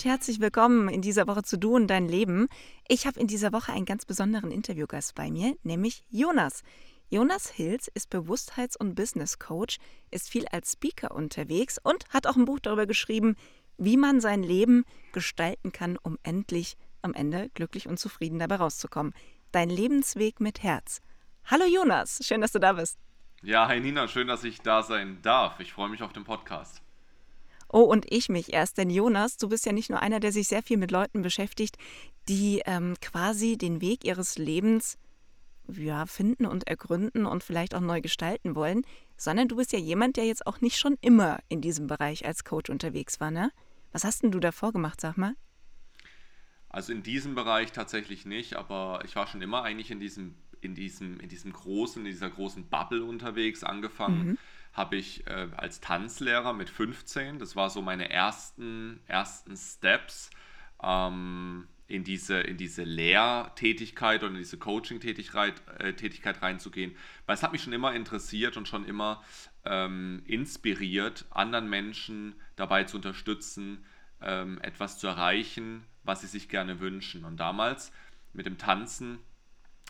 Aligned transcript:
Und 0.00 0.06
herzlich 0.06 0.40
willkommen 0.40 0.88
in 0.88 1.02
dieser 1.02 1.26
Woche 1.26 1.42
zu 1.42 1.58
Du 1.58 1.76
und 1.76 1.88
dein 1.88 2.08
Leben. 2.08 2.48
Ich 2.88 3.06
habe 3.06 3.20
in 3.20 3.26
dieser 3.26 3.52
Woche 3.52 3.74
einen 3.74 3.84
ganz 3.84 4.06
besonderen 4.06 4.50
Interviewgast 4.50 5.14
bei 5.14 5.30
mir, 5.30 5.54
nämlich 5.62 6.04
Jonas. 6.08 6.62
Jonas 7.10 7.50
Hilz 7.50 7.90
ist 7.92 8.08
Bewusstheits- 8.10 8.78
und 8.78 8.94
Business 8.94 9.38
Coach, 9.38 9.76
ist 10.10 10.30
viel 10.30 10.46
als 10.46 10.72
Speaker 10.72 11.14
unterwegs 11.14 11.76
und 11.82 12.08
hat 12.08 12.26
auch 12.26 12.36
ein 12.36 12.46
Buch 12.46 12.60
darüber 12.60 12.86
geschrieben, 12.86 13.36
wie 13.76 13.98
man 13.98 14.22
sein 14.22 14.42
Leben 14.42 14.86
gestalten 15.12 15.70
kann, 15.70 15.98
um 16.02 16.16
endlich 16.22 16.78
am 17.02 17.12
Ende 17.12 17.50
glücklich 17.52 17.86
und 17.86 17.98
zufrieden 17.98 18.38
dabei 18.38 18.56
rauszukommen. 18.56 19.12
Dein 19.52 19.68
Lebensweg 19.68 20.40
mit 20.40 20.62
Herz. 20.62 21.02
Hallo 21.44 21.66
Jonas, 21.66 22.20
schön, 22.22 22.40
dass 22.40 22.52
du 22.52 22.58
da 22.58 22.72
bist. 22.72 22.98
Ja, 23.42 23.68
hi 23.68 23.80
Nina, 23.80 24.08
schön, 24.08 24.28
dass 24.28 24.44
ich 24.44 24.62
da 24.62 24.82
sein 24.82 25.18
darf. 25.20 25.60
Ich 25.60 25.74
freue 25.74 25.90
mich 25.90 26.02
auf 26.02 26.14
den 26.14 26.24
Podcast. 26.24 26.80
Oh, 27.72 27.82
und 27.82 28.04
ich 28.10 28.28
mich 28.28 28.52
erst, 28.52 28.78
denn 28.78 28.90
Jonas, 28.90 29.36
du 29.36 29.48
bist 29.48 29.64
ja 29.64 29.72
nicht 29.72 29.90
nur 29.90 30.00
einer, 30.02 30.18
der 30.18 30.32
sich 30.32 30.48
sehr 30.48 30.62
viel 30.62 30.76
mit 30.76 30.90
Leuten 30.90 31.22
beschäftigt, 31.22 31.76
die 32.28 32.62
ähm, 32.66 32.96
quasi 33.00 33.56
den 33.56 33.80
Weg 33.80 34.04
ihres 34.04 34.38
Lebens 34.38 34.98
ja, 35.68 36.06
finden 36.06 36.46
und 36.46 36.66
ergründen 36.66 37.26
und 37.26 37.44
vielleicht 37.44 37.76
auch 37.76 37.80
neu 37.80 38.00
gestalten 38.00 38.56
wollen, 38.56 38.82
sondern 39.16 39.46
du 39.46 39.54
bist 39.54 39.72
ja 39.72 39.78
jemand, 39.78 40.16
der 40.16 40.24
jetzt 40.24 40.48
auch 40.48 40.60
nicht 40.60 40.78
schon 40.78 40.96
immer 41.00 41.38
in 41.48 41.60
diesem 41.60 41.86
Bereich 41.86 42.26
als 42.26 42.42
Coach 42.42 42.70
unterwegs 42.70 43.20
war, 43.20 43.30
ne? 43.30 43.52
Was 43.92 44.02
hast 44.02 44.24
denn 44.24 44.32
du 44.32 44.40
davor 44.40 44.72
gemacht, 44.72 45.00
sag 45.00 45.16
mal? 45.16 45.34
Also 46.68 46.92
in 46.92 47.04
diesem 47.04 47.36
Bereich 47.36 47.70
tatsächlich 47.70 48.26
nicht, 48.26 48.56
aber 48.56 49.02
ich 49.04 49.14
war 49.14 49.28
schon 49.28 49.42
immer 49.42 49.62
eigentlich 49.62 49.92
in 49.92 50.00
diesem, 50.00 50.34
in 50.60 50.74
diesem, 50.74 51.20
in 51.20 51.28
diesem 51.28 51.52
großen, 51.52 52.04
in 52.04 52.10
dieser 52.10 52.30
großen 52.30 52.68
Bubble 52.68 53.04
unterwegs, 53.04 53.62
angefangen. 53.62 54.30
Mhm 54.30 54.38
habe 54.72 54.96
ich 54.96 55.26
äh, 55.26 55.48
als 55.56 55.80
Tanzlehrer 55.80 56.52
mit 56.52 56.70
15, 56.70 57.38
das 57.38 57.56
war 57.56 57.70
so 57.70 57.82
meine 57.82 58.10
ersten, 58.10 59.00
ersten 59.06 59.56
Steps 59.56 60.30
ähm, 60.82 61.66
in 61.88 62.04
diese, 62.04 62.40
in 62.40 62.56
diese 62.56 62.84
Lehrtätigkeit 62.84 64.22
und 64.22 64.30
in 64.30 64.38
diese 64.38 64.58
Coaching-Tätigkeit 64.58 65.60
äh, 65.78 66.38
reinzugehen, 66.40 66.96
weil 67.26 67.34
es 67.34 67.42
hat 67.42 67.52
mich 67.52 67.62
schon 67.62 67.72
immer 67.72 67.94
interessiert 67.94 68.56
und 68.56 68.68
schon 68.68 68.86
immer 68.86 69.22
ähm, 69.64 70.22
inspiriert, 70.26 71.26
anderen 71.30 71.68
Menschen 71.68 72.34
dabei 72.54 72.84
zu 72.84 72.96
unterstützen, 72.96 73.84
ähm, 74.22 74.60
etwas 74.62 74.98
zu 74.98 75.08
erreichen, 75.08 75.84
was 76.04 76.20
sie 76.20 76.28
sich 76.28 76.48
gerne 76.48 76.78
wünschen. 76.78 77.24
Und 77.24 77.38
damals 77.38 77.92
mit 78.32 78.46
dem 78.46 78.56
Tanzen 78.56 79.18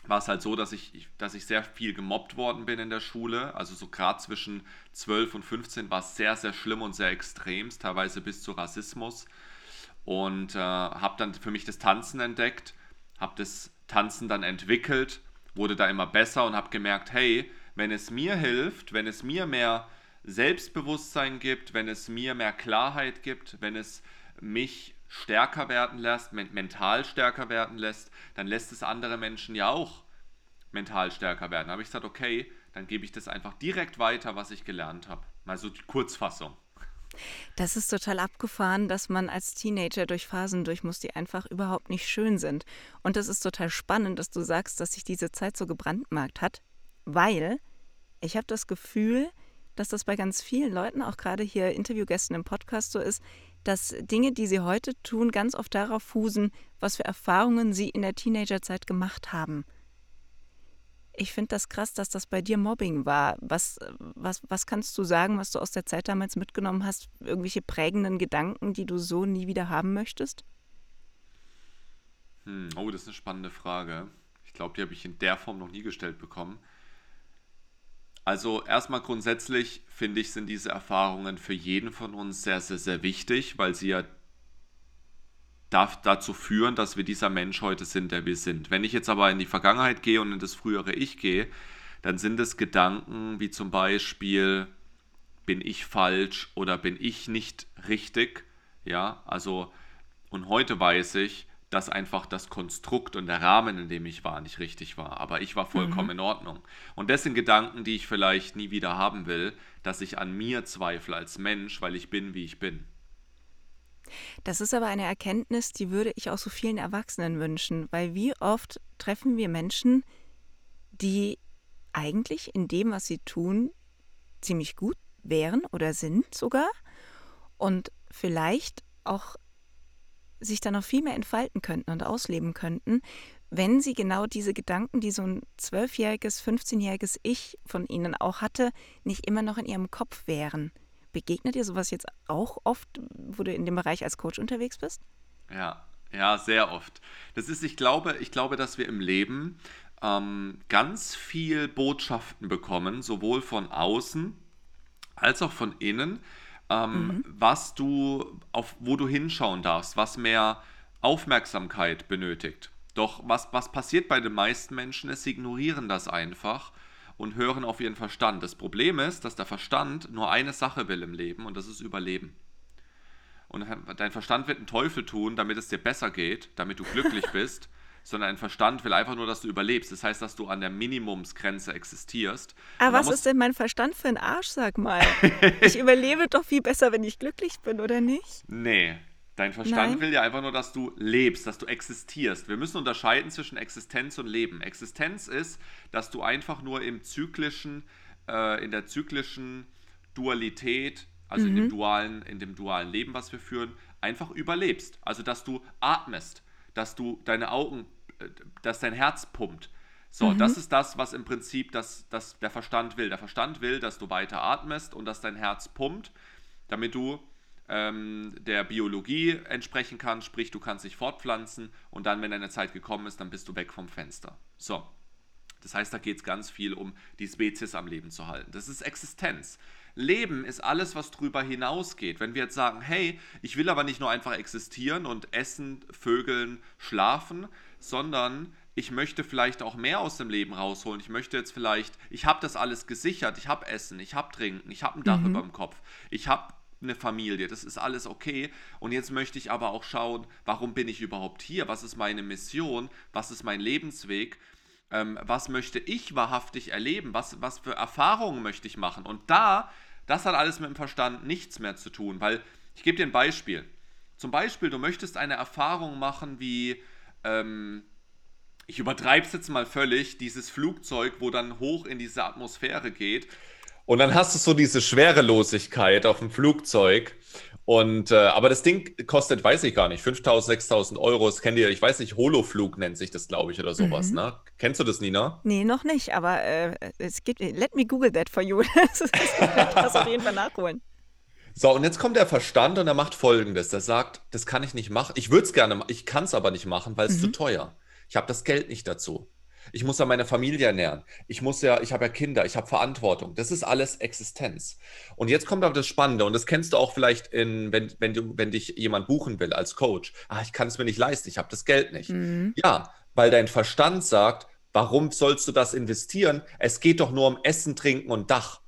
war 0.07 0.17
es 0.17 0.27
halt 0.27 0.41
so, 0.41 0.55
dass 0.55 0.71
ich, 0.71 1.07
dass 1.17 1.33
ich 1.33 1.45
sehr 1.45 1.63
viel 1.63 1.93
gemobbt 1.93 2.35
worden 2.35 2.65
bin 2.65 2.79
in 2.79 2.89
der 2.89 2.99
Schule. 2.99 3.53
Also 3.55 3.75
so 3.75 3.87
gerade 3.87 4.19
zwischen 4.19 4.63
12 4.93 5.35
und 5.35 5.45
15 5.45 5.89
war 5.89 5.99
es 5.99 6.15
sehr, 6.15 6.35
sehr 6.35 6.53
schlimm 6.53 6.81
und 6.81 6.95
sehr 6.95 7.09
extrem, 7.09 7.69
teilweise 7.69 8.21
bis 8.21 8.41
zu 8.41 8.53
Rassismus. 8.53 9.25
Und 10.03 10.55
äh, 10.55 10.59
habe 10.59 11.15
dann 11.17 11.33
für 11.33 11.51
mich 11.51 11.65
das 11.65 11.77
Tanzen 11.77 12.19
entdeckt, 12.19 12.73
habe 13.19 13.33
das 13.37 13.71
Tanzen 13.87 14.27
dann 14.27 14.41
entwickelt, 14.41 15.21
wurde 15.53 15.75
da 15.75 15.87
immer 15.87 16.07
besser 16.07 16.45
und 16.45 16.55
habe 16.55 16.69
gemerkt, 16.69 17.13
hey, 17.13 17.51
wenn 17.75 17.91
es 17.91 18.09
mir 18.09 18.35
hilft, 18.35 18.93
wenn 18.93 19.05
es 19.05 19.21
mir 19.21 19.45
mehr 19.45 19.87
Selbstbewusstsein 20.23 21.39
gibt, 21.39 21.73
wenn 21.73 21.87
es 21.87 22.09
mir 22.09 22.35
mehr 22.35 22.53
Klarheit 22.53 23.23
gibt, 23.23 23.57
wenn 23.61 23.75
es 23.75 24.01
mich 24.39 24.95
stärker 25.11 25.67
werden 25.67 25.99
lässt, 25.99 26.31
mental 26.31 27.03
stärker 27.03 27.49
werden 27.49 27.77
lässt, 27.77 28.11
dann 28.33 28.47
lässt 28.47 28.71
es 28.71 28.81
andere 28.81 29.17
Menschen 29.17 29.55
ja 29.55 29.67
auch 29.67 30.05
mental 30.71 31.11
stärker 31.11 31.51
werden. 31.51 31.67
Da 31.67 31.73
habe 31.73 31.81
ich 31.81 31.89
gesagt, 31.89 32.05
okay, 32.05 32.49
dann 32.71 32.87
gebe 32.87 33.03
ich 33.03 33.11
das 33.11 33.27
einfach 33.27 33.53
direkt 33.55 33.99
weiter, 33.99 34.37
was 34.37 34.51
ich 34.51 34.63
gelernt 34.63 35.09
habe. 35.09 35.25
Mal 35.43 35.57
so 35.57 35.69
die 35.69 35.81
Kurzfassung. 35.81 36.55
Das 37.57 37.75
ist 37.75 37.89
total 37.89 38.19
abgefahren, 38.19 38.87
dass 38.87 39.09
man 39.09 39.27
als 39.27 39.53
Teenager 39.53 40.05
durch 40.05 40.27
Phasen 40.27 40.63
durch 40.63 40.81
muss, 40.81 40.99
die 40.99 41.13
einfach 41.13 41.45
überhaupt 41.45 41.89
nicht 41.89 42.07
schön 42.07 42.37
sind. 42.37 42.63
Und 43.03 43.17
das 43.17 43.27
ist 43.27 43.41
total 43.41 43.69
spannend, 43.69 44.17
dass 44.17 44.29
du 44.29 44.39
sagst, 44.41 44.79
dass 44.79 44.93
sich 44.93 45.03
diese 45.03 45.29
Zeit 45.29 45.57
so 45.57 45.67
gebrandmarkt 45.67 46.39
hat, 46.39 46.61
weil 47.03 47.59
ich 48.21 48.37
habe 48.37 48.47
das 48.47 48.65
Gefühl, 48.65 49.29
dass 49.75 49.89
das 49.89 50.05
bei 50.05 50.15
ganz 50.15 50.41
vielen 50.41 50.71
Leuten, 50.73 51.01
auch 51.01 51.17
gerade 51.17 51.43
hier 51.43 51.71
Interviewgästen 51.71 52.35
im 52.35 52.45
Podcast 52.45 52.93
so 52.93 52.99
ist, 52.99 53.21
dass 53.63 53.95
Dinge, 53.99 54.31
die 54.31 54.47
sie 54.47 54.59
heute 54.59 54.93
tun, 55.03 55.31
ganz 55.31 55.55
oft 55.55 55.73
darauf 55.75 56.03
fußen, 56.03 56.51
was 56.79 56.97
für 56.97 57.05
Erfahrungen 57.05 57.73
sie 57.73 57.89
in 57.89 58.01
der 58.01 58.15
Teenagerzeit 58.15 58.87
gemacht 58.87 59.33
haben. 59.33 59.65
Ich 61.13 61.33
finde 61.33 61.49
das 61.49 61.69
krass, 61.69 61.93
dass 61.93 62.09
das 62.09 62.25
bei 62.25 62.41
dir 62.41 62.57
Mobbing 62.57 63.05
war. 63.05 63.37
Was, 63.41 63.77
was, 63.99 64.41
was 64.47 64.65
kannst 64.65 64.97
du 64.97 65.03
sagen, 65.03 65.37
was 65.37 65.51
du 65.51 65.59
aus 65.59 65.71
der 65.71 65.85
Zeit 65.85 66.07
damals 66.07 66.35
mitgenommen 66.35 66.85
hast? 66.85 67.09
Irgendwelche 67.19 67.61
prägenden 67.61 68.17
Gedanken, 68.17 68.73
die 68.73 68.85
du 68.85 68.97
so 68.97 69.25
nie 69.25 69.47
wieder 69.47 69.69
haben 69.69 69.93
möchtest? 69.93 70.45
Hm, 72.45 72.69
oh, 72.75 72.89
das 72.89 73.01
ist 73.01 73.07
eine 73.07 73.13
spannende 73.13 73.51
Frage. 73.51 74.07
Ich 74.45 74.53
glaube, 74.53 74.73
die 74.75 74.81
habe 74.81 74.93
ich 74.93 75.05
in 75.05 75.19
der 75.19 75.37
Form 75.37 75.59
noch 75.59 75.71
nie 75.71 75.83
gestellt 75.83 76.17
bekommen. 76.17 76.59
Also 78.23 78.63
erstmal 78.63 79.01
grundsätzlich 79.01 79.81
finde 79.87 80.21
ich, 80.21 80.31
sind 80.31 80.47
diese 80.47 80.69
Erfahrungen 80.69 81.37
für 81.37 81.53
jeden 81.53 81.91
von 81.91 82.13
uns 82.13 82.43
sehr, 82.43 82.61
sehr, 82.61 82.77
sehr 82.77 83.03
wichtig, 83.03 83.57
weil 83.57 83.73
sie 83.75 83.89
ja 83.89 84.03
dazu 85.69 86.33
führen, 86.33 86.75
dass 86.75 86.97
wir 86.97 87.03
dieser 87.03 87.29
Mensch 87.29 87.61
heute 87.61 87.85
sind, 87.85 88.11
der 88.11 88.25
wir 88.25 88.35
sind. 88.35 88.69
Wenn 88.69 88.83
ich 88.83 88.91
jetzt 88.91 89.09
aber 89.09 89.31
in 89.31 89.39
die 89.39 89.45
Vergangenheit 89.45 90.03
gehe 90.03 90.21
und 90.21 90.33
in 90.33 90.39
das 90.39 90.53
frühere 90.53 90.93
Ich 90.93 91.17
gehe, 91.17 91.47
dann 92.01 92.17
sind 92.17 92.39
es 92.39 92.57
Gedanken 92.57 93.39
wie 93.39 93.49
zum 93.49 93.71
Beispiel, 93.71 94.67
bin 95.45 95.61
ich 95.61 95.85
falsch 95.85 96.51
oder 96.55 96.77
bin 96.77 96.97
ich 96.99 97.27
nicht 97.27 97.67
richtig? 97.87 98.43
Ja, 98.83 99.23
also, 99.25 99.71
und 100.29 100.47
heute 100.47 100.79
weiß 100.79 101.15
ich, 101.15 101.47
dass 101.71 101.89
einfach 101.89 102.25
das 102.25 102.49
Konstrukt 102.49 103.15
und 103.15 103.25
der 103.27 103.41
Rahmen, 103.41 103.77
in 103.77 103.89
dem 103.89 104.05
ich 104.05 104.23
war, 104.23 104.41
nicht 104.41 104.59
richtig 104.59 104.97
war. 104.97 105.19
Aber 105.19 105.41
ich 105.41 105.55
war 105.55 105.65
vollkommen 105.65 106.07
mhm. 106.07 106.11
in 106.11 106.19
Ordnung. 106.19 106.59
Und 106.95 107.09
das 107.09 107.23
sind 107.23 107.33
Gedanken, 107.33 107.85
die 107.85 107.95
ich 107.95 108.07
vielleicht 108.07 108.57
nie 108.57 108.71
wieder 108.71 108.97
haben 108.97 109.25
will, 109.25 109.53
dass 109.81 110.01
ich 110.01 110.19
an 110.19 110.37
mir 110.37 110.65
zweifle 110.65 111.15
als 111.15 111.37
Mensch, 111.37 111.81
weil 111.81 111.95
ich 111.95 112.09
bin, 112.09 112.33
wie 112.33 112.43
ich 112.43 112.59
bin. 112.59 112.83
Das 114.43 114.59
ist 114.59 114.73
aber 114.73 114.87
eine 114.87 115.05
Erkenntnis, 115.05 115.71
die 115.71 115.91
würde 115.91 116.11
ich 116.15 116.29
auch 116.29 116.37
so 116.37 116.49
vielen 116.49 116.77
Erwachsenen 116.77 117.39
wünschen, 117.39 117.87
weil 117.91 118.13
wie 118.13 118.35
oft 118.41 118.81
treffen 118.97 119.37
wir 119.37 119.47
Menschen, 119.47 120.03
die 120.91 121.39
eigentlich 121.93 122.53
in 122.53 122.67
dem, 122.67 122.91
was 122.91 123.05
sie 123.05 123.19
tun, 123.19 123.71
ziemlich 124.41 124.75
gut 124.75 124.97
wären 125.23 125.63
oder 125.71 125.93
sind 125.93 126.35
sogar 126.35 126.69
und 127.57 127.93
vielleicht 128.09 128.83
auch 129.05 129.37
sich 130.41 130.59
dann 130.59 130.73
noch 130.73 130.83
viel 130.83 131.03
mehr 131.03 131.15
entfalten 131.15 131.61
könnten 131.61 131.91
und 131.91 132.03
ausleben 132.03 132.53
könnten, 132.53 133.01
wenn 133.49 133.81
sie 133.81 133.93
genau 133.93 134.25
diese 134.25 134.53
Gedanken, 134.53 135.01
die 135.01 135.11
so 135.11 135.23
ein 135.23 135.41
zwölfjähriges, 135.57 136.41
15-jähriges 136.41 137.19
Ich 137.23 137.57
von 137.65 137.85
ihnen 137.85 138.15
auch 138.15 138.41
hatte, 138.41 138.71
nicht 139.03 139.27
immer 139.27 139.41
noch 139.41 139.57
in 139.57 139.65
ihrem 139.65 139.91
Kopf 139.91 140.25
wären. 140.25 140.71
Begegnet 141.11 141.55
dir 141.55 141.65
sowas 141.65 141.91
jetzt 141.91 142.07
auch 142.27 142.59
oft, 142.63 142.87
wo 143.09 143.43
du 143.43 143.53
in 143.53 143.65
dem 143.65 143.75
Bereich 143.75 144.03
als 144.03 144.17
Coach 144.17 144.39
unterwegs 144.39 144.77
bist? 144.77 145.01
Ja, 145.51 145.85
ja, 146.13 146.37
sehr 146.37 146.71
oft. 146.71 147.01
Das 147.33 147.49
ist, 147.49 147.63
ich 147.63 147.75
glaube, 147.75 148.17
ich 148.19 148.31
glaube, 148.31 148.55
dass 148.55 148.77
wir 148.77 148.87
im 148.87 149.01
Leben 149.01 149.59
ähm, 150.01 150.59
ganz 150.69 151.13
viel 151.15 151.67
Botschaften 151.67 152.47
bekommen, 152.47 153.01
sowohl 153.01 153.41
von 153.41 153.69
außen 153.69 154.35
als 155.15 155.41
auch 155.41 155.51
von 155.51 155.75
innen, 155.79 156.19
ähm, 156.71 157.07
mhm. 157.07 157.23
was 157.27 157.75
du, 157.75 158.39
auf 158.53 158.75
wo 158.79 158.95
du 158.95 159.07
hinschauen 159.07 159.61
darfst, 159.61 159.97
was 159.97 160.17
mehr 160.17 160.63
Aufmerksamkeit 161.01 162.07
benötigt. 162.07 162.71
Doch 162.93 163.21
was, 163.27 163.49
was 163.51 163.71
passiert 163.71 164.07
bei 164.07 164.19
den 164.19 164.33
meisten 164.33 164.75
Menschen 164.75 165.09
ist, 165.09 165.23
sie 165.23 165.31
ignorieren 165.31 165.89
das 165.89 166.07
einfach 166.07 166.71
und 167.17 167.35
hören 167.35 167.65
auf 167.65 167.81
ihren 167.81 167.95
Verstand. 167.95 168.41
Das 168.41 168.55
Problem 168.55 168.99
ist, 168.99 169.25
dass 169.25 169.35
der 169.35 169.45
Verstand 169.45 170.11
nur 170.11 170.31
eine 170.31 170.53
Sache 170.53 170.87
will 170.87 171.03
im 171.03 171.13
Leben 171.13 171.45
und 171.45 171.57
das 171.57 171.67
ist 171.67 171.81
Überleben. 171.81 172.35
Und 173.49 173.65
dein 173.97 174.11
Verstand 174.11 174.47
wird 174.47 174.59
einen 174.59 174.67
Teufel 174.67 175.05
tun, 175.05 175.35
damit 175.35 175.57
es 175.57 175.67
dir 175.67 175.77
besser 175.77 176.09
geht, 176.09 176.49
damit 176.55 176.79
du 176.79 176.83
glücklich 176.85 177.25
bist 177.33 177.69
sondern 178.03 178.29
ein 178.29 178.37
Verstand 178.37 178.83
will 178.83 178.93
einfach 178.93 179.15
nur, 179.15 179.27
dass 179.27 179.41
du 179.41 179.47
überlebst. 179.47 179.91
Das 179.91 180.03
heißt, 180.03 180.21
dass 180.21 180.35
du 180.35 180.47
an 180.47 180.61
der 180.61 180.69
Minimumsgrenze 180.69 181.73
existierst. 181.73 182.55
Aber 182.79 182.97
was 182.97 183.09
ist 183.09 183.25
denn 183.25 183.37
mein 183.37 183.53
Verstand 183.53 183.95
für 183.95 184.07
ein 184.07 184.17
Arsch, 184.17 184.47
sag 184.47 184.77
mal? 184.77 185.01
ich 185.61 185.77
überlebe 185.77 186.27
doch 186.27 186.43
viel 186.43 186.61
besser, 186.61 186.91
wenn 186.91 187.03
ich 187.03 187.19
glücklich 187.19 187.59
bin, 187.61 187.79
oder 187.79 188.01
nicht? 188.01 188.43
Nee. 188.47 188.97
Dein 189.37 189.53
Verstand 189.53 189.91
Nein. 189.91 190.01
will 190.01 190.13
ja 190.13 190.21
einfach 190.21 190.41
nur, 190.41 190.51
dass 190.51 190.73
du 190.73 190.91
lebst, 190.97 191.47
dass 191.47 191.57
du 191.57 191.65
existierst. 191.65 192.49
Wir 192.49 192.57
müssen 192.57 192.77
unterscheiden 192.77 193.31
zwischen 193.31 193.57
Existenz 193.57 194.17
und 194.17 194.27
Leben. 194.27 194.61
Existenz 194.61 195.27
ist, 195.27 195.59
dass 195.91 196.11
du 196.11 196.21
einfach 196.21 196.61
nur 196.61 196.81
im 196.81 197.01
zyklischen, 197.01 197.83
äh, 198.27 198.63
in 198.63 198.71
der 198.71 198.85
zyklischen 198.87 199.67
Dualität, 200.13 201.07
also 201.29 201.45
mhm. 201.45 201.49
in, 201.49 201.55
dem 201.55 201.65
mhm. 201.65 201.69
dualen, 201.69 202.21
in 202.23 202.39
dem 202.39 202.55
dualen 202.55 202.91
Leben, 202.91 203.13
was 203.13 203.31
wir 203.31 203.39
führen, 203.39 203.73
einfach 204.01 204.31
überlebst. 204.31 204.99
Also, 205.01 205.23
dass 205.23 205.43
du 205.43 205.63
atmest 205.79 206.43
dass 206.73 206.95
du 206.95 207.21
deine 207.25 207.51
Augen, 207.51 207.85
äh, 208.19 208.29
dass 208.61 208.79
dein 208.79 208.93
Herz 208.93 209.25
pumpt. 209.25 209.69
So, 210.09 210.31
mhm. 210.31 210.37
das 210.37 210.57
ist 210.57 210.71
das, 210.71 210.97
was 210.97 211.13
im 211.13 211.23
Prinzip 211.23 211.71
das, 211.71 212.07
das 212.09 212.37
der 212.39 212.49
Verstand 212.49 212.97
will. 212.97 213.09
Der 213.09 213.17
Verstand 213.17 213.61
will, 213.61 213.79
dass 213.79 213.97
du 213.97 214.09
weiter 214.09 214.41
atmest 214.41 214.93
und 214.93 215.05
dass 215.05 215.21
dein 215.21 215.35
Herz 215.35 215.69
pumpt, 215.69 216.11
damit 216.67 216.95
du 216.95 217.19
ähm, 217.69 218.35
der 218.39 218.65
Biologie 218.65 219.39
entsprechen 219.45 219.97
kann, 219.97 220.21
sprich 220.21 220.51
du 220.51 220.59
kannst 220.59 220.83
dich 220.83 220.97
fortpflanzen 220.97 221.71
und 221.89 222.05
dann, 222.05 222.21
wenn 222.21 222.31
deine 222.31 222.49
Zeit 222.49 222.73
gekommen 222.73 223.07
ist, 223.07 223.21
dann 223.21 223.29
bist 223.29 223.47
du 223.47 223.55
weg 223.55 223.71
vom 223.71 223.87
Fenster. 223.87 224.37
So. 224.57 224.85
Das 225.61 225.75
heißt, 225.75 225.93
da 225.93 225.99
geht 225.99 226.17
es 226.17 226.23
ganz 226.23 226.49
viel 226.49 226.73
um 226.73 226.93
die 227.19 227.27
Spezies 227.27 227.75
am 227.75 227.87
Leben 227.87 228.09
zu 228.09 228.27
halten. 228.27 228.51
Das 228.51 228.67
ist 228.67 228.81
Existenz. 228.81 229.59
Leben 229.95 230.45
ist 230.45 230.63
alles, 230.63 230.95
was 230.95 231.11
drüber 231.11 231.43
hinausgeht. 231.43 232.19
Wenn 232.19 232.33
wir 232.33 232.43
jetzt 232.43 232.55
sagen, 232.55 232.81
hey, 232.81 233.19
ich 233.41 233.57
will 233.57 233.69
aber 233.69 233.83
nicht 233.83 233.99
nur 233.99 234.09
einfach 234.09 234.33
existieren 234.33 235.05
und 235.05 235.33
essen, 235.33 235.83
vögeln, 235.91 236.61
schlafen, 236.77 237.47
sondern 237.79 238.53
ich 238.75 238.91
möchte 238.91 239.23
vielleicht 239.23 239.61
auch 239.61 239.75
mehr 239.75 239.99
aus 239.99 240.17
dem 240.17 240.29
Leben 240.29 240.53
rausholen. 240.53 241.01
Ich 241.01 241.09
möchte 241.09 241.37
jetzt 241.37 241.51
vielleicht, 241.51 241.93
ich 242.09 242.25
habe 242.25 242.39
das 242.41 242.55
alles 242.55 242.87
gesichert, 242.87 243.37
ich 243.37 243.47
habe 243.47 243.67
Essen, 243.67 243.99
ich 243.99 244.13
habe 244.13 244.31
Trinken, 244.31 244.71
ich 244.71 244.83
habe 244.83 244.99
ein 244.99 245.03
Dach 245.03 245.19
mhm. 245.19 245.31
über 245.31 245.41
dem 245.41 245.51
Kopf, 245.51 245.75
ich 246.09 246.27
habe 246.27 246.53
eine 246.81 246.95
Familie, 246.95 247.47
das 247.47 247.63
ist 247.63 247.77
alles 247.77 248.07
okay. 248.07 248.49
Und 248.79 248.91
jetzt 248.91 249.11
möchte 249.11 249.37
ich 249.37 249.51
aber 249.51 249.69
auch 249.71 249.83
schauen, 249.83 250.25
warum 250.45 250.73
bin 250.73 250.87
ich 250.87 251.01
überhaupt 251.01 251.41
hier? 251.41 251.67
Was 251.67 251.83
ist 251.83 251.95
meine 251.95 252.23
Mission? 252.23 252.89
Was 253.13 253.29
ist 253.29 253.43
mein 253.43 253.59
Lebensweg? 253.59 254.39
Ähm, 254.91 255.17
was 255.21 255.47
möchte 255.47 255.79
ich 255.79 256.15
wahrhaftig 256.15 256.71
erleben? 256.71 257.13
Was, 257.13 257.41
was 257.41 257.59
für 257.59 257.73
Erfahrungen 257.73 258.43
möchte 258.43 258.67
ich 258.67 258.77
machen? 258.77 259.05
Und 259.05 259.21
da, 259.29 259.71
das 260.05 260.25
hat 260.25 260.35
alles 260.35 260.59
mit 260.59 260.69
dem 260.69 260.75
Verstand 260.75 261.25
nichts 261.25 261.59
mehr 261.59 261.75
zu 261.75 261.89
tun, 261.89 262.19
weil 262.19 262.41
ich 262.75 262.83
gebe 262.83 262.97
dir 262.97 263.05
ein 263.05 263.11
Beispiel. 263.11 263.65
Zum 264.17 264.31
Beispiel, 264.31 264.69
du 264.69 264.77
möchtest 264.77 265.17
eine 265.17 265.35
Erfahrung 265.35 265.97
machen 265.97 266.39
wie, 266.39 266.81
ähm, 267.23 267.83
ich 268.67 268.79
übertreibe 268.79 269.25
es 269.25 269.33
jetzt 269.33 269.49
mal 269.49 269.65
völlig, 269.65 270.17
dieses 270.17 270.49
Flugzeug, 270.49 271.15
wo 271.19 271.29
dann 271.29 271.59
hoch 271.59 271.85
in 271.85 271.97
diese 271.97 272.23
Atmosphäre 272.23 272.91
geht. 272.91 273.27
Und 273.85 273.97
dann 273.97 274.13
hast 274.13 274.35
du 274.35 274.39
so 274.39 274.53
diese 274.53 274.81
Schwerelosigkeit 274.81 276.05
auf 276.05 276.19
dem 276.19 276.29
Flugzeug 276.29 277.15
und, 277.71 278.11
äh, 278.11 278.15
aber 278.17 278.49
das 278.49 278.63
Ding 278.63 278.97
kostet, 279.07 279.45
weiß 279.45 279.63
ich 279.63 279.73
gar 279.73 279.87
nicht, 279.87 280.05
5.000, 280.05 280.59
6.000 280.59 280.97
Euro. 280.97 281.27
Das 281.27 281.41
kennt 281.41 281.57
ihr, 281.57 281.69
ich 281.69 281.81
weiß 281.81 281.99
nicht, 281.99 282.17
Holoflug 282.17 282.77
nennt 282.77 282.97
sich 282.97 283.11
das, 283.11 283.29
glaube 283.29 283.53
ich, 283.53 283.61
oder 283.61 283.73
sowas, 283.73 284.09
mhm. 284.09 284.15
ne? 284.15 284.33
Kennst 284.57 284.81
du 284.81 284.83
das, 284.83 284.99
Nina? 284.99 285.39
Nee, 285.45 285.63
noch 285.63 285.85
nicht, 285.85 286.13
aber 286.13 286.43
äh, 286.43 286.75
es 286.97 287.23
gibt, 287.23 287.39
let 287.39 287.73
me 287.73 287.85
Google 287.85 288.11
that 288.11 288.29
for 288.29 288.43
you. 288.43 288.61
das, 288.75 288.99
ist, 288.99 289.15
das 289.39 289.95
auf 289.95 290.05
jeden 290.05 290.21
Fall 290.21 290.33
nachholen. 290.33 290.81
So, 291.53 291.73
und 291.73 291.85
jetzt 291.85 291.97
kommt 291.97 292.17
der 292.17 292.27
Verstand 292.27 292.77
und 292.77 292.87
er 292.87 292.93
macht 292.93 293.15
folgendes. 293.15 293.69
Der 293.69 293.79
sagt, 293.79 294.21
das 294.31 294.45
kann 294.45 294.63
ich 294.63 294.73
nicht 294.73 294.89
machen. 294.89 295.13
Ich 295.15 295.31
würde 295.31 295.43
es 295.43 295.53
gerne 295.53 295.75
machen, 295.75 295.87
ich 295.89 296.05
kann 296.05 296.25
es 296.25 296.33
aber 296.33 296.51
nicht 296.51 296.65
machen, 296.65 296.97
weil 296.97 297.07
es 297.07 297.19
mhm. 297.19 297.21
zu 297.21 297.27
teuer. 297.31 297.77
Ich 298.09 298.17
habe 298.17 298.27
das 298.27 298.43
Geld 298.43 298.67
nicht 298.67 298.85
dazu. 298.85 299.30
Ich 299.71 299.83
muss 299.83 299.99
ja 299.99 300.05
meine 300.05 300.25
Familie 300.25 300.67
ernähren. 300.67 301.03
Ich 301.27 301.41
muss 301.41 301.61
ja, 301.61 301.81
ich 301.81 301.93
habe 301.93 302.05
ja 302.05 302.09
Kinder, 302.09 302.45
ich 302.45 302.55
habe 302.55 302.67
Verantwortung. 302.67 303.35
Das 303.35 303.51
ist 303.51 303.63
alles 303.63 303.97
Existenz. 303.97 304.77
Und 305.15 305.29
jetzt 305.29 305.45
kommt 305.45 305.63
aber 305.63 305.73
das 305.73 305.87
Spannende, 305.87 306.25
und 306.25 306.33
das 306.33 306.45
kennst 306.45 306.73
du 306.73 306.77
auch 306.77 306.93
vielleicht, 306.93 307.27
in, 307.27 307.71
wenn, 307.71 307.93
wenn, 307.99 308.13
du, 308.13 308.37
wenn 308.37 308.51
dich 308.51 308.75
jemand 308.77 309.07
buchen 309.07 309.39
will 309.39 309.53
als 309.53 309.75
Coach. 309.75 310.13
Ah, 310.29 310.41
ich 310.41 310.53
kann 310.53 310.67
es 310.67 310.77
mir 310.77 310.85
nicht 310.85 310.97
leisten, 310.97 311.29
ich 311.29 311.37
habe 311.37 311.47
das 311.49 311.65
Geld 311.65 311.93
nicht. 311.93 312.09
Mhm. 312.09 312.53
Ja, 312.55 312.91
weil 313.13 313.31
dein 313.31 313.47
Verstand 313.47 314.03
sagt, 314.03 314.47
warum 314.73 315.11
sollst 315.11 315.47
du 315.47 315.51
das 315.51 315.73
investieren? 315.73 316.41
Es 316.59 316.79
geht 316.79 316.99
doch 316.99 317.11
nur 317.11 317.27
um 317.27 317.39
Essen, 317.43 317.75
Trinken 317.75 318.11
und 318.11 318.31
Dach. 318.31 318.61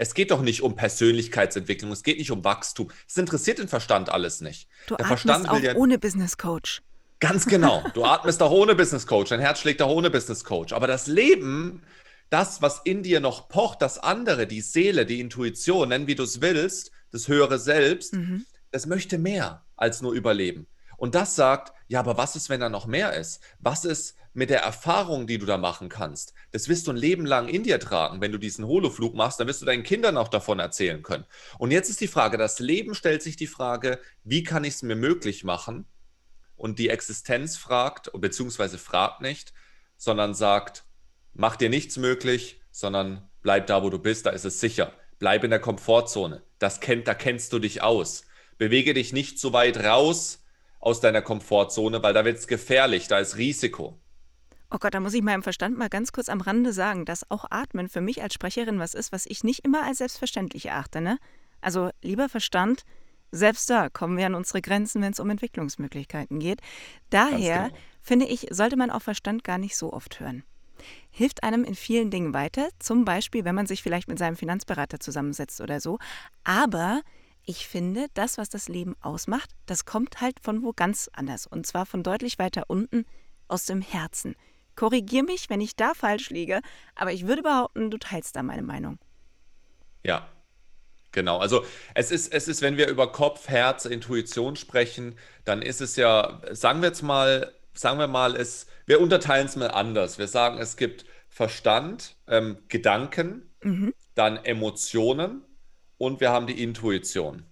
Es 0.00 0.14
geht 0.14 0.30
doch 0.30 0.42
nicht 0.42 0.62
um 0.62 0.76
Persönlichkeitsentwicklung, 0.76 1.90
es 1.90 2.04
geht 2.04 2.18
nicht 2.18 2.30
um 2.30 2.44
Wachstum. 2.44 2.90
Es 3.08 3.16
interessiert 3.16 3.58
den 3.58 3.66
Verstand 3.66 4.10
alles 4.10 4.40
nicht. 4.40 4.68
Du 4.86 4.94
Der 4.94 5.04
Verstand 5.04 5.50
will 5.50 5.64
ja 5.64 5.74
ohne 5.74 5.98
Business 5.98 6.38
Coach. 6.38 6.82
Ganz 7.20 7.46
genau. 7.46 7.82
Du 7.94 8.04
atmest 8.04 8.42
auch 8.42 8.50
ohne 8.50 8.74
Business 8.74 9.06
Coach, 9.06 9.30
dein 9.30 9.40
Herz 9.40 9.60
schlägt 9.60 9.82
auch 9.82 9.90
ohne 9.90 10.10
Business 10.10 10.44
Coach. 10.44 10.72
Aber 10.72 10.86
das 10.86 11.06
Leben, 11.06 11.82
das, 12.30 12.62
was 12.62 12.80
in 12.84 13.02
dir 13.02 13.20
noch 13.20 13.48
pocht, 13.48 13.82
das 13.82 13.98
andere, 13.98 14.46
die 14.46 14.60
Seele, 14.60 15.04
die 15.04 15.20
Intuition, 15.20 15.88
nennen 15.88 16.06
wie 16.06 16.14
du 16.14 16.22
es 16.22 16.40
willst, 16.40 16.92
das 17.10 17.26
höhere 17.26 17.58
Selbst, 17.58 18.14
mhm. 18.14 18.44
das 18.70 18.86
möchte 18.86 19.18
mehr 19.18 19.64
als 19.76 20.00
nur 20.02 20.12
überleben. 20.12 20.66
Und 20.96 21.14
das 21.14 21.36
sagt, 21.36 21.72
ja, 21.86 22.00
aber 22.00 22.18
was 22.18 22.36
ist, 22.36 22.50
wenn 22.50 22.60
da 22.60 22.68
noch 22.68 22.86
mehr 22.86 23.14
ist? 23.14 23.40
Was 23.60 23.84
ist 23.84 24.16
mit 24.34 24.50
der 24.50 24.62
Erfahrung, 24.62 25.26
die 25.26 25.38
du 25.38 25.46
da 25.46 25.56
machen 25.56 25.88
kannst? 25.88 26.34
Das 26.50 26.68
wirst 26.68 26.86
du 26.86 26.92
ein 26.92 26.96
Leben 26.96 27.24
lang 27.24 27.48
in 27.48 27.62
dir 27.62 27.80
tragen. 27.80 28.20
Wenn 28.20 28.32
du 28.32 28.38
diesen 28.38 28.66
Holoflug 28.66 29.14
machst, 29.14 29.40
dann 29.40 29.46
wirst 29.46 29.62
du 29.62 29.66
deinen 29.66 29.84
Kindern 29.84 30.16
auch 30.16 30.28
davon 30.28 30.58
erzählen 30.58 31.02
können. 31.02 31.24
Und 31.56 31.70
jetzt 31.70 31.88
ist 31.88 32.00
die 32.00 32.08
Frage, 32.08 32.36
das 32.36 32.58
Leben 32.58 32.94
stellt 32.94 33.22
sich 33.22 33.36
die 33.36 33.46
Frage, 33.46 34.00
wie 34.24 34.42
kann 34.42 34.64
ich 34.64 34.74
es 34.74 34.82
mir 34.82 34.96
möglich 34.96 35.44
machen, 35.44 35.86
und 36.58 36.78
die 36.78 36.90
Existenz 36.90 37.56
fragt, 37.56 38.10
beziehungsweise 38.12 38.76
fragt 38.76 39.22
nicht, 39.22 39.54
sondern 39.96 40.34
sagt, 40.34 40.84
mach 41.32 41.56
dir 41.56 41.70
nichts 41.70 41.96
möglich, 41.96 42.60
sondern 42.70 43.28
bleib 43.40 43.66
da, 43.68 43.82
wo 43.82 43.90
du 43.90 43.98
bist, 43.98 44.26
da 44.26 44.30
ist 44.30 44.44
es 44.44 44.60
sicher. 44.60 44.92
Bleib 45.18 45.44
in 45.44 45.50
der 45.50 45.60
Komfortzone. 45.60 46.42
Das 46.58 46.80
kennt, 46.80 47.08
da 47.08 47.14
kennst 47.14 47.52
du 47.52 47.58
dich 47.58 47.82
aus. 47.82 48.24
Bewege 48.58 48.92
dich 48.92 49.12
nicht 49.12 49.38
so 49.38 49.52
weit 49.52 49.78
raus 49.78 50.44
aus 50.80 51.00
deiner 51.00 51.22
Komfortzone, 51.22 52.02
weil 52.02 52.12
da 52.12 52.24
wird 52.24 52.38
es 52.38 52.46
gefährlich, 52.46 53.08
da 53.08 53.18
ist 53.18 53.36
Risiko. 53.36 53.98
Oh 54.70 54.78
Gott, 54.78 54.94
da 54.94 55.00
muss 55.00 55.14
ich 55.14 55.22
meinem 55.22 55.42
Verstand 55.42 55.78
mal 55.78 55.88
ganz 55.88 56.12
kurz 56.12 56.28
am 56.28 56.40
Rande 56.40 56.72
sagen, 56.72 57.04
dass 57.04 57.30
auch 57.30 57.46
Atmen 57.50 57.88
für 57.88 58.00
mich 58.00 58.22
als 58.22 58.34
Sprecherin 58.34 58.78
was 58.78 58.94
ist, 58.94 59.12
was 59.12 59.26
ich 59.26 59.42
nicht 59.42 59.64
immer 59.64 59.84
als 59.84 59.98
selbstverständlich 59.98 60.66
erachte. 60.66 61.00
Ne? 61.00 61.18
Also, 61.60 61.90
lieber 62.02 62.28
Verstand, 62.28 62.84
selbst 63.30 63.68
da 63.70 63.88
kommen 63.88 64.16
wir 64.16 64.26
an 64.26 64.34
unsere 64.34 64.62
Grenzen, 64.62 65.02
wenn 65.02 65.12
es 65.12 65.20
um 65.20 65.30
Entwicklungsmöglichkeiten 65.30 66.38
geht. 66.38 66.60
Daher 67.10 67.68
genau. 67.68 67.76
finde 68.00 68.26
ich, 68.26 68.46
sollte 68.50 68.76
man 68.76 68.90
auf 68.90 69.02
Verstand 69.02 69.44
gar 69.44 69.58
nicht 69.58 69.76
so 69.76 69.92
oft 69.92 70.20
hören. 70.20 70.44
Hilft 71.10 71.42
einem 71.42 71.64
in 71.64 71.74
vielen 71.74 72.10
Dingen 72.10 72.34
weiter, 72.34 72.68
zum 72.78 73.04
Beispiel, 73.04 73.44
wenn 73.44 73.54
man 73.54 73.66
sich 73.66 73.82
vielleicht 73.82 74.08
mit 74.08 74.18
seinem 74.18 74.36
Finanzberater 74.36 75.00
zusammensetzt 75.00 75.60
oder 75.60 75.80
so. 75.80 75.98
Aber 76.44 77.02
ich 77.44 77.66
finde, 77.66 78.06
das, 78.14 78.38
was 78.38 78.48
das 78.48 78.68
Leben 78.68 78.94
ausmacht, 79.00 79.50
das 79.66 79.84
kommt 79.84 80.20
halt 80.20 80.38
von 80.40 80.62
wo 80.62 80.72
ganz 80.72 81.10
anders. 81.12 81.46
Und 81.46 81.66
zwar 81.66 81.86
von 81.86 82.02
deutlich 82.02 82.38
weiter 82.38 82.64
unten 82.68 83.04
aus 83.48 83.64
dem 83.64 83.80
Herzen. 83.80 84.36
Korrigier 84.76 85.24
mich, 85.24 85.50
wenn 85.50 85.60
ich 85.60 85.74
da 85.74 85.94
falsch 85.94 86.30
liege, 86.30 86.60
aber 86.94 87.12
ich 87.12 87.26
würde 87.26 87.42
behaupten, 87.42 87.90
du 87.90 87.98
teilst 87.98 88.36
da 88.36 88.42
meine 88.42 88.62
Meinung. 88.62 88.98
Ja, 90.04 90.28
Genau, 91.12 91.38
also 91.38 91.64
es 91.94 92.10
ist, 92.10 92.32
es 92.32 92.48
ist, 92.48 92.60
wenn 92.60 92.76
wir 92.76 92.88
über 92.88 93.10
Kopf, 93.12 93.48
Herz, 93.48 93.86
Intuition 93.86 94.56
sprechen, 94.56 95.18
dann 95.44 95.62
ist 95.62 95.80
es 95.80 95.96
ja, 95.96 96.42
sagen 96.50 96.82
wir 96.82 96.88
jetzt 96.88 97.02
mal, 97.02 97.54
sagen 97.72 97.98
wir 97.98 98.08
mal, 98.08 98.36
es, 98.36 98.66
wir 98.86 99.00
unterteilen 99.00 99.46
es 99.46 99.56
mal 99.56 99.70
anders. 99.70 100.18
Wir 100.18 100.28
sagen, 100.28 100.58
es 100.58 100.76
gibt 100.76 101.06
Verstand, 101.28 102.16
ähm, 102.26 102.58
Gedanken, 102.68 103.50
mhm. 103.62 103.94
dann 104.14 104.36
Emotionen 104.36 105.44
und 105.96 106.20
wir 106.20 106.30
haben 106.30 106.46
die 106.46 106.62
Intuition. 106.62 107.44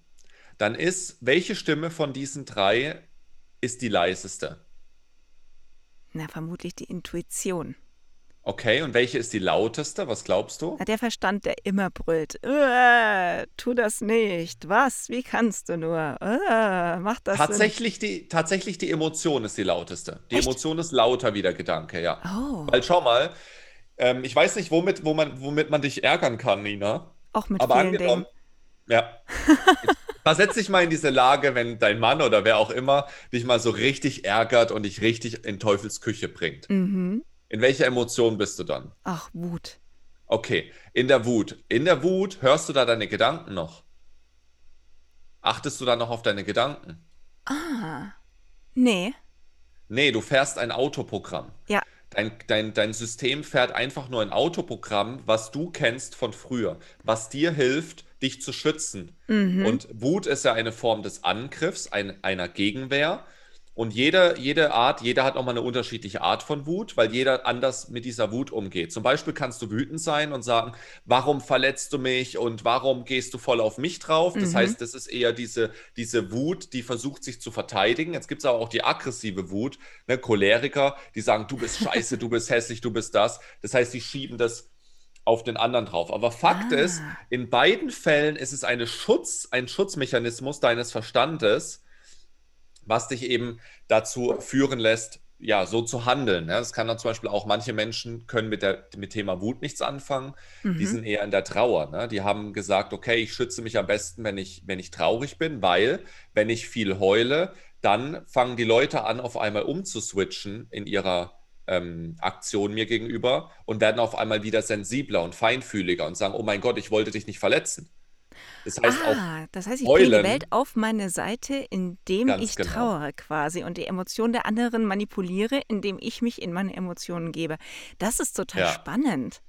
Dann 0.58 0.75
ist, 0.75 1.18
welche 1.20 1.54
Stimme 1.54 1.90
von 1.90 2.12
diesen 2.12 2.44
drei 2.44 3.02
ist 3.60 3.82
die 3.82 3.88
leiseste? 3.88 4.64
Na, 6.12 6.28
vermutlich 6.28 6.75
die 6.75 6.84
Intuition. 6.84 7.76
Okay, 8.48 8.82
und 8.82 8.94
welche 8.94 9.18
ist 9.18 9.32
die 9.32 9.40
lauteste? 9.40 10.06
Was 10.06 10.22
glaubst 10.22 10.62
du? 10.62 10.78
Der 10.86 10.98
Verstand, 10.98 11.46
der 11.46 11.56
immer 11.64 11.90
brüllt. 11.90 12.38
Äh, 12.44 13.44
tu 13.56 13.74
das 13.74 14.00
nicht. 14.00 14.68
Was? 14.68 15.08
Wie 15.08 15.24
kannst 15.24 15.68
du 15.68 15.76
nur? 15.76 16.16
Äh, 16.20 17.00
mach 17.00 17.18
das. 17.18 17.38
Tatsächlich 17.38 17.98
die, 17.98 18.28
tatsächlich 18.28 18.78
die 18.78 18.88
Emotion 18.92 19.44
ist 19.44 19.58
die 19.58 19.64
lauteste. 19.64 20.20
Die 20.30 20.36
Echt? 20.36 20.46
Emotion 20.46 20.78
ist 20.78 20.92
lauter 20.92 21.34
wie 21.34 21.42
der 21.42 21.54
Gedanke, 21.54 22.00
ja. 22.00 22.20
Oh. 22.24 22.68
Weil 22.70 22.84
schau 22.84 23.00
mal, 23.00 23.30
ähm, 23.98 24.22
ich 24.22 24.36
weiß 24.36 24.54
nicht, 24.54 24.70
womit, 24.70 25.04
wo 25.04 25.12
man, 25.12 25.40
womit 25.40 25.70
man 25.70 25.82
dich 25.82 26.04
ärgern 26.04 26.38
kann, 26.38 26.62
Nina. 26.62 27.10
Auch 27.32 27.48
mit 27.48 27.60
Aber 27.60 27.80
vielen 27.80 27.98
Dingen. 27.98 28.26
Ja. 28.88 29.10
Versetz 30.22 30.54
dich 30.54 30.68
mal 30.68 30.84
in 30.84 30.90
diese 30.90 31.10
Lage, 31.10 31.56
wenn 31.56 31.80
dein 31.80 31.98
Mann 31.98 32.22
oder 32.22 32.44
wer 32.44 32.58
auch 32.58 32.70
immer 32.70 33.08
dich 33.32 33.44
mal 33.44 33.58
so 33.58 33.70
richtig 33.70 34.24
ärgert 34.24 34.70
und 34.70 34.84
dich 34.84 35.00
richtig 35.00 35.44
in 35.44 35.58
Teufels 35.58 36.00
Küche 36.00 36.28
bringt. 36.28 36.70
Mhm. 36.70 37.24
In 37.48 37.60
welcher 37.60 37.86
Emotion 37.86 38.38
bist 38.38 38.58
du 38.58 38.64
dann? 38.64 38.92
Ach, 39.04 39.30
Wut. 39.32 39.78
Okay, 40.26 40.72
in 40.92 41.08
der 41.08 41.24
Wut. 41.24 41.62
In 41.68 41.84
der 41.84 42.02
Wut 42.02 42.42
hörst 42.42 42.68
du 42.68 42.72
da 42.72 42.84
deine 42.84 43.06
Gedanken 43.06 43.54
noch? 43.54 43.84
Achtest 45.40 45.80
du 45.80 45.84
da 45.84 45.94
noch 45.94 46.10
auf 46.10 46.22
deine 46.22 46.42
Gedanken? 46.42 47.04
Ah, 47.44 48.08
nee. 48.74 49.14
Nee, 49.88 50.10
du 50.10 50.20
fährst 50.20 50.58
ein 50.58 50.72
Autoprogramm. 50.72 51.52
Ja. 51.68 51.82
Dein, 52.10 52.32
dein, 52.48 52.74
dein 52.74 52.92
System 52.92 53.44
fährt 53.44 53.72
einfach 53.72 54.08
nur 54.08 54.22
ein 54.22 54.32
Autoprogramm, 54.32 55.22
was 55.26 55.52
du 55.52 55.70
kennst 55.70 56.16
von 56.16 56.32
früher, 56.32 56.78
was 57.04 57.28
dir 57.28 57.52
hilft, 57.52 58.04
dich 58.22 58.42
zu 58.42 58.52
schützen. 58.52 59.16
Mhm. 59.28 59.66
Und 59.66 59.88
Wut 59.92 60.26
ist 60.26 60.44
ja 60.44 60.52
eine 60.52 60.72
Form 60.72 61.02
des 61.02 61.22
Angriffs, 61.22 61.92
ein, 61.92 62.22
einer 62.24 62.48
Gegenwehr. 62.48 63.24
Und 63.76 63.92
jede, 63.92 64.37
jede 64.38 64.73
Art, 64.73 65.02
jeder 65.02 65.23
hat 65.23 65.35
nochmal 65.35 65.52
eine 65.52 65.61
unterschiedliche 65.61 66.23
Art 66.23 66.42
von 66.42 66.64
Wut, 66.64 66.97
weil 66.97 67.12
jeder 67.12 67.45
anders 67.47 67.90
mit 67.90 68.06
dieser 68.06 68.33
Wut 68.33 68.50
umgeht. 68.50 68.90
Zum 68.90 69.02
Beispiel 69.02 69.35
kannst 69.35 69.61
du 69.61 69.71
wütend 69.71 70.00
sein 70.00 70.33
und 70.33 70.42
sagen, 70.42 70.73
warum 71.04 71.42
verletzt 71.42 71.92
du 71.92 71.99
mich 71.99 72.38
und 72.38 72.64
warum 72.64 73.04
gehst 73.04 73.35
du 73.35 73.38
voll 73.38 73.61
auf 73.61 73.76
mich 73.76 73.99
drauf? 73.99 74.33
Das 74.33 74.52
mhm. 74.52 74.56
heißt, 74.56 74.80
das 74.80 74.95
ist 74.95 75.09
eher 75.09 75.35
diese, 75.35 75.73
diese 75.99 76.33
Wut, 76.33 76.73
die 76.73 76.83
versucht, 76.83 77.23
sich 77.23 77.42
zu 77.42 77.50
verteidigen. 77.50 78.14
Jetzt 78.14 78.28
gibt 78.28 78.40
es 78.40 78.47
aber 78.47 78.61
auch 78.61 78.71
die 78.71 78.83
aggressive 78.83 79.50
Wut, 79.50 79.78
ne? 80.06 80.16
Choleriker, 80.16 80.97
die 81.14 81.21
sagen, 81.21 81.45
du 81.47 81.59
bist 81.59 81.78
scheiße, 81.78 82.16
du 82.16 82.30
bist 82.30 82.49
hässlich, 82.49 82.80
du 82.80 82.90
bist 82.90 83.14
das. 83.14 83.40
Das 83.61 83.75
heißt, 83.75 83.92
die 83.92 84.00
schieben 84.00 84.38
das 84.38 84.71
auf 85.26 85.45
den 85.45 85.59
anderen 85.59 85.85
drauf. 85.85 86.11
Aber 86.14 86.33
Fakt 86.33 86.73
Ah. 86.73 86.76
ist, 86.76 87.02
in 87.28 87.50
beiden 87.50 87.90
Fällen 87.90 88.37
ist 88.37 88.54
es 88.54 88.64
eine 88.64 88.87
Schutz, 88.87 89.49
ein 89.50 89.68
Schutzmechanismus 89.68 90.61
deines 90.61 90.92
Verstandes, 90.92 91.83
was 92.87 93.09
dich 93.09 93.25
eben 93.25 93.61
dazu 93.88 94.37
führen 94.40 94.78
lässt, 94.78 95.21
ja, 95.38 95.66
so 95.66 95.83
zu 95.83 96.07
handeln. 96.07 96.49
Ja, 96.49 96.59
das 96.59 96.73
kann 96.73 96.88
dann 96.88 96.99
zum 96.99 97.11
Beispiel 97.11 97.28
auch, 97.28 97.45
manche 97.45 97.75
Menschen 97.75 98.26
können 98.26 98.49
mit 98.49 98.62
der 98.62 98.87
mit 98.97 99.12
Thema 99.12 99.43
Wut 99.43 99.61
nichts 99.61 99.83
anfangen. 99.83 100.35
Die 100.64 100.69
Mhm. 100.69 100.87
sind 100.87 101.05
eher 101.05 101.23
in 101.25 101.31
der 101.31 101.45
Trauer. 101.45 101.90
Ne? 101.90 102.09
Die 102.09 102.23
haben 102.23 102.55
gesagt, 102.55 102.95
okay, 102.95 103.16
ich 103.16 103.35
schütze 103.35 103.61
mich 103.61 103.76
am 103.78 103.87
besten, 103.87 104.25
wenn 104.25 104.38
ich, 104.38 104.62
wenn 104.66 104.78
ich 104.78 104.90
traurig 104.90 105.37
bin, 105.38 105.61
weil 105.61 106.00
wenn 106.33 106.49
ich 106.49 106.69
viel 106.69 106.99
heule, 107.00 107.52
dann 107.83 108.25
fangen 108.26 108.57
die 108.57 108.64
Leute 108.64 109.05
an, 109.05 109.21
auf 109.21 109.37
einmal 109.37 109.64
umzuswitchen 109.64 110.69
in 110.71 110.87
ihrer 110.87 111.38
ähm, 111.66 112.16
Aktion 112.21 112.73
mir 112.73 112.87
gegenüber 112.87 113.50
und 113.66 113.81
werden 113.81 113.99
auf 113.99 114.16
einmal 114.16 114.43
wieder 114.43 114.62
sensibler 114.62 115.23
und 115.23 115.35
feinfühliger 115.35 116.07
und 116.07 116.16
sagen, 116.16 116.35
oh 116.35 116.43
mein 116.43 116.61
Gott, 116.61 116.78
ich 116.78 116.90
wollte 116.90 117.11
dich 117.11 117.26
nicht 117.26 117.38
verletzen. 117.40 117.90
Das 118.64 118.81
heißt 118.81 119.02
auch, 119.02 119.16
Ah, 119.16 119.47
das 119.52 119.66
heißt, 119.66 119.83
ich 119.83 119.87
bringe 119.87 120.11
die 120.11 120.23
Welt 120.23 120.45
auf 120.50 120.76
meine 120.76 121.11
Seite, 121.11 121.55
indem 121.71 122.28
Ganz 122.28 122.43
ich 122.43 122.57
genau. 122.57 122.73
trauere 122.73 123.12
quasi 123.12 123.64
und 123.64 123.76
die 123.78 123.87
Emotionen 123.87 124.33
der 124.33 124.47
anderen 124.47 124.85
manipuliere, 124.85 125.61
indem 125.69 125.99
ich 126.00 126.23
mich 126.23 126.43
in 126.43 126.52
meine 126.52 126.75
Emotionen 126.75 127.33
gebe. 127.33 127.57
Das 127.99 128.21
ist 128.21 128.35
total 128.37 128.62
Ja. 128.62 128.66
spannend. 128.66 129.40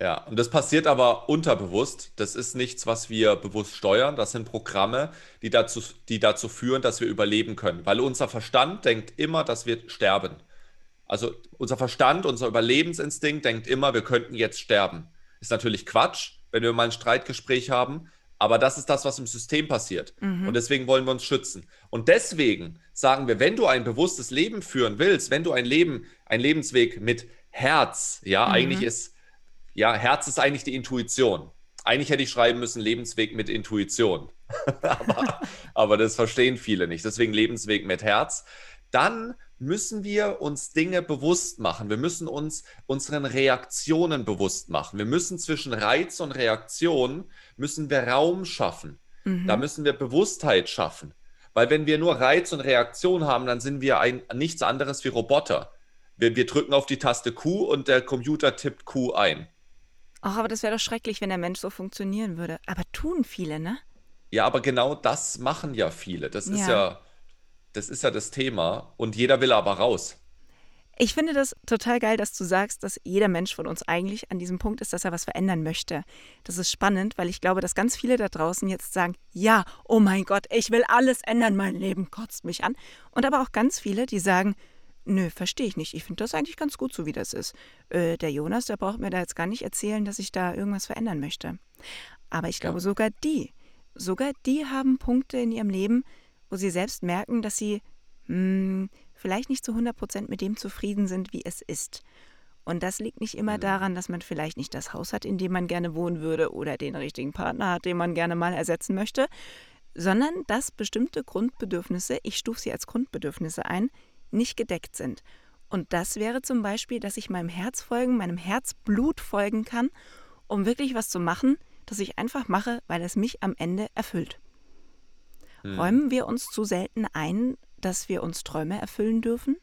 Ja, 0.00 0.24
und 0.24 0.38
das 0.38 0.48
passiert 0.48 0.86
aber 0.86 1.28
unterbewusst. 1.28 2.12
Das 2.16 2.34
ist 2.34 2.54
nichts, 2.56 2.86
was 2.86 3.10
wir 3.10 3.36
bewusst 3.36 3.76
steuern. 3.76 4.16
Das 4.16 4.32
sind 4.32 4.46
Programme, 4.46 5.12
die 5.42 5.50
dazu, 5.50 5.82
die 6.08 6.18
dazu 6.18 6.48
führen, 6.48 6.80
dass 6.80 7.00
wir 7.00 7.08
überleben 7.08 7.56
können. 7.56 7.84
Weil 7.84 8.00
unser 8.00 8.26
Verstand 8.28 8.84
denkt 8.86 9.12
immer, 9.18 9.44
dass 9.44 9.66
wir 9.66 9.88
sterben. 9.90 10.36
Also 11.06 11.34
unser 11.58 11.76
Verstand, 11.76 12.26
unser 12.26 12.48
Überlebensinstinkt 12.48 13.44
denkt 13.44 13.66
immer, 13.66 13.94
wir 13.94 14.02
könnten 14.04 14.34
jetzt 14.34 14.60
sterben. 14.60 15.08
Ist 15.40 15.50
natürlich 15.50 15.86
Quatsch, 15.86 16.38
wenn 16.52 16.62
wir 16.62 16.72
mal 16.72 16.84
ein 16.84 16.92
Streitgespräch 16.92 17.70
haben, 17.70 18.10
aber 18.42 18.58
das 18.58 18.76
ist 18.76 18.86
das, 18.86 19.04
was 19.04 19.20
im 19.20 19.28
System 19.28 19.68
passiert. 19.68 20.14
Und 20.48 20.54
deswegen 20.54 20.88
wollen 20.88 21.04
wir 21.04 21.12
uns 21.12 21.22
schützen. 21.22 21.64
Und 21.90 22.08
deswegen 22.08 22.80
sagen 22.92 23.28
wir, 23.28 23.38
wenn 23.38 23.54
du 23.54 23.66
ein 23.66 23.84
bewusstes 23.84 24.32
Leben 24.32 24.62
führen 24.62 24.98
willst, 24.98 25.30
wenn 25.30 25.44
du 25.44 25.52
ein 25.52 25.64
Leben, 25.64 26.06
ein 26.26 26.40
Lebensweg 26.40 27.00
mit 27.00 27.28
Herz, 27.50 28.20
ja, 28.24 28.48
eigentlich 28.48 28.82
ist, 28.82 29.14
ja, 29.74 29.94
Herz 29.94 30.26
ist 30.26 30.40
eigentlich 30.40 30.64
die 30.64 30.74
Intuition. 30.74 31.52
Eigentlich 31.84 32.10
hätte 32.10 32.24
ich 32.24 32.30
schreiben 32.30 32.58
müssen, 32.58 32.82
Lebensweg 32.82 33.36
mit 33.36 33.48
Intuition. 33.48 34.28
aber, 34.82 35.40
aber 35.74 35.96
das 35.96 36.16
verstehen 36.16 36.56
viele 36.56 36.88
nicht. 36.88 37.04
Deswegen 37.04 37.32
Lebensweg 37.32 37.86
mit 37.86 38.02
Herz. 38.02 38.44
Dann 38.90 39.36
müssen 39.62 40.02
wir 40.02 40.40
uns 40.42 40.72
Dinge 40.72 41.02
bewusst 41.02 41.60
machen. 41.60 41.88
Wir 41.88 41.96
müssen 41.96 42.26
uns 42.28 42.64
unseren 42.86 43.24
Reaktionen 43.24 44.24
bewusst 44.24 44.68
machen. 44.68 44.98
Wir 44.98 45.06
müssen 45.06 45.38
zwischen 45.38 45.72
Reiz 45.72 46.20
und 46.20 46.32
Reaktion 46.32 47.30
müssen 47.56 47.88
wir 47.88 48.08
Raum 48.08 48.44
schaffen. 48.44 48.98
Da 49.24 49.56
müssen 49.56 49.84
wir 49.84 49.92
Bewusstheit 49.92 50.68
schaffen. 50.68 51.14
Weil 51.54 51.70
wenn 51.70 51.86
wir 51.86 51.98
nur 51.98 52.16
Reiz 52.16 52.52
und 52.52 52.60
Reaktion 52.60 53.24
haben, 53.24 53.46
dann 53.46 53.60
sind 53.60 53.80
wir 53.80 54.00
ein, 54.00 54.22
nichts 54.34 54.62
anderes 54.62 55.04
wie 55.04 55.08
Roboter. 55.08 55.70
Wir, 56.16 56.34
wir 56.34 56.44
drücken 56.44 56.74
auf 56.74 56.86
die 56.86 56.98
Taste 56.98 57.30
Q 57.30 57.64
und 57.64 57.86
der 57.86 58.02
Computer 58.02 58.56
tippt 58.56 58.84
Q 58.84 59.12
ein. 59.12 59.46
Ach, 60.22 60.38
aber 60.38 60.48
das 60.48 60.64
wäre 60.64 60.74
doch 60.74 60.80
schrecklich, 60.80 61.20
wenn 61.20 61.28
der 61.28 61.38
Mensch 61.38 61.60
so 61.60 61.70
funktionieren 61.70 62.36
würde. 62.36 62.58
Aber 62.66 62.82
tun 62.92 63.22
viele, 63.22 63.60
ne? 63.60 63.78
Ja, 64.30 64.44
aber 64.44 64.60
genau 64.60 64.96
das 64.96 65.38
machen 65.38 65.74
ja 65.74 65.90
viele. 65.90 66.30
Das 66.30 66.48
ist 66.48 66.66
Ja. 66.66 67.00
Ja, 67.72 67.80
das 67.80 67.88
ist 67.88 68.02
ja 68.02 68.10
das 68.10 68.30
Thema. 68.30 68.92
Und 68.96 69.16
jeder 69.16 69.40
will 69.40 69.52
aber 69.52 69.74
raus. 69.74 70.18
Ich 70.98 71.14
finde 71.14 71.32
das 71.32 71.56
total 71.66 71.98
geil, 71.98 72.16
dass 72.16 72.36
du 72.36 72.44
sagst, 72.44 72.82
dass 72.82 73.00
jeder 73.02 73.28
Mensch 73.28 73.54
von 73.54 73.66
uns 73.66 73.82
eigentlich 73.82 74.30
an 74.30 74.38
diesem 74.38 74.58
Punkt 74.58 74.82
ist, 74.82 74.92
dass 74.92 75.04
er 75.04 75.12
was 75.12 75.24
verändern 75.24 75.62
möchte. 75.62 76.04
Das 76.44 76.58
ist 76.58 76.70
spannend, 76.70 77.16
weil 77.16 77.30
ich 77.30 77.40
glaube, 77.40 77.62
dass 77.62 77.74
ganz 77.74 77.96
viele 77.96 78.18
da 78.18 78.28
draußen 78.28 78.68
jetzt 78.68 78.92
sagen, 78.92 79.16
ja, 79.32 79.64
oh 79.84 80.00
mein 80.00 80.24
Gott, 80.24 80.46
ich 80.50 80.70
will 80.70 80.84
alles 80.86 81.20
ändern, 81.24 81.56
mein 81.56 81.76
Leben 81.76 82.10
kotzt 82.10 82.44
mich 82.44 82.62
an. 82.62 82.76
Und 83.10 83.24
aber 83.24 83.40
auch 83.42 83.52
ganz 83.52 83.80
viele, 83.80 84.04
die 84.04 84.18
sagen, 84.18 84.54
nö, 85.06 85.30
verstehe 85.30 85.66
ich 85.66 85.78
nicht, 85.78 85.94
ich 85.94 86.04
finde 86.04 86.22
das 86.22 86.34
eigentlich 86.34 86.56
ganz 86.56 86.76
gut, 86.76 86.92
so 86.92 87.06
wie 87.06 87.12
das 87.12 87.32
ist. 87.32 87.54
Äh, 87.88 88.18
der 88.18 88.30
Jonas, 88.30 88.66
der 88.66 88.76
braucht 88.76 89.00
mir 89.00 89.10
da 89.10 89.18
jetzt 89.18 89.34
gar 89.34 89.46
nicht 89.46 89.62
erzählen, 89.62 90.04
dass 90.04 90.18
ich 90.20 90.30
da 90.30 90.54
irgendwas 90.54 90.86
verändern 90.86 91.20
möchte. 91.20 91.58
Aber 92.30 92.48
ich 92.48 92.60
glaube, 92.60 92.80
sogar 92.80 93.08
die, 93.24 93.52
sogar 93.94 94.32
die 94.44 94.66
haben 94.66 94.98
Punkte 94.98 95.38
in 95.38 95.52
ihrem 95.52 95.70
Leben, 95.70 96.04
wo 96.52 96.56
sie 96.56 96.70
selbst 96.70 97.02
merken, 97.02 97.40
dass 97.40 97.56
sie 97.56 97.80
hm, 98.26 98.90
vielleicht 99.14 99.48
nicht 99.48 99.64
zu 99.64 99.72
100% 99.72 100.28
mit 100.28 100.42
dem 100.42 100.56
zufrieden 100.56 101.06
sind, 101.08 101.32
wie 101.32 101.44
es 101.44 101.62
ist. 101.62 102.02
Und 102.64 102.82
das 102.82 103.00
liegt 103.00 103.20
nicht 103.22 103.36
immer 103.36 103.58
daran, 103.58 103.94
dass 103.94 104.10
man 104.10 104.20
vielleicht 104.20 104.58
nicht 104.58 104.74
das 104.74 104.92
Haus 104.92 105.14
hat, 105.14 105.24
in 105.24 105.38
dem 105.38 105.50
man 105.50 105.66
gerne 105.66 105.94
wohnen 105.94 106.20
würde 106.20 106.52
oder 106.52 106.76
den 106.76 106.94
richtigen 106.94 107.32
Partner 107.32 107.72
hat, 107.72 107.86
den 107.86 107.96
man 107.96 108.14
gerne 108.14 108.36
mal 108.36 108.52
ersetzen 108.52 108.94
möchte, 108.94 109.26
sondern 109.94 110.44
dass 110.46 110.70
bestimmte 110.70 111.24
Grundbedürfnisse, 111.24 112.18
ich 112.22 112.36
stufe 112.36 112.60
sie 112.60 112.70
als 112.70 112.86
Grundbedürfnisse 112.86 113.64
ein, 113.64 113.90
nicht 114.30 114.56
gedeckt 114.56 114.94
sind. 114.94 115.22
Und 115.70 115.92
das 115.94 116.16
wäre 116.16 116.42
zum 116.42 116.62
Beispiel, 116.62 117.00
dass 117.00 117.16
ich 117.16 117.30
meinem 117.30 117.48
Herz 117.48 117.80
folgen, 117.80 118.18
meinem 118.18 118.36
Herzblut 118.36 119.20
folgen 119.20 119.64
kann, 119.64 119.88
um 120.48 120.66
wirklich 120.66 120.94
was 120.94 121.08
zu 121.08 121.18
machen, 121.18 121.56
das 121.86 121.98
ich 121.98 122.18
einfach 122.18 122.46
mache, 122.46 122.82
weil 122.88 123.00
es 123.00 123.16
mich 123.16 123.42
am 123.42 123.54
Ende 123.56 123.86
erfüllt. 123.94 124.38
Räumen 125.64 126.10
wir 126.10 126.26
uns 126.26 126.46
zu 126.46 126.64
selten 126.64 127.06
ein, 127.12 127.56
dass 127.78 128.08
wir 128.08 128.22
uns 128.22 128.44
Träume 128.44 128.80
erfüllen 128.80 129.22
dürfen? 129.22 129.56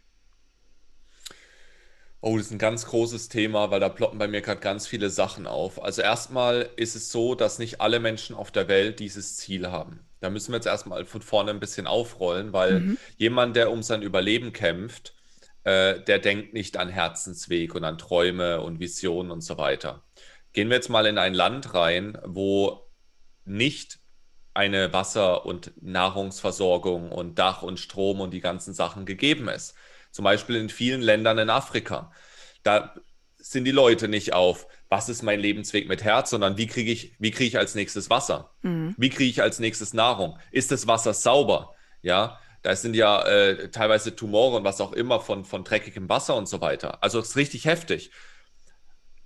Oh, 2.21 2.35
das 2.35 2.47
ist 2.47 2.51
ein 2.51 2.57
ganz 2.57 2.85
großes 2.85 3.29
Thema, 3.29 3.71
weil 3.71 3.79
da 3.79 3.87
ploppen 3.87 4.19
bei 4.19 4.27
mir 4.27 4.41
gerade 4.41 4.59
ganz 4.59 4.87
viele 4.87 5.09
Sachen 5.09 5.47
auf. 5.47 5.81
Also 5.81 6.01
erstmal 6.01 6.69
ist 6.75 6.95
es 6.95 7.11
so, 7.11 7.33
dass 7.33 7.59
nicht 7.59 7.79
alle 7.79 8.01
Menschen 8.01 8.35
auf 8.35 8.51
der 8.51 8.67
Welt 8.67 8.99
dieses 8.99 9.37
Ziel 9.37 9.71
haben. 9.71 10.01
Da 10.19 10.29
müssen 10.29 10.51
wir 10.51 10.57
jetzt 10.57 10.65
erstmal 10.65 11.05
von 11.05 11.21
vorne 11.21 11.51
ein 11.51 11.61
bisschen 11.61 11.87
aufrollen, 11.87 12.51
weil 12.51 12.97
jemand, 13.15 13.55
der 13.55 13.71
um 13.71 13.83
sein 13.83 14.01
Überleben 14.01 14.51
kämpft, 14.51 15.15
äh, 15.63 16.01
der 16.01 16.19
denkt 16.19 16.53
nicht 16.53 16.75
an 16.75 16.89
Herzensweg 16.89 17.73
und 17.73 17.85
an 17.85 17.97
Träume 17.97 18.61
und 18.61 18.81
Visionen 18.81 19.31
und 19.31 19.41
so 19.41 19.57
weiter. 19.57 20.03
Gehen 20.51 20.69
wir 20.69 20.75
jetzt 20.75 20.89
mal 20.89 21.05
in 21.05 21.17
ein 21.17 21.33
Land 21.33 21.73
rein, 21.73 22.17
wo 22.25 22.85
nicht 23.45 23.98
eine 24.59 24.91
Wasser- 24.91 25.45
und 25.45 25.71
Nahrungsversorgung 25.81 27.13
und 27.13 27.39
Dach 27.39 27.61
und 27.61 27.79
Strom 27.79 28.19
und 28.19 28.31
die 28.31 28.41
ganzen 28.41 28.73
Sachen 28.73 29.05
gegeben 29.05 29.47
ist. 29.47 29.73
Zum 30.11 30.25
Beispiel 30.25 30.57
in 30.57 30.67
vielen 30.67 31.01
Ländern 31.01 31.37
in 31.37 31.49
Afrika. 31.49 32.11
Da 32.63 32.93
sind 33.37 33.63
die 33.63 33.71
Leute 33.71 34.09
nicht 34.09 34.33
auf, 34.33 34.67
was 34.89 35.07
ist 35.07 35.23
mein 35.23 35.39
Lebensweg 35.39 35.87
mit 35.87 36.03
Herz, 36.03 36.31
sondern 36.31 36.57
wie 36.57 36.67
kriege 36.67 36.91
ich, 36.91 37.15
wie 37.19 37.31
kriege 37.31 37.47
ich 37.47 37.57
als 37.57 37.73
nächstes 37.73 38.09
Wasser? 38.09 38.51
Wie 38.97 39.09
kriege 39.09 39.29
ich 39.29 39.41
als 39.41 39.59
nächstes 39.59 39.93
Nahrung? 39.93 40.37
Ist 40.51 40.73
das 40.73 40.87
Wasser 40.87 41.13
sauber? 41.13 41.73
Ja, 42.01 42.37
da 42.61 42.75
sind 42.75 42.97
ja 42.97 43.21
äh, 43.25 43.71
teilweise 43.71 44.13
Tumore 44.13 44.57
und 44.57 44.65
was 44.65 44.81
auch 44.81 44.91
immer 44.91 45.21
von, 45.21 45.45
von 45.45 45.63
dreckigem 45.63 46.09
Wasser 46.09 46.35
und 46.35 46.49
so 46.49 46.59
weiter. 46.59 47.01
Also 47.01 47.19
es 47.19 47.29
ist 47.29 47.35
richtig 47.37 47.63
heftig 47.63 48.11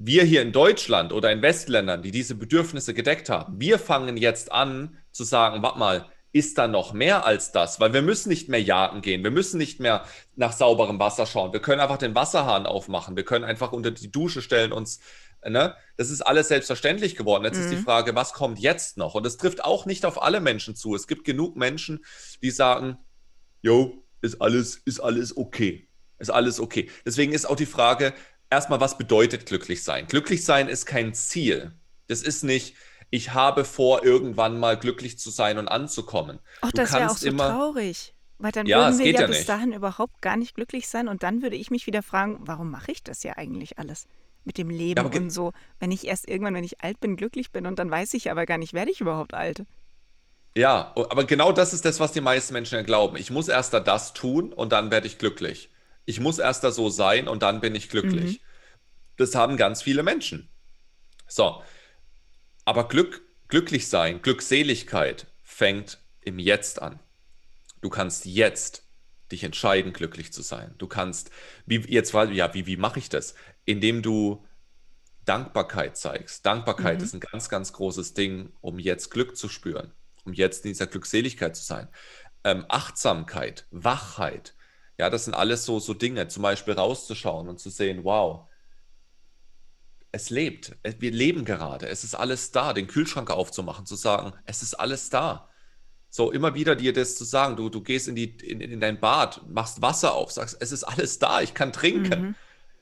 wir 0.06 0.24
hier 0.24 0.42
in 0.42 0.52
Deutschland 0.52 1.13
oder 1.13 1.32
in 1.32 1.42
Westländern, 1.42 2.02
die 2.02 2.12
diese 2.12 2.36
Bedürfnisse 2.36 2.94
gedeckt 2.94 3.30
haben, 3.30 3.60
wir 3.60 3.80
fangen 3.80 4.18
jetzt 4.18 4.52
an 4.52 4.98
zu 5.13 5.24
sagen, 5.24 5.63
warte 5.63 5.79
mal, 5.79 6.05
ist 6.34 6.58
da 6.58 6.67
noch 6.67 6.93
mehr 6.93 7.25
als 7.25 7.51
das? 7.51 7.79
Weil 7.79 7.93
wir 7.93 8.01
müssen 8.01 8.29
nicht 8.29 8.50
mehr 8.50 8.62
jagen 8.62 9.01
gehen, 9.01 9.24
wir 9.24 9.32
müssen 9.32 9.58
nicht 9.58 9.79
mehr 9.79 10.03
nach 10.36 10.51
sauberem 10.51 11.00
Wasser 11.00 11.25
schauen, 11.25 11.53
wir 11.53 11.62
können 11.62 11.79
einfach 11.79 11.98
den 11.98 12.15
Wasserhahn 12.15 12.65
aufmachen, 12.65 13.15
wir 13.15 13.24
können 13.24 13.46
einfach 13.46 13.72
unter 13.72 13.91
die 13.91 14.12
Dusche 14.12 14.41
stellen, 14.41 14.74
uns, 14.74 15.00
ne? 15.48 15.75
Das 15.96 16.10
ist 16.10 16.22
alles 16.22 16.48
selbstverständlich 16.48 17.15
geworden. 17.15 17.46
Jetzt 17.46 17.60
ist 17.60 17.72
die 17.72 17.77
Frage, 17.77 18.15
was 18.15 18.34
kommt 18.34 18.60
jetzt 18.60 18.98
noch? 18.98 19.13
Und 19.13 19.25
es 19.27 19.38
trifft 19.38 19.63
auch 19.63 19.86
nicht 19.86 20.05
auf 20.05 20.22
alle 20.22 20.39
Menschen 20.41 20.75
zu. 20.75 20.96
Es 20.96 21.05
gibt 21.05 21.24
genug 21.24 21.55
Menschen, 21.55 22.03
die 22.41 22.50
sagen, 22.50 22.98
jo, 23.62 24.03
ist 24.22 24.41
alles, 24.41 24.77
ist 24.77 25.00
alles 25.00 25.38
okay. 25.38 25.88
Ist 26.17 26.32
alles 26.32 26.60
okay. 26.60 26.89
Deswegen 27.05 27.34
ist 27.34 27.46
auch 27.46 27.55
die 27.55 27.67
Frage, 27.67 28.13
erstmal, 28.50 28.79
was 28.79 28.98
bedeutet 28.98 29.46
glücklich 29.46 29.84
sein? 29.84 30.08
Glücklich 30.08 30.46
sein 30.46 30.67
ist 30.67 30.86
kein 30.86 31.13
Ziel. 31.13 31.74
Das 32.08 32.24
ist 32.24 32.43
nicht, 32.43 32.75
ich 33.13 33.34
habe 33.36 33.63
vor, 33.63 34.03
irgendwann 34.03 34.60
mal 34.60 34.75
glücklich 34.75 35.20
zu 35.20 35.29
sein 35.29 35.60
und 35.60 35.67
anzukommen. 35.67 36.39
Ach, 36.62 36.72
Du 36.72 36.77
das 36.77 36.93
wäre 36.93 37.12
auch 37.12 37.17
so 37.17 37.27
immer- 37.27 37.50
traurig. 37.50 38.15
Weil 38.39 38.51
dann 38.51 38.65
Ja, 38.65 38.88
würden 38.88 38.98
wir 38.98 39.12
ja, 39.12 39.22
ja 39.22 39.27
bis 39.27 39.46
dahin 39.46 39.72
überhaupt 39.72 40.20
gar 40.22 40.36
nicht 40.36 40.55
glücklich 40.55 40.88
sein 40.88 41.08
und 41.08 41.22
dann 41.22 41.43
würde 41.43 41.55
ich 41.55 41.70
mich 41.70 41.86
wieder 41.86 42.01
fragen, 42.01 42.39
warum 42.41 42.72
mache 42.72 42.91
ich 42.91 43.03
das 43.03 43.22
ja 43.22 43.38
eigentlich 43.38 43.77
alles 43.77 44.08
mit 44.43 44.58
dem 44.58 44.72
Leben 44.72 45.12
ge- 45.12 45.22
und 45.22 45.29
so, 45.29 45.53
wenn 45.79 45.91
ich 45.91 46.08
erst 46.08 46.27
irgendwann, 46.27 46.55
wenn 46.55 46.63
ich 46.63 46.82
alt 46.82 47.00
bin, 47.00 47.15
glücklich 47.15 47.51
bin 47.51 47.67
und 47.67 47.77
dann 47.77 47.91
weiß 47.91 48.15
ich 48.15 48.32
aber 48.32 48.48
gar 48.48 48.58
nicht, 48.58 48.74
werde 48.74 48.89
ich 48.91 49.00
überhaupt 49.00 49.36
alt. 49.36 49.63
Ja, 50.58 50.91
aber 50.96 51.24
genau 51.25 51.51
das 51.51 51.74
ist 51.74 51.86
das, 51.86 52.00
was 52.00 52.12
die 52.13 52.22
meisten 52.22 52.53
Menschen 52.53 52.75
ja 52.75 52.82
glauben. 52.82 53.15
Ich 53.15 53.29
muss 53.29 53.48
erst 53.48 53.74
da 53.75 53.79
das 53.79 54.13
tun 54.13 54.51
und 54.51 54.72
dann 54.72 54.89
werde 54.89 55.05
ich 55.08 55.20
glücklich. 55.20 55.70
Ich 56.05 56.20
muss 56.20 56.39
erst 56.39 56.63
da 56.63 56.72
so 56.72 56.89
sein 56.89 57.27
und 57.27 57.43
dann 57.43 57.62
bin 57.62 57.75
ich 57.75 57.89
glücklich. 57.89 58.41
Das 59.17 59.36
haben 59.36 59.55
ganz 59.55 59.84
viele 59.84 60.01
Menschen. 60.03 60.50
So, 61.27 61.62
aber 62.65 62.88
Glück, 62.88 63.22
glücklich 63.48 63.88
sein, 63.88 64.22
Glückseligkeit 64.22 65.27
fängt 65.43 66.00
im 66.22 66.39
Jetzt 66.39 66.82
an. 66.82 67.00
Du 67.82 67.89
kannst 67.89 68.25
jetzt 68.25 68.84
dich 69.32 69.43
entscheiden, 69.43 69.93
glücklich 69.93 70.32
zu 70.32 70.41
sein. 70.41 70.74
Du 70.77 70.88
kannst, 70.88 71.32
wie 71.65 71.79
jetzt 71.79 72.13
war, 72.13 72.29
ja, 72.32 72.53
wie, 72.53 72.65
wie 72.65 72.77
mache 72.77 73.00
ich 73.00 73.10
das? 73.10 73.36
Indem 73.65 74.01
du 74.01 74.46
Dankbarkeit 75.25 75.98
zeigst. 75.98 76.46
Dankbarkeit 76.46 77.00
mhm. 77.00 77.03
ist 77.03 77.13
ein 77.13 77.20
ganz, 77.20 77.50
ganz 77.50 77.74
großes 77.74 78.13
Ding, 78.13 78.53
um 78.62 78.79
jetzt 78.79 79.10
Glück 79.10 79.38
zu 79.38 79.50
spüren, 79.50 79.91
um 80.25 80.34
jetzt 80.34 80.65
in 80.65 80.72
dieser 80.72 80.88
Glückseligkeit 80.88 81.55
zu 81.55 81.63
sein. 81.63 81.88
Ähm, 82.43 82.65
Achtsamkeit, 82.70 83.65
Wachheit, 83.72 84.53
ja, 84.98 85.10
das 85.10 85.25
sind 85.25 85.34
alles 85.34 85.65
so, 85.65 85.79
so 85.79 85.93
Dinge, 85.93 86.27
zum 86.27 86.43
Beispiel 86.43 86.74
rauszuschauen 86.75 87.50
und 87.50 87.60
zu 87.60 87.70
sehen, 87.70 88.03
wow, 88.03 88.48
es 90.13 90.29
lebt, 90.29 90.77
wir 91.00 91.12
leben 91.12 91.43
gerade, 91.43 91.88
es 91.88 92.03
ist 92.03 92.13
alles 92.13 92.51
da, 92.51 92.74
den 92.74 92.86
Kühlschrank 92.86 93.32
aufzumachen, 93.32 93.88
zu 93.88 93.96
sagen, 93.96 94.34
es 94.46 94.62
ist 94.62 94.75
alles 94.75 95.10
da. 95.10 95.50
So 96.10 96.32
immer 96.32 96.53
wieder 96.53 96.75
dir 96.75 96.93
das 96.93 97.15
zu 97.15 97.24
sagen, 97.24 97.55
du, 97.55 97.70
du 97.70 97.82
gehst 97.82 98.08
in, 98.08 98.15
die, 98.15 98.25
in, 98.25 98.62
in 98.62 98.79
dein 98.79 99.00
Bad, 99.00 99.41
machst 99.50 99.82
Wasser 99.82 100.13
auf, 100.13 100.32
sagst, 100.32 100.58
es 100.60 100.72
ist 100.72 100.84
alles 100.84 101.17
da, 101.17 101.41
ich 101.41 101.55
kann 101.55 101.74
trinken. 101.74 102.22
Mhm. 102.22 102.36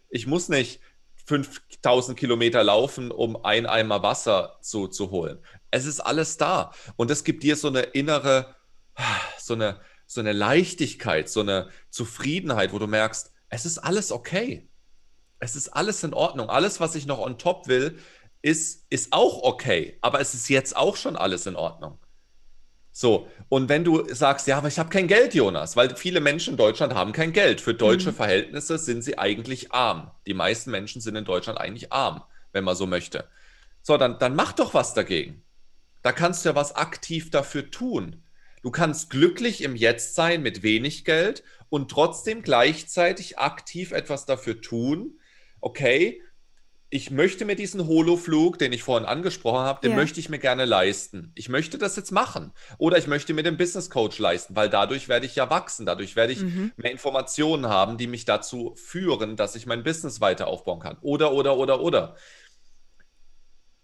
Ich 0.10 0.28
muss 0.28 0.50
nicht 0.50 0.82
5000 1.26 2.20
Kilometer 2.20 2.66
laufen, 2.66 3.12
um 3.12 3.46
ein 3.46 3.66
Eimer 3.66 4.04
Wasser 4.04 4.58
zu, 4.62 4.90
zu 4.90 5.12
holen. 5.12 5.40
Es 5.72 5.86
ist 5.86 6.02
alles 6.02 6.36
da. 6.36 6.74
Und 6.98 7.12
es 7.12 7.24
gibt 7.24 7.44
dir 7.44 7.56
so 7.56 7.70
eine 7.70 7.82
innere, 7.82 8.56
so 9.40 9.54
eine, 9.54 9.80
so 10.06 10.20
eine 10.20 10.34
Leichtigkeit, 10.34 11.30
so 11.30 11.40
eine 11.40 11.70
Zufriedenheit, 11.92 12.74
wo 12.74 12.80
du 12.80 12.88
merkst, 12.88 13.32
es 13.48 13.66
ist 13.66 13.78
alles 13.78 14.12
okay. 14.12 14.68
Es 15.42 15.56
ist 15.56 15.70
alles 15.70 16.04
in 16.04 16.14
Ordnung. 16.14 16.50
Alles, 16.50 16.80
was 16.80 16.96
ich 16.96 17.06
noch 17.06 17.20
on 17.20 17.38
top 17.38 17.68
will, 17.68 17.98
ist, 18.42 18.86
ist 18.90 19.12
auch 19.12 19.44
okay. 19.44 19.98
Aber 20.02 20.22
es 20.22 20.34
ist 20.34 20.48
jetzt 20.50 20.78
auch 20.78 20.96
schon 20.96 21.18
alles 21.18 21.46
in 21.48 21.56
Ordnung. 21.56 21.98
So, 22.94 23.28
und 23.50 23.68
wenn 23.70 23.84
du 23.84 24.14
sagst, 24.14 24.48
ja, 24.48 24.58
aber 24.58 24.68
ich 24.68 24.78
habe 24.78 24.90
kein 24.90 25.08
Geld, 25.08 25.34
Jonas, 25.34 25.76
weil 25.76 25.96
viele 25.96 26.20
Menschen 26.20 26.52
in 26.52 26.58
Deutschland 26.58 26.94
haben 26.94 27.12
kein 27.12 27.34
Geld. 27.34 27.60
Für 27.60 27.74
deutsche 27.74 28.12
mhm. 28.12 28.16
Verhältnisse 28.16 28.78
sind 28.78 29.02
sie 29.02 29.18
eigentlich 29.18 29.72
arm. 29.72 30.12
Die 30.28 30.34
meisten 30.34 30.72
Menschen 30.72 31.02
sind 31.02 31.16
in 31.16 31.26
Deutschland 31.26 31.58
eigentlich 31.60 31.92
arm, 31.92 32.24
wenn 32.52 32.64
man 32.64 32.76
so 32.76 32.86
möchte. 32.86 33.28
So, 33.82 33.98
dann, 33.98 34.20
dann 34.20 34.36
mach 34.36 34.52
doch 34.52 34.74
was 34.74 34.94
dagegen. 34.94 35.44
Da 36.02 36.12
kannst 36.12 36.44
du 36.44 36.50
ja 36.50 36.56
was 36.56 36.76
aktiv 36.76 37.32
dafür 37.32 37.72
tun. 37.72 38.24
Du 38.62 38.70
kannst 38.70 39.10
glücklich 39.10 39.64
im 39.64 39.76
Jetzt 39.76 40.14
sein 40.14 40.44
mit 40.44 40.62
wenig 40.62 41.06
Geld 41.06 41.44
und 41.70 41.90
trotzdem 41.90 42.44
gleichzeitig 42.44 43.40
aktiv 43.40 43.92
etwas 43.92 44.26
dafür 44.26 44.62
tun. 44.62 45.18
Okay, 45.62 46.22
ich 46.94 47.10
möchte 47.10 47.46
mir 47.46 47.56
diesen 47.56 47.88
Holoflug, 47.88 48.60
den 48.60 48.74
ich 48.74 48.84
vorhin 48.84 49.08
angesprochen 49.08 49.62
habe, 49.62 49.80
den 49.80 49.92
ja. 49.92 49.96
möchte 49.96 50.20
ich 50.20 50.28
mir 50.28 50.40
gerne 50.40 50.66
leisten. 50.66 51.32
Ich 51.36 51.48
möchte 51.48 51.78
das 51.78 51.96
jetzt 51.96 52.12
machen. 52.12 52.52
Oder 52.78 52.98
ich 52.98 53.08
möchte 53.08 53.34
mir 53.34 53.44
den 53.44 53.56
Business 53.56 53.90
Coach 53.90 54.20
leisten, 54.20 54.58
weil 54.58 54.70
dadurch 54.70 55.08
werde 55.08 55.26
ich 55.26 55.38
ja 55.38 55.50
wachsen. 55.50 55.86
Dadurch 55.86 56.18
werde 56.18 56.34
ich 56.34 56.42
mhm. 56.42 56.74
mehr 56.76 56.92
Informationen 56.92 57.70
haben, 57.70 57.98
die 57.98 58.08
mich 58.08 58.26
dazu 58.26 58.76
führen, 58.76 59.38
dass 59.38 59.56
ich 59.56 59.66
mein 59.66 59.84
Business 59.84 60.20
weiter 60.20 60.48
aufbauen 60.48 60.82
kann. 60.82 60.98
Oder, 61.00 61.32
oder, 61.32 61.56
oder, 61.56 61.80
oder. 61.80 62.16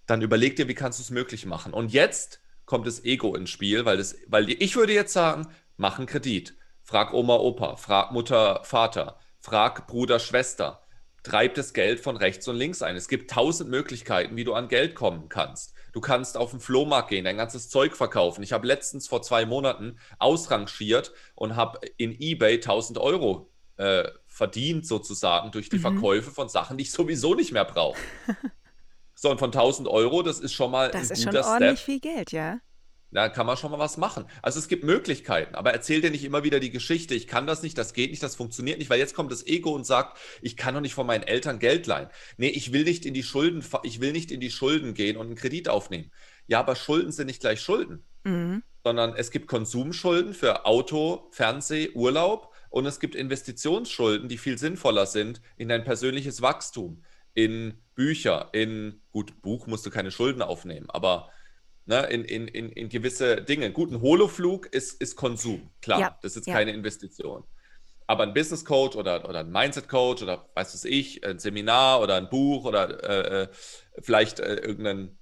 Dann 0.06 0.22
überleg 0.22 0.58
dir, 0.58 0.68
wie 0.68 0.74
kannst 0.74 1.00
du 1.00 1.04
es 1.04 1.10
möglich 1.10 1.46
machen. 1.46 1.74
Und 1.74 1.94
jetzt 1.94 2.42
kommt 2.66 2.88
das 2.88 3.06
Ego 3.06 3.36
ins 3.36 3.50
Spiel, 3.50 3.86
weil, 3.86 3.96
das, 3.96 4.18
weil 4.28 4.50
ich 4.50 4.76
würde 4.76 4.92
jetzt 4.92 5.14
sagen, 5.14 5.48
mach 5.78 5.98
einen 5.98 6.08
Kredit. 6.08 6.58
Frag 6.84 7.14
Oma, 7.14 7.38
Opa, 7.38 7.78
frag 7.78 8.12
Mutter, 8.12 8.66
Vater, 8.66 9.18
frag 9.40 9.88
Bruder, 9.88 10.20
Schwester 10.20 10.87
treibt 11.24 11.58
das 11.58 11.74
Geld 11.74 12.00
von 12.00 12.18
rechts 12.18 12.48
und 12.48 12.56
links 12.56 12.82
ein. 12.82 12.96
Es 12.96 13.08
gibt 13.08 13.32
tausend 13.32 13.70
Möglichkeiten, 13.70 14.36
wie 14.36 14.44
du 14.44 14.54
an 14.54 14.68
Geld 14.68 14.96
kommen 14.96 15.30
kannst. 15.30 15.74
Du 15.94 16.02
kannst 16.02 16.38
auf 16.38 16.52
den 16.52 16.60
Flohmarkt 16.60 17.10
gehen, 17.10 17.26
dein 17.26 17.38
ganzes 17.38 17.70
Zeug 17.70 17.96
verkaufen. 17.96 18.44
Ich 18.44 18.54
habe 18.54 18.68
letztens 18.68 19.08
vor 19.08 19.22
zwei 19.22 19.46
Monaten 19.46 19.98
ausrangiert 20.20 21.12
und 21.36 21.56
habe 21.56 21.80
in 21.98 22.16
eBay 22.20 22.56
1000 22.56 23.00
Euro 23.00 23.50
äh, 23.78 24.10
verdient, 24.28 24.86
sozusagen, 24.86 25.52
durch 25.52 25.70
die 25.70 25.78
mhm. 25.78 25.82
Verkäufe 25.82 26.32
von 26.32 26.50
Sachen, 26.50 26.78
die 26.78 26.84
ich 26.84 26.92
sowieso 26.92 27.34
nicht 27.36 27.52
mehr 27.52 27.66
brauche. 27.66 28.00
so, 29.16 29.32
und 29.32 29.40
von 29.40 29.50
1000 29.50 29.88
Euro, 29.88 30.22
das 30.22 30.40
ist 30.40 30.54
schon 30.54 30.72
mal 30.72 30.92
das 30.92 31.10
ein 31.10 31.18
ist 31.18 31.26
guter 31.26 31.44
schon 31.44 31.52
ordentlich 31.52 31.80
Step. 31.80 31.86
viel 31.86 32.00
Geld, 32.00 32.32
ja. 32.32 32.60
Da 33.12 33.30
kann 33.30 33.46
man 33.46 33.56
schon 33.56 33.72
mal 33.72 33.80
was 33.80 33.98
machen. 33.98 34.26
Also 34.42 34.60
es 34.60 34.68
gibt 34.68 34.84
Möglichkeiten, 34.84 35.56
aber 35.56 35.72
erzähl 35.72 36.02
dir 36.02 36.12
nicht 36.12 36.26
immer 36.26 36.44
wieder 36.44 36.60
die 36.60 36.72
Geschichte, 36.72 37.16
ich 37.16 37.26
kann 37.28 37.48
das 37.48 37.64
nicht, 37.64 37.78
das 37.78 37.94
geht 37.94 38.12
nicht, 38.12 38.22
das 38.22 38.36
funktioniert 38.36 38.80
nicht, 38.80 38.90
weil 38.90 39.00
jetzt 39.00 39.16
kommt 39.16 39.32
das 39.32 39.48
Ego 39.48 39.74
und 39.74 39.86
sagt, 39.86 40.18
ich 40.42 40.58
kann 40.58 40.74
doch 40.74 40.82
nicht 40.82 40.94
von 40.94 41.08
meinen 41.08 41.24
Eltern 41.24 41.60
Geld 41.60 41.88
leihen. 41.88 42.10
Nee, 42.38 42.50
ich 42.50 42.74
will 42.74 42.84
nicht 42.84 43.06
in 43.06 43.14
die 43.14 43.24
Schulden, 43.24 43.64
ich 43.84 44.02
will 44.02 44.12
nicht 44.12 44.32
in 44.32 44.42
die 44.42 44.52
Schulden 44.52 44.94
gehen 44.94 45.16
und 45.16 45.28
einen 45.28 45.36
Kredit 45.36 45.70
aufnehmen. 45.70 46.12
Ja, 46.48 46.60
aber 46.60 46.76
Schulden 46.76 47.12
sind 47.12 47.28
nicht 47.28 47.42
gleich 47.42 47.62
Schulden, 47.62 48.04
mhm. 48.24 48.64
sondern 48.84 49.16
es 49.16 49.32
gibt 49.32 49.48
Konsumschulden 49.48 50.34
für 50.34 50.66
Auto, 50.66 51.30
Fernseh, 51.32 51.92
Urlaub 51.94 52.54
und 52.70 52.86
es 52.86 53.00
gibt 53.00 53.16
Investitionsschulden, 53.16 54.28
die 54.28 54.38
viel 54.38 54.58
sinnvoller 54.58 55.06
sind 55.06 55.42
in 55.56 55.70
dein 55.70 55.86
persönliches 55.86 56.42
Wachstum, 56.42 57.04
in 57.34 57.76
Bücher, 57.96 58.50
in, 58.52 59.02
gut, 59.12 59.42
Buch 59.42 59.68
musst 59.68 59.86
du 59.86 59.90
keine 59.90 60.12
Schulden 60.12 60.42
aufnehmen, 60.42 60.90
aber 60.90 61.30
ne, 61.88 62.06
in, 62.08 62.24
in, 62.24 62.48
in, 62.48 62.70
in 62.70 62.90
gewisse 62.90 63.42
Dinge. 63.42 63.72
Gut, 63.72 63.92
ein 63.92 64.02
Holoflug 64.02 64.68
ist, 64.68 65.02
ist 65.02 65.16
Konsum, 65.16 65.70
klar, 65.82 66.00
ja, 66.00 66.20
das 66.22 66.36
ist 66.36 66.48
ja. 66.48 66.54
keine 66.54 66.72
Investition. 66.72 67.44
Aber 68.06 68.24
ein 68.24 68.34
Business 68.34 68.64
Coach 68.64 68.96
oder, 68.96 69.28
oder 69.28 69.40
ein 69.40 69.52
Mindset 69.52 69.90
Coach 69.90 70.22
oder 70.22 70.50
weiß 70.56 70.74
was 70.74 70.86
ich, 70.86 71.26
ein 71.26 71.40
Seminar 71.40 72.02
oder 72.02 72.16
ein 72.16 72.30
Buch 72.30 72.64
oder 72.66 73.04
äh, 73.04 73.44
äh, 73.44 73.48
vielleicht 74.00 74.40
äh, 74.40 74.56
irgendein, 74.56 75.18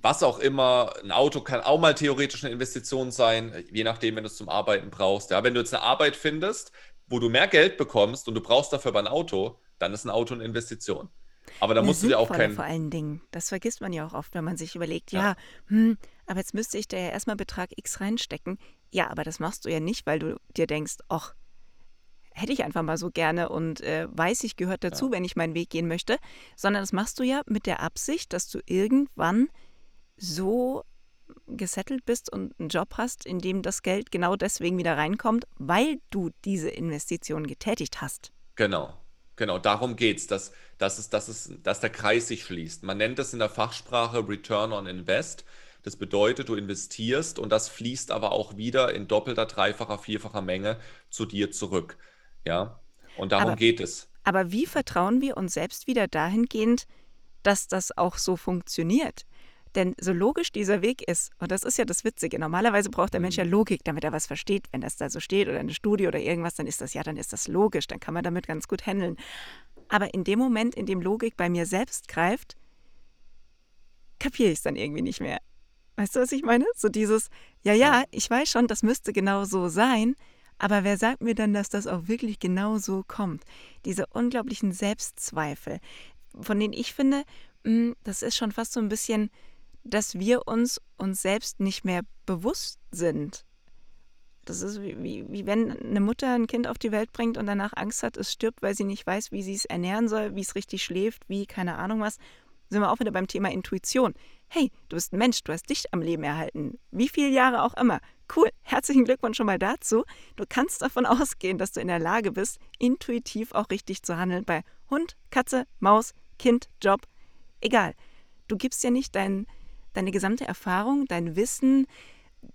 was 0.00 0.22
auch 0.22 0.38
immer, 0.38 0.94
ein 1.02 1.10
Auto 1.10 1.40
kann 1.40 1.60
auch 1.60 1.80
mal 1.80 1.94
theoretisch 1.94 2.44
eine 2.44 2.52
Investition 2.52 3.10
sein, 3.10 3.64
je 3.72 3.82
nachdem, 3.82 4.14
wenn 4.14 4.22
du 4.22 4.28
es 4.28 4.36
zum 4.36 4.48
Arbeiten 4.48 4.90
brauchst. 4.90 5.30
Ja, 5.30 5.42
wenn 5.42 5.54
du 5.54 5.60
jetzt 5.60 5.74
eine 5.74 5.82
Arbeit 5.82 6.14
findest, 6.14 6.70
wo 7.08 7.18
du 7.18 7.28
mehr 7.28 7.48
Geld 7.48 7.76
bekommst 7.76 8.28
und 8.28 8.34
du 8.34 8.40
brauchst 8.40 8.72
dafür 8.72 8.90
aber 8.90 9.00
ein 9.00 9.08
Auto, 9.08 9.58
dann 9.80 9.92
ist 9.92 10.04
ein 10.04 10.10
Auto 10.10 10.34
eine 10.34 10.44
Investition. 10.44 11.08
Aber 11.60 11.74
da 11.74 11.82
musst 11.82 12.02
du 12.02 12.08
dir 12.08 12.18
auch 12.18 12.30
kein. 12.30 12.52
vor 12.52 12.64
allen 12.64 12.90
Dingen. 12.90 13.20
Das 13.30 13.48
vergisst 13.48 13.80
man 13.80 13.92
ja 13.92 14.06
auch 14.06 14.14
oft, 14.14 14.34
wenn 14.34 14.44
man 14.44 14.56
sich 14.56 14.74
überlegt, 14.74 15.12
ja, 15.12 15.20
ja 15.20 15.36
hm, 15.66 15.98
aber 16.26 16.40
jetzt 16.40 16.54
müsste 16.54 16.78
ich 16.78 16.88
da 16.88 16.96
ja 16.96 17.10
erstmal 17.10 17.36
Betrag 17.36 17.70
X 17.76 18.00
reinstecken. 18.00 18.58
Ja, 18.90 19.10
aber 19.10 19.24
das 19.24 19.38
machst 19.38 19.64
du 19.64 19.70
ja 19.70 19.80
nicht, 19.80 20.06
weil 20.06 20.18
du 20.18 20.40
dir 20.56 20.66
denkst, 20.66 20.96
ach, 21.08 21.34
hätte 22.32 22.52
ich 22.52 22.64
einfach 22.64 22.82
mal 22.82 22.96
so 22.96 23.10
gerne 23.10 23.48
und 23.48 23.80
äh, 23.80 24.06
weiß 24.10 24.44
ich, 24.44 24.56
gehört 24.56 24.84
dazu, 24.84 25.06
ja. 25.06 25.12
wenn 25.12 25.24
ich 25.24 25.36
meinen 25.36 25.54
Weg 25.54 25.70
gehen 25.70 25.88
möchte, 25.88 26.18
sondern 26.56 26.82
das 26.82 26.92
machst 26.92 27.18
du 27.18 27.24
ja 27.24 27.42
mit 27.46 27.66
der 27.66 27.80
Absicht, 27.80 28.32
dass 28.32 28.48
du 28.48 28.60
irgendwann 28.66 29.48
so 30.16 30.84
gesettelt 31.46 32.04
bist 32.04 32.32
und 32.32 32.58
einen 32.58 32.68
Job 32.68 32.94
hast, 32.94 33.26
in 33.26 33.38
dem 33.38 33.62
das 33.62 33.82
Geld 33.82 34.10
genau 34.10 34.36
deswegen 34.36 34.78
wieder 34.78 34.96
reinkommt, 34.96 35.46
weil 35.56 36.00
du 36.10 36.30
diese 36.44 36.70
Investition 36.70 37.46
getätigt 37.46 38.00
hast. 38.00 38.32
Genau, 38.54 38.97
Genau, 39.38 39.58
darum 39.58 39.94
geht 39.94 40.18
es, 40.18 40.26
dass, 40.26 40.52
dass, 40.78 40.98
es, 40.98 41.10
dass, 41.10 41.28
es, 41.28 41.52
dass 41.62 41.78
der 41.78 41.90
Kreis 41.90 42.26
sich 42.26 42.42
schließt. 42.42 42.82
Man 42.82 42.98
nennt 42.98 43.20
das 43.20 43.32
in 43.32 43.38
der 43.38 43.48
Fachsprache 43.48 44.28
Return 44.28 44.72
on 44.72 44.86
Invest. 44.86 45.44
Das 45.84 45.94
bedeutet, 45.94 46.48
du 46.48 46.56
investierst 46.56 47.38
und 47.38 47.50
das 47.50 47.68
fließt 47.68 48.10
aber 48.10 48.32
auch 48.32 48.56
wieder 48.56 48.92
in 48.92 49.06
doppelter, 49.06 49.46
dreifacher, 49.46 49.98
vierfacher 49.98 50.42
Menge 50.42 50.76
zu 51.08 51.24
dir 51.24 51.52
zurück. 51.52 51.96
Ja, 52.44 52.80
und 53.16 53.30
darum 53.30 53.50
aber, 53.50 53.56
geht 53.56 53.78
es. 53.78 54.08
Aber 54.24 54.50
wie 54.50 54.66
vertrauen 54.66 55.20
wir 55.20 55.36
uns 55.36 55.54
selbst 55.54 55.86
wieder 55.86 56.08
dahingehend, 56.08 56.88
dass 57.44 57.68
das 57.68 57.96
auch 57.96 58.18
so 58.18 58.36
funktioniert? 58.36 59.24
Denn 59.78 59.94
so 60.00 60.12
logisch 60.12 60.50
dieser 60.50 60.82
Weg 60.82 61.02
ist, 61.08 61.30
und 61.38 61.52
das 61.52 61.62
ist 61.62 61.78
ja 61.78 61.84
das 61.84 62.02
Witzige, 62.02 62.36
normalerweise 62.40 62.90
braucht 62.90 63.12
der 63.12 63.20
Mensch 63.20 63.36
ja 63.36 63.44
mhm. 63.44 63.52
Logik, 63.52 63.84
damit 63.84 64.02
er 64.02 64.10
was 64.10 64.26
versteht. 64.26 64.66
Wenn 64.72 64.80
das 64.80 64.96
da 64.96 65.08
so 65.08 65.20
steht 65.20 65.46
oder 65.46 65.60
eine 65.60 65.72
Studie 65.72 66.08
oder 66.08 66.18
irgendwas, 66.18 66.56
dann 66.56 66.66
ist 66.66 66.80
das 66.80 66.94
ja, 66.94 67.04
dann 67.04 67.16
ist 67.16 67.32
das 67.32 67.46
logisch, 67.46 67.86
dann 67.86 68.00
kann 68.00 68.12
man 68.12 68.24
damit 68.24 68.48
ganz 68.48 68.66
gut 68.66 68.86
handeln. 68.86 69.16
Aber 69.88 70.12
in 70.14 70.24
dem 70.24 70.40
Moment, 70.40 70.74
in 70.74 70.84
dem 70.84 71.00
Logik 71.00 71.36
bei 71.36 71.48
mir 71.48 71.64
selbst 71.64 72.08
greift, 72.08 72.56
kapiere 74.18 74.50
ich 74.50 74.58
es 74.58 74.62
dann 74.62 74.74
irgendwie 74.74 75.02
nicht 75.02 75.20
mehr. 75.20 75.38
Weißt 75.94 76.16
du, 76.16 76.20
was 76.20 76.32
ich 76.32 76.42
meine? 76.42 76.64
So 76.74 76.88
dieses, 76.88 77.28
ja, 77.62 77.72
ja, 77.72 78.02
ich 78.10 78.28
weiß 78.28 78.50
schon, 78.50 78.66
das 78.66 78.82
müsste 78.82 79.12
genau 79.12 79.44
so 79.44 79.68
sein, 79.68 80.16
aber 80.58 80.82
wer 80.82 80.96
sagt 80.96 81.22
mir 81.22 81.36
dann, 81.36 81.54
dass 81.54 81.68
das 81.68 81.86
auch 81.86 82.08
wirklich 82.08 82.40
genau 82.40 82.78
so 82.78 83.04
kommt? 83.06 83.44
Diese 83.84 84.08
unglaublichen 84.08 84.72
Selbstzweifel, 84.72 85.78
von 86.40 86.58
denen 86.58 86.72
ich 86.72 86.94
finde, 86.94 87.22
hm, 87.62 87.94
das 88.02 88.22
ist 88.22 88.36
schon 88.36 88.50
fast 88.50 88.72
so 88.72 88.80
ein 88.80 88.88
bisschen 88.88 89.30
dass 89.88 90.18
wir 90.18 90.46
uns 90.46 90.80
uns 90.96 91.22
selbst 91.22 91.60
nicht 91.60 91.84
mehr 91.84 92.02
bewusst 92.26 92.78
sind. 92.90 93.44
Das 94.44 94.62
ist 94.62 94.80
wie, 94.80 95.02
wie, 95.02 95.26
wie, 95.28 95.46
wenn 95.46 95.78
eine 95.78 96.00
Mutter 96.00 96.34
ein 96.34 96.46
Kind 96.46 96.66
auf 96.68 96.78
die 96.78 96.92
Welt 96.92 97.12
bringt 97.12 97.36
und 97.36 97.46
danach 97.46 97.72
Angst 97.76 98.02
hat, 98.02 98.16
es 98.16 98.32
stirbt, 98.32 98.62
weil 98.62 98.74
sie 98.74 98.84
nicht 98.84 99.06
weiß, 99.06 99.30
wie 99.30 99.42
sie 99.42 99.54
es 99.54 99.66
ernähren 99.66 100.08
soll, 100.08 100.34
wie 100.36 100.40
es 100.40 100.54
richtig 100.54 100.82
schläft, 100.82 101.28
wie 101.28 101.44
keine 101.44 101.76
Ahnung 101.76 102.00
was. 102.00 102.16
Sind 102.70 102.80
wir 102.80 102.90
auch 102.90 102.98
wieder 102.98 103.12
beim 103.12 103.26
Thema 103.26 103.50
Intuition. 103.50 104.14
Hey, 104.48 104.70
du 104.88 104.96
bist 104.96 105.12
ein 105.12 105.18
Mensch, 105.18 105.42
du 105.44 105.52
hast 105.52 105.68
dich 105.68 105.92
am 105.92 106.00
Leben 106.00 106.22
erhalten. 106.22 106.78
Wie 106.90 107.08
viele 107.08 107.28
Jahre 107.28 107.62
auch 107.62 107.74
immer. 107.74 108.00
Cool, 108.34 108.48
herzlichen 108.62 109.04
Glückwunsch 109.04 109.36
schon 109.36 109.46
mal 109.46 109.58
dazu. 109.58 110.04
Du 110.36 110.44
kannst 110.48 110.80
davon 110.80 111.04
ausgehen, 111.06 111.58
dass 111.58 111.72
du 111.72 111.80
in 111.80 111.88
der 111.88 111.98
Lage 111.98 112.32
bist, 112.32 112.58
intuitiv 112.78 113.52
auch 113.52 113.68
richtig 113.70 114.02
zu 114.02 114.16
handeln 114.16 114.44
bei 114.44 114.62
Hund, 114.90 115.16
Katze, 115.30 115.66
Maus, 115.80 116.14
Kind, 116.38 116.70
Job. 116.82 117.02
Egal. 117.60 117.94
Du 118.48 118.56
gibst 118.56 118.82
ja 118.82 118.90
nicht 118.90 119.14
deinen 119.14 119.46
deine 119.92 120.10
gesamte 120.10 120.44
Erfahrung, 120.44 121.06
dein 121.06 121.36
Wissen, 121.36 121.86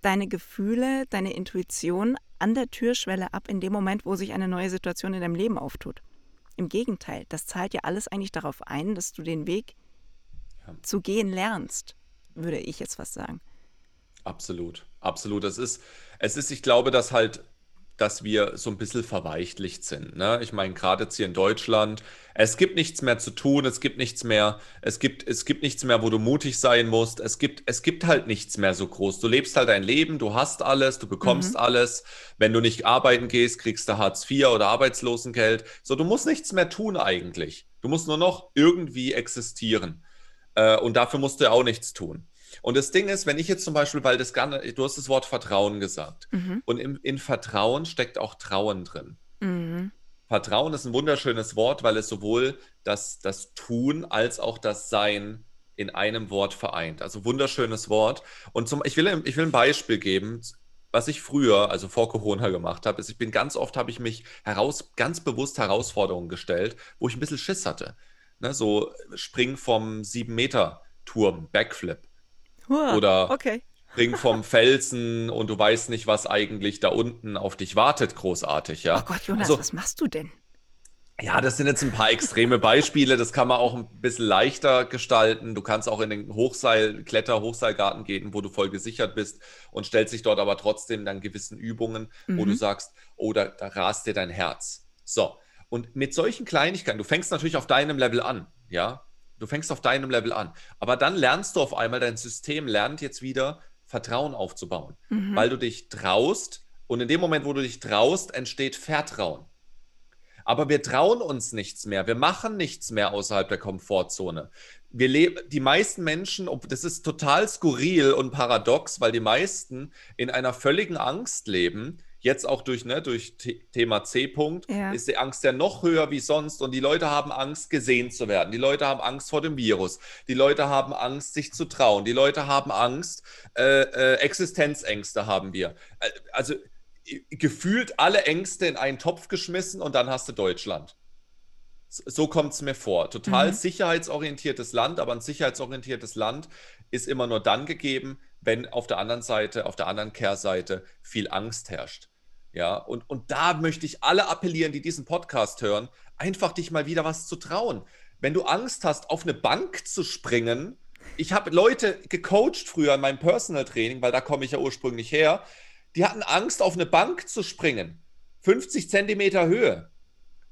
deine 0.02 0.26
Gefühle, 0.26 1.04
deine 1.10 1.34
Intuition 1.34 2.16
an 2.38 2.54
der 2.54 2.70
Türschwelle 2.70 3.32
ab 3.32 3.48
in 3.48 3.60
dem 3.60 3.72
Moment, 3.72 4.04
wo 4.04 4.16
sich 4.16 4.32
eine 4.32 4.48
neue 4.48 4.70
Situation 4.70 5.14
in 5.14 5.20
deinem 5.20 5.34
Leben 5.34 5.58
auftut. 5.58 6.02
Im 6.56 6.68
Gegenteil, 6.68 7.24
das 7.28 7.46
zahlt 7.46 7.74
ja 7.74 7.80
alles 7.82 8.08
eigentlich 8.08 8.32
darauf 8.32 8.62
ein, 8.66 8.94
dass 8.94 9.12
du 9.12 9.22
den 9.22 9.46
Weg 9.46 9.74
ja. 10.66 10.74
zu 10.82 11.00
gehen 11.00 11.30
lernst, 11.30 11.96
würde 12.34 12.58
ich 12.58 12.78
jetzt 12.78 12.98
was 12.98 13.12
sagen. 13.12 13.40
Absolut, 14.24 14.86
absolut. 15.00 15.44
Es 15.44 15.58
ist, 15.58 15.82
es 16.18 16.36
ist, 16.36 16.50
ich 16.50 16.62
glaube, 16.62 16.90
dass 16.90 17.12
halt 17.12 17.44
dass 17.96 18.24
wir 18.24 18.56
so 18.56 18.70
ein 18.70 18.76
bisschen 18.76 19.04
verweichlicht 19.04 19.84
sind. 19.84 20.16
Ne? 20.16 20.40
Ich 20.42 20.52
meine, 20.52 20.74
gerade 20.74 21.04
jetzt 21.04 21.16
hier 21.16 21.26
in 21.26 21.34
Deutschland, 21.34 22.02
es 22.34 22.56
gibt 22.56 22.74
nichts 22.74 23.02
mehr 23.02 23.18
zu 23.18 23.30
tun, 23.30 23.64
es 23.64 23.80
gibt 23.80 23.98
nichts 23.98 24.24
mehr, 24.24 24.58
es 24.82 24.98
gibt, 24.98 25.26
es 25.28 25.44
gibt 25.44 25.62
nichts 25.62 25.84
mehr, 25.84 26.02
wo 26.02 26.10
du 26.10 26.18
mutig 26.18 26.58
sein 26.58 26.88
musst. 26.88 27.20
Es 27.20 27.38
gibt, 27.38 27.62
es 27.66 27.82
gibt 27.82 28.04
halt 28.04 28.26
nichts 28.26 28.58
mehr 28.58 28.74
so 28.74 28.88
groß. 28.88 29.20
Du 29.20 29.28
lebst 29.28 29.56
halt 29.56 29.68
dein 29.68 29.84
Leben, 29.84 30.18
du 30.18 30.34
hast 30.34 30.62
alles, 30.62 30.98
du 30.98 31.06
bekommst 31.06 31.52
mhm. 31.52 31.60
alles. 31.60 32.02
Wenn 32.36 32.52
du 32.52 32.60
nicht 32.60 32.84
arbeiten 32.84 33.28
gehst, 33.28 33.60
kriegst 33.60 33.88
du 33.88 33.98
Hartz 33.98 34.28
IV 34.28 34.46
oder 34.48 34.66
Arbeitslosengeld. 34.66 35.64
So, 35.84 35.94
du 35.94 36.02
musst 36.02 36.26
nichts 36.26 36.52
mehr 36.52 36.68
tun 36.68 36.96
eigentlich. 36.96 37.68
Du 37.80 37.88
musst 37.88 38.08
nur 38.08 38.18
noch 38.18 38.50
irgendwie 38.54 39.12
existieren. 39.12 40.04
Äh, 40.56 40.78
und 40.78 40.96
dafür 40.96 41.20
musst 41.20 41.38
du 41.38 41.44
ja 41.44 41.50
auch 41.50 41.64
nichts 41.64 41.92
tun. 41.92 42.26
Und 42.62 42.76
das 42.76 42.90
Ding 42.90 43.08
ist, 43.08 43.26
wenn 43.26 43.38
ich 43.38 43.48
jetzt 43.48 43.64
zum 43.64 43.74
Beispiel, 43.74 44.04
weil 44.04 44.18
das 44.18 44.32
gerne, 44.32 44.60
du 44.72 44.84
hast 44.84 44.98
das 44.98 45.08
Wort 45.08 45.26
Vertrauen 45.26 45.80
gesagt. 45.80 46.28
Mhm. 46.30 46.62
Und 46.64 46.78
im, 46.78 46.98
in 47.02 47.18
Vertrauen 47.18 47.86
steckt 47.86 48.18
auch 48.18 48.34
Trauen 48.34 48.84
drin. 48.84 49.16
Mhm. 49.40 49.92
Vertrauen 50.26 50.72
ist 50.72 50.84
ein 50.84 50.92
wunderschönes 50.92 51.54
Wort, 51.56 51.82
weil 51.82 51.96
es 51.96 52.08
sowohl 52.08 52.58
das, 52.82 53.18
das 53.18 53.54
Tun 53.54 54.04
als 54.04 54.40
auch 54.40 54.58
das 54.58 54.88
Sein 54.88 55.44
in 55.76 55.90
einem 55.90 56.30
Wort 56.30 56.54
vereint. 56.54 57.02
Also 57.02 57.24
wunderschönes 57.24 57.88
Wort. 57.88 58.22
Und 58.52 58.68
zum, 58.68 58.82
ich, 58.84 58.96
will, 58.96 59.22
ich 59.24 59.36
will 59.36 59.46
ein 59.46 59.52
Beispiel 59.52 59.98
geben, 59.98 60.40
was 60.92 61.08
ich 61.08 61.20
früher, 61.20 61.70
also 61.70 61.88
vor 61.88 62.08
Corona 62.08 62.50
gemacht 62.50 62.86
habe, 62.86 63.00
ist, 63.00 63.10
ich 63.10 63.18
bin 63.18 63.32
ganz 63.32 63.56
oft, 63.56 63.76
habe 63.76 63.90
ich 63.90 63.98
mich 63.98 64.24
heraus, 64.44 64.92
ganz 64.94 65.20
bewusst 65.20 65.58
Herausforderungen 65.58 66.28
gestellt, 66.28 66.76
wo 67.00 67.08
ich 67.08 67.16
ein 67.16 67.20
bisschen 67.20 67.38
Schiss 67.38 67.66
hatte. 67.66 67.96
Ne, 68.38 68.54
so 68.54 68.92
spring 69.14 69.56
vom 69.56 70.02
7-Meter-Turm, 70.02 71.48
Backflip. 71.50 72.02
Oder 72.68 73.30
okay. 73.30 73.62
spring 73.92 74.16
vom 74.16 74.44
Felsen 74.44 75.30
und 75.30 75.48
du 75.48 75.58
weißt 75.58 75.90
nicht, 75.90 76.06
was 76.06 76.26
eigentlich 76.26 76.80
da 76.80 76.88
unten 76.88 77.36
auf 77.36 77.56
dich 77.56 77.76
wartet, 77.76 78.14
großartig, 78.14 78.84
ja. 78.84 79.00
Oh 79.00 79.04
Gott, 79.06 79.22
Jonas, 79.26 79.48
also, 79.48 79.58
was 79.58 79.72
machst 79.72 80.00
du 80.00 80.06
denn? 80.06 80.32
Ja, 81.20 81.40
das 81.40 81.56
sind 81.56 81.68
jetzt 81.68 81.82
ein 81.82 81.92
paar 81.92 82.10
extreme 82.10 82.58
Beispiele. 82.58 83.16
Das 83.16 83.32
kann 83.32 83.46
man 83.46 83.58
auch 83.58 83.74
ein 83.74 83.88
bisschen 84.00 84.26
leichter 84.26 84.84
gestalten. 84.84 85.54
Du 85.54 85.62
kannst 85.62 85.88
auch 85.88 86.00
in 86.00 86.10
den 86.10 86.34
Hochseil, 86.34 87.04
Kletter, 87.04 87.40
Hochseilgarten 87.40 88.02
gehen, 88.02 88.34
wo 88.34 88.40
du 88.40 88.48
voll 88.48 88.68
gesichert 88.68 89.14
bist 89.14 89.40
und 89.70 89.86
stellst 89.86 90.12
dich 90.12 90.22
dort 90.22 90.40
aber 90.40 90.56
trotzdem 90.56 91.04
dann 91.04 91.20
gewissen 91.20 91.56
Übungen, 91.56 92.12
mhm. 92.26 92.38
wo 92.38 92.44
du 92.44 92.50
mhm. 92.50 92.56
sagst, 92.56 92.94
oh, 93.14 93.32
da, 93.32 93.46
da 93.46 93.68
rast 93.68 94.06
dir 94.06 94.14
dein 94.14 94.30
Herz. 94.30 94.88
So. 95.04 95.38
Und 95.68 95.94
mit 95.94 96.14
solchen 96.14 96.44
Kleinigkeiten, 96.44 96.98
du 96.98 97.04
fängst 97.04 97.30
natürlich 97.30 97.56
auf 97.56 97.68
deinem 97.68 97.96
Level 97.96 98.20
an, 98.20 98.48
ja. 98.68 99.04
Du 99.38 99.46
fängst 99.46 99.72
auf 99.72 99.80
deinem 99.80 100.10
Level 100.10 100.32
an. 100.32 100.52
Aber 100.78 100.96
dann 100.96 101.16
lernst 101.16 101.56
du 101.56 101.60
auf 101.60 101.74
einmal, 101.74 102.00
dein 102.00 102.16
System 102.16 102.66
lernt 102.66 103.00
jetzt 103.00 103.22
wieder, 103.22 103.60
Vertrauen 103.86 104.34
aufzubauen, 104.34 104.96
mhm. 105.08 105.36
weil 105.36 105.48
du 105.48 105.58
dich 105.58 105.88
traust. 105.88 106.64
Und 106.86 107.00
in 107.00 107.08
dem 107.08 107.20
Moment, 107.20 107.44
wo 107.44 107.52
du 107.52 107.62
dich 107.62 107.80
traust, 107.80 108.34
entsteht 108.34 108.76
Vertrauen. 108.76 109.44
Aber 110.44 110.68
wir 110.68 110.82
trauen 110.82 111.22
uns 111.22 111.52
nichts 111.52 111.86
mehr. 111.86 112.06
Wir 112.06 112.14
machen 112.14 112.56
nichts 112.56 112.90
mehr 112.90 113.12
außerhalb 113.12 113.48
der 113.48 113.58
Komfortzone. 113.58 114.50
Wir 114.90 115.08
leben, 115.08 115.40
die 115.48 115.60
meisten 115.60 116.04
Menschen, 116.04 116.48
das 116.68 116.84
ist 116.84 117.02
total 117.02 117.48
skurril 117.48 118.12
und 118.12 118.30
paradox, 118.30 119.00
weil 119.00 119.10
die 119.10 119.20
meisten 119.20 119.92
in 120.16 120.30
einer 120.30 120.52
völligen 120.52 120.96
Angst 120.96 121.48
leben, 121.48 121.98
Jetzt 122.24 122.48
auch 122.48 122.62
durch, 122.62 122.86
ne, 122.86 123.02
durch 123.02 123.36
Thema 123.72 124.02
C-Punkt 124.02 124.70
ja. 124.70 124.92
ist 124.92 125.08
die 125.08 125.18
Angst 125.18 125.44
ja 125.44 125.52
noch 125.52 125.82
höher 125.82 126.10
wie 126.10 126.20
sonst 126.20 126.62
und 126.62 126.70
die 126.70 126.80
Leute 126.80 127.10
haben 127.10 127.30
Angst, 127.30 127.68
gesehen 127.68 128.10
zu 128.10 128.28
werden. 128.28 128.50
Die 128.50 128.56
Leute 128.56 128.86
haben 128.86 129.02
Angst 129.02 129.28
vor 129.28 129.42
dem 129.42 129.58
Virus. 129.58 129.98
Die 130.26 130.32
Leute 130.32 130.70
haben 130.70 130.94
Angst, 130.94 131.34
sich 131.34 131.52
zu 131.52 131.66
trauen. 131.66 132.06
Die 132.06 132.12
Leute 132.12 132.46
haben 132.46 132.70
Angst, 132.70 133.24
äh, 133.58 133.82
äh, 133.82 134.14
Existenzängste 134.20 135.26
haben 135.26 135.52
wir. 135.52 135.74
Äh, 136.00 136.08
also 136.32 136.54
gefühlt 137.28 137.98
alle 137.98 138.22
Ängste 138.22 138.68
in 138.68 138.78
einen 138.78 138.98
Topf 138.98 139.28
geschmissen 139.28 139.82
und 139.82 139.94
dann 139.94 140.08
hast 140.08 140.26
du 140.26 140.32
Deutschland. 140.32 140.96
So 141.90 142.26
kommt 142.26 142.54
es 142.54 142.62
mir 142.62 142.74
vor. 142.74 143.10
Total 143.10 143.48
mhm. 143.48 143.54
sicherheitsorientiertes 143.54 144.72
Land, 144.72 144.98
aber 144.98 145.12
ein 145.12 145.20
sicherheitsorientiertes 145.20 146.14
Land 146.14 146.48
ist 146.90 147.06
immer 147.06 147.26
nur 147.26 147.40
dann 147.40 147.66
gegeben, 147.66 148.18
wenn 148.40 148.66
auf 148.66 148.86
der 148.86 148.96
anderen 148.96 149.20
Seite, 149.20 149.66
auf 149.66 149.76
der 149.76 149.88
anderen 149.88 150.14
Kehrseite 150.14 150.86
viel 151.02 151.28
Angst 151.30 151.68
herrscht. 151.68 152.08
Ja, 152.54 152.76
und, 152.76 153.08
und 153.10 153.32
da 153.32 153.54
möchte 153.54 153.84
ich 153.84 154.04
alle 154.04 154.28
appellieren, 154.28 154.70
die 154.70 154.80
diesen 154.80 155.04
Podcast 155.04 155.60
hören, 155.60 155.88
einfach 156.16 156.52
dich 156.52 156.70
mal 156.70 156.86
wieder 156.86 157.04
was 157.04 157.26
zu 157.26 157.34
trauen. 157.34 157.82
Wenn 158.20 158.32
du 158.32 158.44
Angst 158.44 158.84
hast, 158.84 159.10
auf 159.10 159.24
eine 159.24 159.34
Bank 159.34 159.88
zu 159.88 160.04
springen, 160.04 160.78
ich 161.16 161.32
habe 161.32 161.50
Leute 161.50 162.00
gecoacht 162.08 162.68
früher 162.68 162.94
in 162.94 163.00
meinem 163.00 163.18
Personal 163.18 163.64
Training, 163.64 164.00
weil 164.02 164.12
da 164.12 164.20
komme 164.20 164.44
ich 164.44 164.52
ja 164.52 164.58
ursprünglich 164.58 165.10
her, 165.10 165.42
die 165.96 166.04
hatten 166.04 166.22
Angst, 166.22 166.62
auf 166.62 166.74
eine 166.74 166.86
Bank 166.86 167.28
zu 167.28 167.42
springen. 167.42 168.00
50 168.42 168.88
Zentimeter 168.88 169.46
Höhe. 169.46 169.90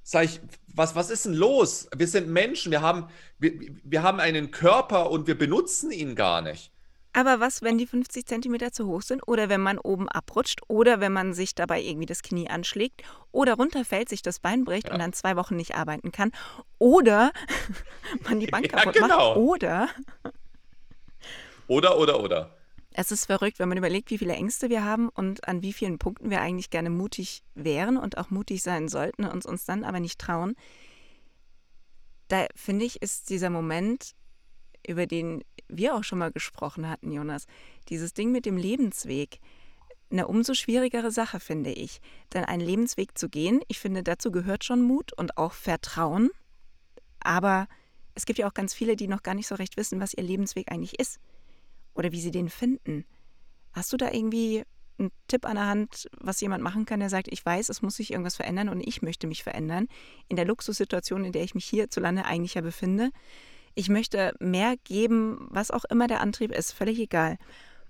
Sag 0.02 0.24
ich, 0.24 0.40
was, 0.74 0.96
was 0.96 1.08
ist 1.08 1.26
denn 1.26 1.34
los? 1.34 1.88
Wir 1.96 2.08
sind 2.08 2.28
Menschen, 2.28 2.72
wir 2.72 2.82
haben, 2.82 3.08
wir, 3.38 3.52
wir 3.84 4.02
haben 4.02 4.18
einen 4.18 4.50
Körper 4.50 5.10
und 5.10 5.28
wir 5.28 5.38
benutzen 5.38 5.92
ihn 5.92 6.16
gar 6.16 6.42
nicht. 6.42 6.71
Aber 7.14 7.40
was, 7.40 7.60
wenn 7.60 7.76
die 7.76 7.86
50 7.86 8.26
Zentimeter 8.26 8.72
zu 8.72 8.86
hoch 8.86 9.02
sind 9.02 9.26
oder 9.28 9.48
wenn 9.48 9.60
man 9.60 9.78
oben 9.78 10.08
abrutscht 10.08 10.60
oder 10.68 11.00
wenn 11.00 11.12
man 11.12 11.34
sich 11.34 11.54
dabei 11.54 11.82
irgendwie 11.82 12.06
das 12.06 12.22
Knie 12.22 12.48
anschlägt 12.48 13.02
oder 13.32 13.54
runterfällt, 13.54 14.08
sich 14.08 14.22
das 14.22 14.38
Bein 14.38 14.64
bricht 14.64 14.88
ja. 14.88 14.94
und 14.94 15.00
dann 15.00 15.12
zwei 15.12 15.36
Wochen 15.36 15.56
nicht 15.56 15.74
arbeiten 15.74 16.10
kann 16.10 16.32
oder 16.78 17.32
man 18.24 18.40
die 18.40 18.46
Bank 18.46 18.68
kaputt 18.70 18.96
ja, 18.96 19.02
genau. 19.02 19.28
macht 19.28 19.36
oder... 19.36 19.88
Oder, 21.68 21.98
oder, 21.98 22.20
oder. 22.20 22.56
Es 22.94 23.12
ist 23.12 23.26
verrückt, 23.26 23.58
wenn 23.58 23.68
man 23.68 23.78
überlegt, 23.78 24.10
wie 24.10 24.18
viele 24.18 24.34
Ängste 24.34 24.68
wir 24.68 24.84
haben 24.84 25.08
und 25.08 25.48
an 25.48 25.62
wie 25.62 25.72
vielen 25.72 25.98
Punkten 25.98 26.28
wir 26.28 26.40
eigentlich 26.40 26.70
gerne 26.70 26.90
mutig 26.90 27.42
wären 27.54 27.96
und 27.96 28.18
auch 28.18 28.30
mutig 28.30 28.62
sein 28.62 28.88
sollten 28.88 29.24
und 29.24 29.46
uns 29.46 29.64
dann 29.64 29.84
aber 29.84 30.00
nicht 30.00 30.18
trauen. 30.18 30.54
Da 32.28 32.46
finde 32.54 32.84
ich, 32.84 33.00
ist 33.00 33.30
dieser 33.30 33.48
Moment, 33.48 34.14
über 34.86 35.06
den 35.06 35.44
wir 35.76 35.94
auch 35.94 36.04
schon 36.04 36.18
mal 36.18 36.30
gesprochen 36.30 36.88
hatten, 36.88 37.10
Jonas. 37.10 37.46
Dieses 37.88 38.14
Ding 38.14 38.32
mit 38.32 38.46
dem 38.46 38.56
Lebensweg. 38.56 39.40
Eine 40.10 40.28
umso 40.28 40.54
schwierigere 40.54 41.10
Sache, 41.10 41.40
finde 41.40 41.72
ich. 41.72 42.00
Denn 42.32 42.44
einen 42.44 42.62
Lebensweg 42.62 43.16
zu 43.16 43.28
gehen, 43.28 43.60
ich 43.68 43.78
finde, 43.78 44.02
dazu 44.02 44.30
gehört 44.30 44.64
schon 44.64 44.82
Mut 44.82 45.12
und 45.12 45.38
auch 45.38 45.52
Vertrauen. 45.52 46.30
Aber 47.20 47.66
es 48.14 48.26
gibt 48.26 48.38
ja 48.38 48.48
auch 48.48 48.54
ganz 48.54 48.74
viele, 48.74 48.96
die 48.96 49.08
noch 49.08 49.22
gar 49.22 49.34
nicht 49.34 49.46
so 49.46 49.54
recht 49.54 49.76
wissen, 49.76 50.00
was 50.00 50.14
ihr 50.14 50.22
Lebensweg 50.22 50.70
eigentlich 50.70 50.98
ist. 50.98 51.18
Oder 51.94 52.12
wie 52.12 52.20
sie 52.20 52.30
den 52.30 52.48
finden. 52.48 53.04
Hast 53.72 53.92
du 53.92 53.96
da 53.96 54.10
irgendwie 54.12 54.64
einen 54.98 55.10
Tipp 55.28 55.46
an 55.46 55.56
der 55.56 55.66
Hand, 55.66 56.08
was 56.18 56.40
jemand 56.40 56.62
machen 56.62 56.86
kann, 56.86 57.00
der 57.00 57.08
sagt, 57.08 57.28
ich 57.30 57.44
weiß, 57.44 57.68
es 57.68 57.82
muss 57.82 57.96
sich 57.96 58.10
irgendwas 58.10 58.36
verändern 58.36 58.68
und 58.68 58.80
ich 58.80 59.02
möchte 59.02 59.26
mich 59.26 59.42
verändern, 59.42 59.88
in 60.28 60.36
der 60.36 60.44
Luxussituation, 60.44 61.24
in 61.24 61.32
der 61.32 61.42
ich 61.42 61.54
mich 61.54 61.64
hierzulande 61.64 62.24
eigentlich 62.24 62.54
ja 62.54 62.60
befinde, 62.60 63.10
ich 63.74 63.88
möchte 63.88 64.34
mehr 64.40 64.76
geben, 64.84 65.48
was 65.50 65.70
auch 65.70 65.84
immer 65.84 66.06
der 66.06 66.20
Antrieb 66.20 66.52
ist, 66.52 66.72
völlig 66.72 66.98
egal, 66.98 67.38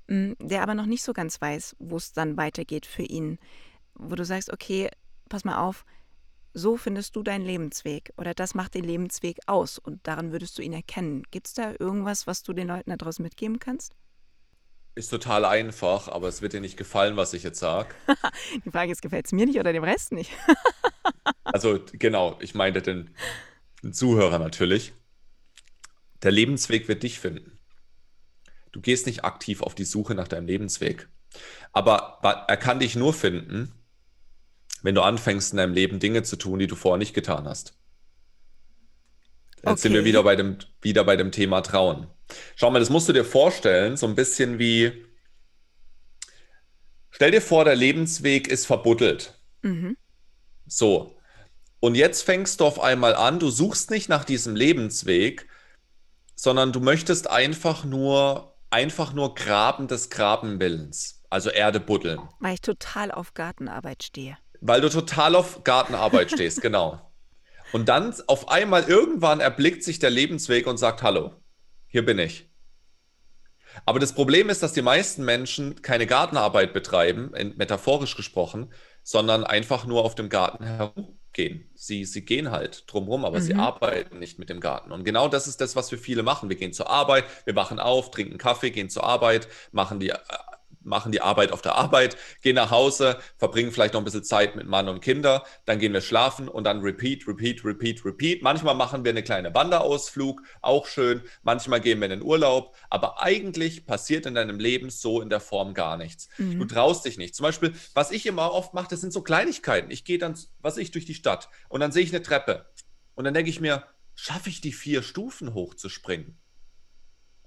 mm, 0.08 0.32
der 0.40 0.62
aber 0.62 0.74
noch 0.74 0.86
nicht 0.86 1.02
so 1.02 1.12
ganz 1.12 1.40
weiß, 1.40 1.76
wo 1.78 1.96
es 1.96 2.12
dann 2.12 2.36
weitergeht 2.36 2.86
für 2.86 3.02
ihn, 3.02 3.38
wo 3.94 4.14
du 4.14 4.24
sagst, 4.24 4.52
okay, 4.52 4.90
pass 5.28 5.44
mal 5.44 5.58
auf, 5.58 5.84
so 6.54 6.76
findest 6.76 7.16
du 7.16 7.22
deinen 7.22 7.44
Lebensweg 7.44 8.12
oder 8.16 8.34
das 8.34 8.54
macht 8.54 8.74
den 8.74 8.84
Lebensweg 8.84 9.38
aus 9.46 9.78
und 9.78 10.06
daran 10.06 10.32
würdest 10.32 10.58
du 10.58 10.62
ihn 10.62 10.72
erkennen. 10.72 11.22
Gibt 11.30 11.46
es 11.46 11.54
da 11.54 11.74
irgendwas, 11.78 12.26
was 12.26 12.42
du 12.42 12.52
den 12.52 12.68
Leuten 12.68 12.90
da 12.90 12.96
draußen 12.96 13.22
mitgeben 13.22 13.58
kannst? 13.58 13.94
Ist 14.94 15.08
total 15.08 15.46
einfach, 15.46 16.08
aber 16.08 16.28
es 16.28 16.42
wird 16.42 16.52
dir 16.52 16.60
nicht 16.60 16.76
gefallen, 16.76 17.16
was 17.16 17.32
ich 17.32 17.42
jetzt 17.42 17.58
sage. 17.58 17.94
Die 18.66 18.70
Frage 18.70 18.92
ist, 18.92 19.00
gefällt 19.00 19.24
es 19.24 19.32
mir 19.32 19.46
nicht 19.46 19.58
oder 19.58 19.72
dem 19.72 19.84
Rest 19.84 20.12
nicht? 20.12 20.30
also 21.44 21.80
genau, 21.92 22.36
ich 22.40 22.54
meinte 22.54 22.82
den, 22.82 23.08
den 23.82 23.94
Zuhörer 23.94 24.38
natürlich. 24.38 24.92
Der 26.22 26.30
Lebensweg 26.30 26.88
wird 26.88 27.02
dich 27.02 27.18
finden. 27.18 27.58
Du 28.70 28.80
gehst 28.80 29.06
nicht 29.06 29.24
aktiv 29.24 29.60
auf 29.62 29.74
die 29.74 29.84
Suche 29.84 30.14
nach 30.14 30.28
deinem 30.28 30.46
Lebensweg. 30.46 31.08
Aber 31.72 32.18
er 32.48 32.56
kann 32.56 32.80
dich 32.80 32.96
nur 32.96 33.12
finden, 33.12 33.72
wenn 34.82 34.94
du 34.94 35.02
anfängst 35.02 35.52
in 35.52 35.58
deinem 35.58 35.74
Leben 35.74 36.00
Dinge 36.00 36.22
zu 36.22 36.36
tun, 36.36 36.58
die 36.58 36.66
du 36.66 36.74
vorher 36.74 36.98
nicht 36.98 37.14
getan 37.14 37.46
hast. 37.46 37.78
Jetzt 39.56 39.64
okay. 39.64 39.80
sind 39.80 39.94
wir 39.94 40.04
wieder 40.04 40.22
bei, 40.22 40.34
dem, 40.34 40.58
wieder 40.80 41.04
bei 41.04 41.16
dem 41.16 41.30
Thema 41.30 41.60
Trauen. 41.60 42.08
Schau 42.56 42.70
mal, 42.70 42.80
das 42.80 42.90
musst 42.90 43.08
du 43.08 43.12
dir 43.12 43.24
vorstellen, 43.24 43.96
so 43.96 44.06
ein 44.06 44.14
bisschen 44.14 44.58
wie, 44.58 45.04
stell 47.10 47.30
dir 47.30 47.42
vor, 47.42 47.64
der 47.64 47.76
Lebensweg 47.76 48.48
ist 48.48 48.66
verbuddelt. 48.66 49.40
Mhm. 49.62 49.96
So. 50.66 51.16
Und 51.78 51.94
jetzt 51.94 52.22
fängst 52.22 52.60
du 52.60 52.64
auf 52.64 52.80
einmal 52.80 53.14
an, 53.14 53.38
du 53.38 53.50
suchst 53.50 53.90
nicht 53.90 54.08
nach 54.08 54.24
diesem 54.24 54.56
Lebensweg, 54.56 55.46
sondern 56.42 56.72
du 56.72 56.80
möchtest 56.80 57.30
einfach 57.30 57.84
nur, 57.84 58.56
einfach 58.68 59.12
nur 59.12 59.36
Graben 59.36 59.86
des 59.86 60.10
Grabenwillens, 60.10 61.22
also 61.30 61.50
Erde 61.50 61.78
buddeln. 61.78 62.18
Weil 62.40 62.54
ich 62.54 62.60
total 62.60 63.12
auf 63.12 63.32
Gartenarbeit 63.34 64.02
stehe. 64.02 64.36
Weil 64.60 64.80
du 64.80 64.88
total 64.88 65.36
auf 65.36 65.62
Gartenarbeit 65.62 66.32
stehst, 66.32 66.60
genau. 66.60 67.12
Und 67.72 67.88
dann 67.88 68.12
auf 68.26 68.48
einmal 68.48 68.82
irgendwann 68.82 69.38
erblickt 69.38 69.84
sich 69.84 70.00
der 70.00 70.10
Lebensweg 70.10 70.66
und 70.66 70.78
sagt 70.78 71.04
Hallo. 71.04 71.30
hier 71.86 72.04
bin 72.04 72.18
ich. 72.18 72.50
Aber 73.86 74.00
das 74.00 74.12
Problem 74.12 74.50
ist, 74.50 74.64
dass 74.64 74.72
die 74.72 74.82
meisten 74.82 75.24
Menschen 75.24 75.80
keine 75.80 76.08
Gartenarbeit 76.08 76.72
betreiben, 76.72 77.30
metaphorisch 77.56 78.16
gesprochen, 78.16 78.72
sondern 79.04 79.44
einfach 79.44 79.86
nur 79.86 80.04
auf 80.04 80.16
dem 80.16 80.28
Garten 80.28 80.64
herumgehen. 81.32 81.68
Sie, 81.74 82.04
sie 82.04 82.24
gehen 82.24 82.50
halt 82.50 82.84
drumherum, 82.86 83.24
aber 83.24 83.38
mhm. 83.38 83.42
sie 83.42 83.54
arbeiten 83.54 84.18
nicht 84.18 84.38
mit 84.38 84.48
dem 84.48 84.60
Garten. 84.60 84.92
Und 84.92 85.04
genau 85.04 85.28
das 85.28 85.46
ist 85.46 85.60
das, 85.60 85.76
was 85.76 85.90
wir 85.90 85.98
viele 85.98 86.22
machen. 86.22 86.48
Wir 86.48 86.56
gehen 86.56 86.72
zur 86.72 86.90
Arbeit, 86.90 87.24
wir 87.44 87.56
wachen 87.56 87.78
auf, 87.78 88.10
trinken 88.10 88.38
Kaffee, 88.38 88.70
gehen 88.70 88.90
zur 88.90 89.04
Arbeit, 89.04 89.48
machen 89.72 90.00
die 90.00 90.10
äh, 90.10 90.18
machen 90.84 91.12
die 91.12 91.20
Arbeit 91.20 91.52
auf 91.52 91.62
der 91.62 91.74
Arbeit, 91.74 92.16
gehen 92.42 92.56
nach 92.56 92.70
Hause, 92.70 93.18
verbringen 93.36 93.72
vielleicht 93.72 93.94
noch 93.94 94.00
ein 94.00 94.04
bisschen 94.04 94.24
Zeit 94.24 94.56
mit 94.56 94.66
Mann 94.66 94.88
und 94.88 95.00
Kinder, 95.00 95.44
dann 95.64 95.78
gehen 95.78 95.92
wir 95.92 96.00
schlafen 96.00 96.48
und 96.48 96.64
dann 96.64 96.80
repeat, 96.80 97.26
repeat, 97.26 97.64
repeat, 97.64 98.04
repeat. 98.04 98.42
Manchmal 98.42 98.74
machen 98.74 99.04
wir 99.04 99.10
eine 99.10 99.22
kleine 99.22 99.54
Wanderausflug, 99.54 100.42
auch 100.60 100.86
schön. 100.86 101.22
Manchmal 101.42 101.80
gehen 101.80 102.00
wir 102.00 102.06
in 102.06 102.18
den 102.18 102.22
Urlaub, 102.22 102.74
aber 102.90 103.22
eigentlich 103.22 103.86
passiert 103.86 104.26
in 104.26 104.34
deinem 104.34 104.58
Leben 104.58 104.90
so 104.90 105.20
in 105.20 105.30
der 105.30 105.40
Form 105.40 105.74
gar 105.74 105.96
nichts. 105.96 106.28
Mhm. 106.38 106.58
Du 106.58 106.64
traust 106.64 107.04
dich 107.04 107.18
nicht. 107.18 107.34
Zum 107.34 107.44
Beispiel, 107.44 107.74
was 107.94 108.10
ich 108.10 108.26
immer 108.26 108.52
oft 108.52 108.74
mache, 108.74 108.88
das 108.90 109.00
sind 109.00 109.12
so 109.12 109.22
Kleinigkeiten. 109.22 109.90
Ich 109.90 110.04
gehe 110.04 110.18
dann, 110.18 110.38
was 110.60 110.76
ich, 110.76 110.90
durch 110.90 111.04
die 111.04 111.14
Stadt 111.14 111.48
und 111.68 111.80
dann 111.80 111.92
sehe 111.92 112.02
ich 112.02 112.14
eine 112.14 112.22
Treppe 112.22 112.66
und 113.14 113.24
dann 113.24 113.34
denke 113.34 113.50
ich 113.50 113.60
mir, 113.60 113.84
schaffe 114.14 114.48
ich 114.48 114.60
die 114.60 114.72
vier 114.72 115.02
Stufen 115.02 115.54
hochzuspringen? 115.54 116.38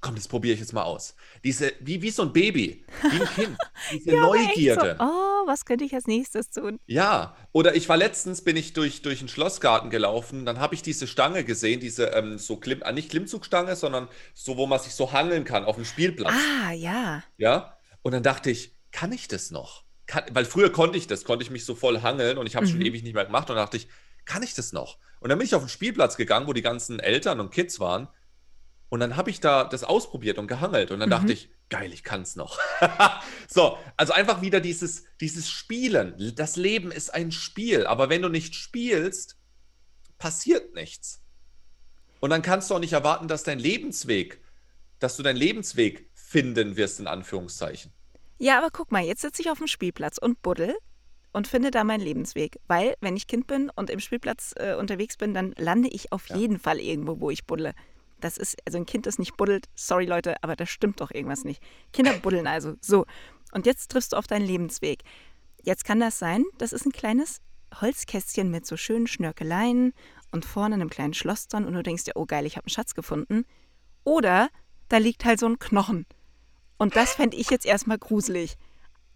Komm, 0.05 0.13
das 0.13 0.27
probiere 0.27 0.53
ich 0.53 0.59
jetzt 0.59 0.71
mal 0.71 0.83
aus. 0.83 1.15
Diese, 1.43 1.73
wie, 1.79 1.99
wie 2.03 2.11
so 2.11 2.21
ein 2.21 2.31
Baby, 2.31 2.85
wie 3.01 3.21
ein 3.21 3.27
Kind, 3.33 3.57
diese 3.91 4.13
ja, 4.13 4.21
Neugierde. 4.21 4.97
So, 4.99 5.03
oh, 5.03 5.47
was 5.47 5.65
könnte 5.65 5.83
ich 5.83 5.95
als 5.95 6.05
nächstes 6.05 6.51
tun? 6.51 6.79
Ja, 6.85 7.35
oder 7.53 7.75
ich 7.75 7.89
war 7.89 7.97
letztens, 7.97 8.43
bin 8.43 8.55
ich 8.55 8.73
durch, 8.73 9.01
durch 9.01 9.21
einen 9.21 9.29
Schlossgarten 9.29 9.89
gelaufen, 9.89 10.45
dann 10.45 10.59
habe 10.59 10.75
ich 10.75 10.83
diese 10.83 11.07
Stange 11.07 11.43
gesehen, 11.43 11.79
diese 11.79 12.05
ähm, 12.09 12.37
so 12.37 12.57
Klim, 12.57 12.83
ah, 12.83 12.91
nicht 12.91 13.09
Klimmzugstange, 13.09 13.75
sondern 13.75 14.07
so, 14.35 14.57
wo 14.57 14.67
man 14.67 14.77
sich 14.79 14.93
so 14.93 15.11
hangeln 15.11 15.43
kann 15.43 15.65
auf 15.65 15.75
dem 15.75 15.85
Spielplatz. 15.85 16.35
Ah, 16.35 16.71
ja. 16.71 17.23
Ja, 17.37 17.75
und 18.03 18.11
dann 18.11 18.21
dachte 18.21 18.51
ich, 18.51 18.75
kann 18.91 19.11
ich 19.11 19.27
das 19.27 19.49
noch? 19.49 19.85
Kann, 20.05 20.23
weil 20.33 20.45
früher 20.45 20.71
konnte 20.71 20.99
ich 20.99 21.07
das, 21.07 21.23
konnte 21.23 21.41
ich 21.41 21.49
mich 21.49 21.65
so 21.65 21.73
voll 21.73 22.03
hangeln 22.03 22.37
und 22.37 22.45
ich 22.45 22.55
habe 22.55 22.67
es 22.67 22.71
mhm. 22.71 22.77
schon 22.77 22.85
ewig 22.85 23.01
nicht 23.01 23.15
mehr 23.15 23.25
gemacht 23.25 23.49
und 23.49 23.55
dachte 23.55 23.77
ich, 23.77 23.87
kann 24.25 24.43
ich 24.43 24.53
das 24.53 24.71
noch? 24.71 24.99
Und 25.19 25.29
dann 25.29 25.39
bin 25.39 25.47
ich 25.47 25.55
auf 25.55 25.63
den 25.63 25.69
Spielplatz 25.69 26.15
gegangen, 26.15 26.45
wo 26.45 26.53
die 26.53 26.61
ganzen 26.61 26.99
Eltern 26.99 27.39
und 27.39 27.49
Kids 27.49 27.79
waren 27.79 28.07
und 28.89 28.99
dann 28.99 29.17
habe 29.17 29.29
ich 29.29 29.39
da 29.39 29.63
das 29.63 29.83
ausprobiert 29.83 30.37
und 30.37 30.47
gehangelt 30.47 30.91
und 30.91 30.99
dann 30.99 31.09
mhm. 31.09 31.11
dachte 31.11 31.33
ich, 31.33 31.49
geil, 31.69 31.91
ich 31.91 32.03
kann 32.03 32.21
es 32.21 32.35
noch. 32.35 32.59
so, 33.47 33.77
also 33.97 34.13
einfach 34.13 34.41
wieder 34.41 34.59
dieses, 34.59 35.05
dieses 35.19 35.49
Spielen. 35.49 36.33
Das 36.35 36.55
Leben 36.55 36.91
ist 36.91 37.13
ein 37.13 37.31
Spiel, 37.31 37.87
aber 37.87 38.09
wenn 38.09 38.21
du 38.21 38.29
nicht 38.29 38.55
spielst, 38.55 39.37
passiert 40.17 40.75
nichts. 40.75 41.21
Und 42.19 42.29
dann 42.29 42.41
kannst 42.41 42.69
du 42.69 42.75
auch 42.75 42.79
nicht 42.79 42.93
erwarten, 42.93 43.27
dass 43.27 43.43
dein 43.43 43.59
Lebensweg, 43.59 44.41
dass 44.99 45.17
du 45.17 45.23
deinen 45.23 45.37
Lebensweg 45.37 46.09
finden 46.13 46.77
wirst, 46.77 46.99
in 46.99 47.07
Anführungszeichen. 47.07 47.91
Ja, 48.37 48.57
aber 48.57 48.69
guck 48.71 48.91
mal, 48.91 49.03
jetzt 49.03 49.21
sitze 49.21 49.41
ich 49.41 49.49
auf 49.49 49.57
dem 49.57 49.67
Spielplatz 49.67 50.17
und 50.17 50.41
buddel 50.41 50.75
und 51.33 51.47
finde 51.47 51.71
da 51.71 51.83
meinen 51.83 52.01
Lebensweg. 52.01 52.59
Weil, 52.67 52.95
wenn 53.01 53.17
ich 53.17 53.27
Kind 53.27 53.47
bin 53.47 53.69
und 53.75 53.89
im 53.89 53.99
Spielplatz 53.99 54.53
äh, 54.57 54.75
unterwegs 54.75 55.17
bin, 55.17 55.33
dann 55.33 55.53
lande 55.57 55.89
ich 55.89 56.11
auf 56.11 56.29
ja. 56.29 56.37
jeden 56.37 56.59
Fall 56.59 56.79
irgendwo, 56.79 57.19
wo 57.19 57.29
ich 57.29 57.45
buddle. 57.45 57.73
Das 58.25 58.37
ist, 58.37 58.57
also 58.65 58.79
ein 58.79 58.87
Kind, 58.87 59.05
das 59.05 59.19
nicht 59.19 59.37
buddelt, 59.37 59.67
sorry 59.75 60.05
Leute, 60.05 60.41
aber 60.41 60.55
da 60.55 60.65
stimmt 60.65 60.99
doch 60.99 61.11
irgendwas 61.11 61.43
nicht. 61.43 61.61
Kinder 61.93 62.13
buddeln 62.13 62.47
also. 62.47 62.73
So. 62.81 63.05
Und 63.51 63.67
jetzt 63.67 63.91
triffst 63.91 64.13
du 64.13 64.17
auf 64.17 64.25
deinen 64.25 64.47
Lebensweg. 64.47 65.03
Jetzt 65.61 65.85
kann 65.85 65.99
das 65.99 66.17
sein, 66.17 66.43
das 66.57 66.73
ist 66.73 66.87
ein 66.87 66.91
kleines 66.91 67.39
Holzkästchen 67.79 68.49
mit 68.49 68.65
so 68.65 68.77
schönen 68.77 69.05
Schnörkeleien 69.05 69.93
und 70.31 70.43
vorne 70.43 70.73
einem 70.73 70.89
kleinen 70.89 71.13
Schloss 71.13 71.47
dran 71.47 71.65
und 71.65 71.75
du 71.75 71.83
denkst 71.83 72.05
dir, 72.05 72.13
oh 72.15 72.25
geil, 72.25 72.47
ich 72.47 72.57
habe 72.57 72.65
einen 72.65 72.71
Schatz 72.71 72.95
gefunden. 72.95 73.45
Oder 74.03 74.49
da 74.89 74.97
liegt 74.97 75.23
halt 75.23 75.39
so 75.39 75.45
ein 75.45 75.59
Knochen. 75.59 76.07
Und 76.79 76.95
das 76.95 77.13
fände 77.13 77.37
ich 77.37 77.51
jetzt 77.51 77.67
erstmal 77.67 77.99
gruselig. 77.99 78.55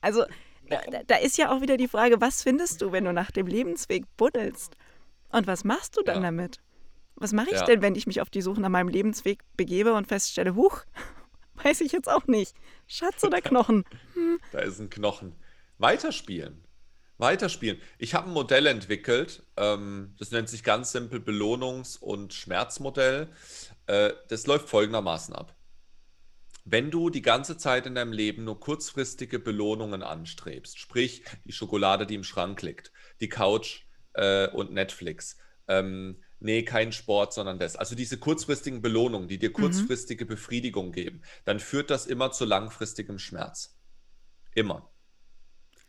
Also, 0.01 0.23
da, 0.69 0.81
da, 1.07 1.15
ist 1.15 1.39
ja 1.39 1.51
auch 1.51 1.61
wieder 1.61 1.77
die 1.77 1.87
Frage, 1.87 2.21
was 2.21 2.43
findest 2.43 2.83
du, 2.83 2.91
wenn 2.91 3.05
du 3.05 3.11
nach 3.11 3.31
dem 3.31 3.47
Lebensweg 3.47 4.05
buddelst? 4.17 4.75
Und 5.31 5.47
was 5.47 5.63
machst 5.63 5.97
du 5.97 6.03
dann 6.03 6.17
ja. 6.17 6.21
damit? 6.21 6.59
Was 7.19 7.33
mache 7.33 7.49
ich 7.49 7.59
ja. 7.59 7.65
denn, 7.65 7.81
wenn 7.81 7.95
ich 7.95 8.07
mich 8.07 8.21
auf 8.21 8.29
die 8.29 8.41
Suche 8.41 8.61
nach 8.61 8.69
meinem 8.69 8.87
Lebensweg 8.87 9.43
begebe 9.57 9.93
und 9.93 10.07
feststelle, 10.07 10.55
huch, 10.55 10.83
weiß 11.63 11.81
ich 11.81 11.91
jetzt 11.91 12.09
auch 12.09 12.25
nicht. 12.27 12.55
Schatz 12.87 13.23
oder 13.23 13.41
Knochen? 13.41 13.83
Hm. 14.13 14.39
Da 14.51 14.59
ist 14.59 14.79
ein 14.79 14.89
Knochen. 14.89 15.35
Weiterspielen. 15.77 16.63
Weiterspielen. 17.17 17.79
Ich 17.97 18.15
habe 18.15 18.27
ein 18.27 18.33
Modell 18.33 18.65
entwickelt, 18.65 19.43
ähm, 19.57 20.15
das 20.17 20.31
nennt 20.31 20.47
sich 20.47 20.63
ganz 20.63 20.93
simpel 20.93 21.19
Belohnungs- 21.19 21.99
und 21.99 22.33
Schmerzmodell. 22.33 23.27
Äh, 23.87 24.13
das 24.29 24.47
läuft 24.47 24.69
folgendermaßen 24.69 25.35
ab. 25.35 25.53
Wenn 26.63 26.91
du 26.91 27.09
die 27.09 27.21
ganze 27.21 27.57
Zeit 27.57 27.85
in 27.87 27.95
deinem 27.95 28.13
Leben 28.13 28.45
nur 28.45 28.59
kurzfristige 28.59 29.39
Belohnungen 29.39 30.01
anstrebst, 30.01 30.79
sprich 30.79 31.23
die 31.43 31.51
Schokolade, 31.51 32.05
die 32.05 32.15
im 32.15 32.23
Schrank 32.23 32.61
liegt, 32.61 32.93
die 33.19 33.29
Couch 33.29 33.81
äh, 34.13 34.47
und 34.49 34.71
Netflix, 34.71 35.37
ähm, 35.67 36.21
nee, 36.39 36.63
kein 36.63 36.91
Sport, 36.91 37.33
sondern 37.33 37.59
das. 37.59 37.75
Also 37.75 37.95
diese 37.95 38.17
kurzfristigen 38.17 38.81
Belohnungen, 38.81 39.27
die 39.27 39.37
dir 39.37 39.49
mhm. 39.49 39.53
kurzfristige 39.53 40.25
mhm. 40.25 40.29
Befriedigung 40.29 40.91
geben, 40.91 41.21
dann 41.45 41.59
führt 41.59 41.89
das 41.89 42.05
immer 42.05 42.31
zu 42.31 42.45
langfristigem 42.45 43.19
Schmerz. 43.19 43.77
Immer. 44.55 44.89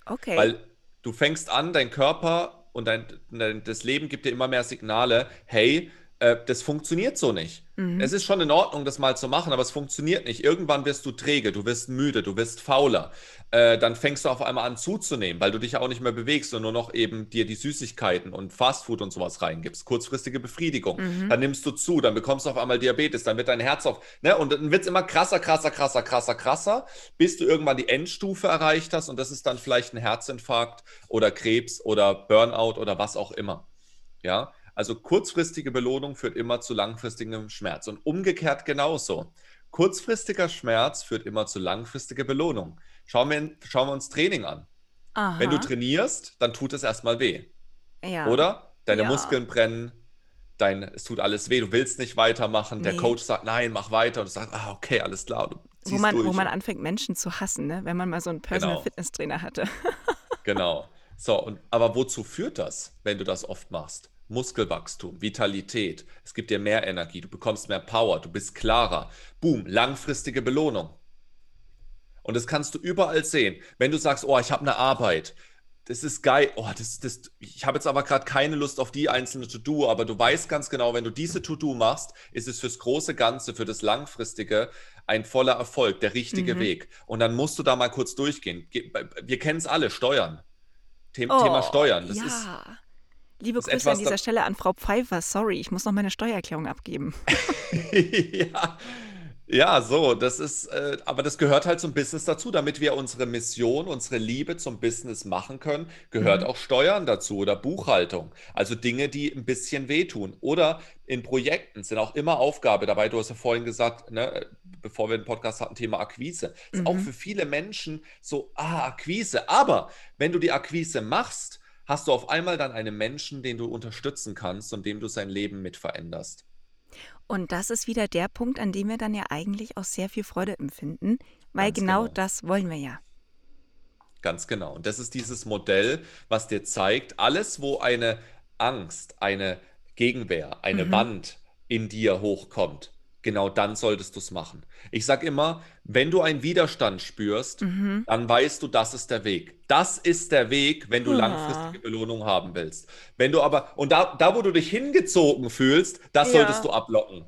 Okay. 0.06 0.36
Weil 0.36 0.64
du 1.02 1.12
fängst 1.12 1.50
an, 1.50 1.72
dein 1.72 1.90
Körper 1.90 2.68
und 2.72 2.86
dein, 2.86 3.06
dein, 3.30 3.64
das 3.64 3.84
Leben 3.84 4.08
gibt 4.08 4.24
dir 4.24 4.30
immer 4.30 4.48
mehr 4.48 4.64
Signale, 4.64 5.28
hey, 5.46 5.90
äh, 6.20 6.36
das 6.46 6.62
funktioniert 6.62 7.18
so 7.18 7.32
nicht. 7.32 7.64
Mhm. 7.76 8.00
Es 8.00 8.12
ist 8.12 8.24
schon 8.24 8.40
in 8.40 8.50
Ordnung, 8.50 8.84
das 8.84 8.98
mal 8.98 9.16
zu 9.16 9.26
machen, 9.26 9.52
aber 9.52 9.62
es 9.62 9.70
funktioniert 9.70 10.26
nicht. 10.26 10.44
Irgendwann 10.44 10.84
wirst 10.84 11.04
du 11.06 11.12
träge, 11.12 11.50
du 11.50 11.64
wirst 11.64 11.88
müde, 11.88 12.22
du 12.22 12.36
wirst 12.36 12.60
fauler. 12.60 13.10
Äh, 13.52 13.78
dann 13.78 13.96
fängst 13.96 14.24
du 14.24 14.28
auf 14.28 14.42
einmal 14.42 14.64
an 14.64 14.76
zuzunehmen, 14.76 15.40
weil 15.40 15.50
du 15.50 15.58
dich 15.58 15.76
auch 15.76 15.88
nicht 15.88 16.00
mehr 16.00 16.12
bewegst 16.12 16.54
und 16.54 16.62
nur 16.62 16.70
noch 16.70 16.94
eben 16.94 17.30
dir 17.30 17.46
die 17.46 17.56
Süßigkeiten 17.56 18.32
und 18.32 18.52
Fastfood 18.52 19.02
und 19.02 19.12
sowas 19.12 19.42
reingibst. 19.42 19.84
Kurzfristige 19.84 20.38
Befriedigung. 20.38 21.00
Mhm. 21.00 21.28
Dann 21.28 21.40
nimmst 21.40 21.66
du 21.66 21.72
zu, 21.72 22.00
dann 22.00 22.14
bekommst 22.14 22.46
du 22.46 22.50
auf 22.50 22.58
einmal 22.58 22.78
Diabetes, 22.78 23.24
dann 23.24 23.36
wird 23.36 23.48
dein 23.48 23.58
Herz 23.58 23.86
auf. 23.86 24.04
Ne? 24.22 24.36
Und 24.36 24.52
dann 24.52 24.70
wird 24.70 24.82
es 24.82 24.86
immer 24.86 25.02
krasser, 25.02 25.40
krasser, 25.40 25.72
krasser, 25.72 26.02
krasser, 26.02 26.36
krasser, 26.36 26.86
bis 27.18 27.38
du 27.38 27.44
irgendwann 27.44 27.76
die 27.76 27.88
Endstufe 27.88 28.46
erreicht 28.46 28.92
hast 28.92 29.08
und 29.08 29.18
das 29.18 29.32
ist 29.32 29.46
dann 29.46 29.58
vielleicht 29.58 29.94
ein 29.94 29.98
Herzinfarkt 29.98 30.84
oder 31.08 31.32
Krebs 31.32 31.84
oder 31.84 32.14
Burnout 32.14 32.80
oder 32.80 32.98
was 33.00 33.16
auch 33.16 33.32
immer. 33.32 33.66
Ja, 34.22 34.52
also 34.76 34.94
kurzfristige 34.94 35.72
Belohnung 35.72 36.14
führt 36.14 36.36
immer 36.36 36.60
zu 36.60 36.72
langfristigem 36.72 37.48
Schmerz 37.48 37.88
und 37.88 37.98
umgekehrt 38.06 38.64
genauso. 38.64 39.32
Kurzfristiger 39.70 40.48
Schmerz 40.48 41.02
führt 41.02 41.26
immer 41.26 41.46
zu 41.46 41.58
langfristiger 41.58 42.24
Belohnung. 42.24 42.80
Schauen 43.10 43.28
wir, 43.28 43.50
schauen 43.68 43.88
wir 43.88 43.92
uns 43.92 44.08
Training 44.08 44.44
an. 44.44 44.68
Aha. 45.14 45.40
Wenn 45.40 45.50
du 45.50 45.58
trainierst, 45.58 46.36
dann 46.38 46.52
tut 46.52 46.72
es 46.72 46.84
erstmal 46.84 47.18
weh. 47.18 47.42
Ja. 48.04 48.28
Oder? 48.28 48.76
Deine 48.84 49.02
ja. 49.02 49.08
Muskeln 49.08 49.48
brennen, 49.48 49.90
dein, 50.58 50.84
es 50.84 51.02
tut 51.02 51.18
alles 51.18 51.50
weh, 51.50 51.58
du 51.58 51.72
willst 51.72 51.98
nicht 51.98 52.16
weitermachen. 52.16 52.78
Nee. 52.78 52.84
Der 52.84 52.96
Coach 52.96 53.24
sagt, 53.24 53.42
nein, 53.42 53.72
mach 53.72 53.90
weiter. 53.90 54.20
Und 54.20 54.28
du 54.28 54.30
sagst, 54.30 54.54
ah, 54.54 54.70
okay, 54.70 55.00
alles 55.00 55.26
klar. 55.26 55.50
wo, 55.86 55.98
man, 55.98 56.14
durch. 56.14 56.24
wo 56.24 56.32
man 56.32 56.46
anfängt, 56.46 56.80
Menschen 56.80 57.16
zu 57.16 57.40
hassen, 57.40 57.66
ne? 57.66 57.80
wenn 57.82 57.96
man 57.96 58.08
mal 58.08 58.20
so 58.20 58.30
einen 58.30 58.42
Personal 58.42 58.76
genau. 58.76 58.84
Fitness 58.84 59.10
Trainer 59.10 59.42
hatte. 59.42 59.64
genau. 60.44 60.88
So, 61.16 61.42
und, 61.42 61.58
aber 61.72 61.96
wozu 61.96 62.22
führt 62.22 62.58
das, 62.58 62.96
wenn 63.02 63.18
du 63.18 63.24
das 63.24 63.44
oft 63.44 63.72
machst? 63.72 64.12
Muskelwachstum, 64.28 65.20
Vitalität. 65.20 66.06
Es 66.24 66.32
gibt 66.32 66.50
dir 66.50 66.60
mehr 66.60 66.86
Energie, 66.86 67.22
du 67.22 67.28
bekommst 67.28 67.68
mehr 67.68 67.80
Power, 67.80 68.20
du 68.20 68.30
bist 68.30 68.54
klarer. 68.54 69.10
Boom, 69.40 69.66
langfristige 69.66 70.42
Belohnung. 70.42 70.90
Und 72.30 72.34
das 72.34 72.46
kannst 72.46 72.76
du 72.76 72.78
überall 72.78 73.24
sehen. 73.24 73.60
Wenn 73.78 73.90
du 73.90 73.98
sagst, 73.98 74.24
oh, 74.24 74.38
ich 74.38 74.52
habe 74.52 74.62
eine 74.62 74.76
Arbeit, 74.76 75.34
das 75.86 76.04
ist 76.04 76.22
geil. 76.22 76.52
Oh, 76.54 76.70
das, 76.78 77.00
das, 77.00 77.22
ich 77.40 77.66
habe 77.66 77.78
jetzt 77.78 77.88
aber 77.88 78.04
gerade 78.04 78.24
keine 78.24 78.54
Lust 78.54 78.78
auf 78.78 78.92
die 78.92 79.08
einzelne 79.08 79.48
To-Do, 79.48 79.90
aber 79.90 80.04
du 80.04 80.16
weißt 80.16 80.48
ganz 80.48 80.70
genau, 80.70 80.94
wenn 80.94 81.02
du 81.02 81.10
diese 81.10 81.42
To-Do 81.42 81.74
machst, 81.74 82.12
ist 82.30 82.46
es 82.46 82.60
fürs 82.60 82.78
große 82.78 83.16
Ganze, 83.16 83.52
für 83.52 83.64
das 83.64 83.82
Langfristige 83.82 84.70
ein 85.08 85.24
voller 85.24 85.54
Erfolg, 85.54 85.98
der 85.98 86.14
richtige 86.14 86.54
mhm. 86.54 86.60
Weg. 86.60 86.88
Und 87.06 87.18
dann 87.18 87.34
musst 87.34 87.58
du 87.58 87.64
da 87.64 87.74
mal 87.74 87.88
kurz 87.88 88.14
durchgehen. 88.14 88.68
Wir 88.70 89.40
kennen 89.40 89.58
es 89.58 89.66
alle, 89.66 89.90
Steuern. 89.90 90.40
Thema, 91.14 91.40
oh, 91.40 91.42
Thema 91.42 91.64
Steuern. 91.64 92.06
Das 92.06 92.16
ja. 92.16 92.26
ist 92.26 92.46
Liebe 93.40 93.58
Grüße 93.58 93.90
an 93.90 93.98
dieser 93.98 94.18
Stelle 94.18 94.44
an 94.44 94.54
Frau 94.54 94.72
Pfeiffer. 94.74 95.20
Sorry, 95.22 95.58
ich 95.58 95.72
muss 95.72 95.84
noch 95.84 95.92
meine 95.92 96.10
Steuererklärung 96.10 96.68
abgeben. 96.68 97.12
ja. 97.92 98.78
Ja, 99.52 99.82
so, 99.82 100.14
das 100.14 100.38
ist, 100.38 100.66
äh, 100.66 100.98
aber 101.06 101.24
das 101.24 101.36
gehört 101.36 101.66
halt 101.66 101.80
zum 101.80 101.92
Business 101.92 102.24
dazu. 102.24 102.52
Damit 102.52 102.80
wir 102.80 102.94
unsere 102.94 103.26
Mission, 103.26 103.88
unsere 103.88 104.16
Liebe 104.16 104.56
zum 104.56 104.78
Business 104.78 105.24
machen 105.24 105.58
können, 105.58 105.90
gehört 106.12 106.42
mhm. 106.42 106.46
auch 106.46 106.56
Steuern 106.56 107.04
dazu 107.04 107.38
oder 107.38 107.56
Buchhaltung. 107.56 108.30
Also 108.54 108.76
Dinge, 108.76 109.08
die 109.08 109.32
ein 109.32 109.44
bisschen 109.44 109.88
wehtun. 109.88 110.36
Oder 110.40 110.80
in 111.04 111.24
Projekten 111.24 111.82
sind 111.82 111.98
auch 111.98 112.14
immer 112.14 112.38
Aufgabe 112.38 112.86
dabei. 112.86 113.08
Du 113.08 113.18
hast 113.18 113.30
ja 113.30 113.34
vorhin 113.34 113.64
gesagt, 113.64 114.12
ne, 114.12 114.46
bevor 114.62 115.10
wir 115.10 115.18
den 115.18 115.24
Podcast 115.24 115.60
hatten, 115.60 115.74
Thema 115.74 115.98
Akquise. 115.98 116.54
Ist 116.70 116.82
mhm. 116.82 116.86
auch 116.86 116.98
für 116.98 117.12
viele 117.12 117.44
Menschen 117.44 118.04
so, 118.20 118.52
ah, 118.54 118.86
Akquise. 118.86 119.48
Aber 119.48 119.90
wenn 120.16 120.30
du 120.30 120.38
die 120.38 120.52
Akquise 120.52 121.00
machst, 121.00 121.58
hast 121.86 122.06
du 122.06 122.12
auf 122.12 122.28
einmal 122.28 122.56
dann 122.56 122.70
einen 122.70 122.96
Menschen, 122.96 123.42
den 123.42 123.58
du 123.58 123.64
unterstützen 123.64 124.36
kannst 124.36 124.72
und 124.72 124.86
dem 124.86 125.00
du 125.00 125.08
sein 125.08 125.28
Leben 125.28 125.60
mit 125.60 125.76
veränderst. 125.76 126.44
Und 127.26 127.52
das 127.52 127.70
ist 127.70 127.86
wieder 127.86 128.08
der 128.08 128.28
Punkt, 128.28 128.58
an 128.58 128.72
dem 128.72 128.88
wir 128.88 128.98
dann 128.98 129.14
ja 129.14 129.24
eigentlich 129.30 129.76
auch 129.76 129.84
sehr 129.84 130.08
viel 130.08 130.24
Freude 130.24 130.58
empfinden, 130.58 131.18
weil 131.52 131.72
genau 131.72 132.02
genau. 132.02 132.14
das 132.14 132.42
wollen 132.46 132.68
wir 132.68 132.76
ja. 132.76 133.00
Ganz 134.22 134.46
genau. 134.46 134.74
Und 134.74 134.86
das 134.86 134.98
ist 134.98 135.14
dieses 135.14 135.46
Modell, 135.46 136.04
was 136.28 136.48
dir 136.48 136.64
zeigt, 136.64 137.18
alles, 137.18 137.60
wo 137.60 137.78
eine 137.78 138.18
Angst, 138.58 139.22
eine 139.22 139.58
Gegenwehr, 139.96 140.62
eine 140.64 140.84
Mhm. 140.84 140.90
Wand 140.92 141.38
in 141.68 141.88
dir 141.88 142.20
hochkommt, 142.20 142.92
genau 143.22 143.48
dann 143.48 143.76
solltest 143.76 144.14
du 144.16 144.20
es 144.20 144.30
machen. 144.30 144.62
Ich 144.90 145.04
sage 145.06 145.26
immer, 145.26 145.62
wenn 145.84 146.10
du 146.10 146.20
einen 146.22 146.42
Widerstand 146.42 147.02
spürst, 147.02 147.62
Mhm. 147.62 148.04
dann 148.06 148.28
weißt 148.28 148.62
du, 148.62 148.68
das 148.68 148.94
ist 148.94 149.10
der 149.10 149.24
Weg. 149.24 149.56
Das 149.68 149.98
ist 149.98 150.32
der 150.32 150.50
Weg, 150.50 150.86
wenn 150.90 151.04
du 151.04 151.12
Ah. 151.12 151.16
langfristige 151.16 151.78
Belohnung 151.80 152.24
haben 152.24 152.54
willst. 152.54 152.88
Wenn 153.16 153.32
du 153.32 153.42
aber, 153.42 153.76
und 153.76 153.92
da, 153.92 154.14
da 154.18 154.34
wo 154.34 154.42
du 154.42 154.50
dich 154.52 154.70
hingezogen 154.70 155.50
fühlst, 155.50 156.00
das 156.12 156.28
Ja. 156.32 156.38
solltest 156.40 156.64
du 156.64 156.70
ablocken. 156.70 157.24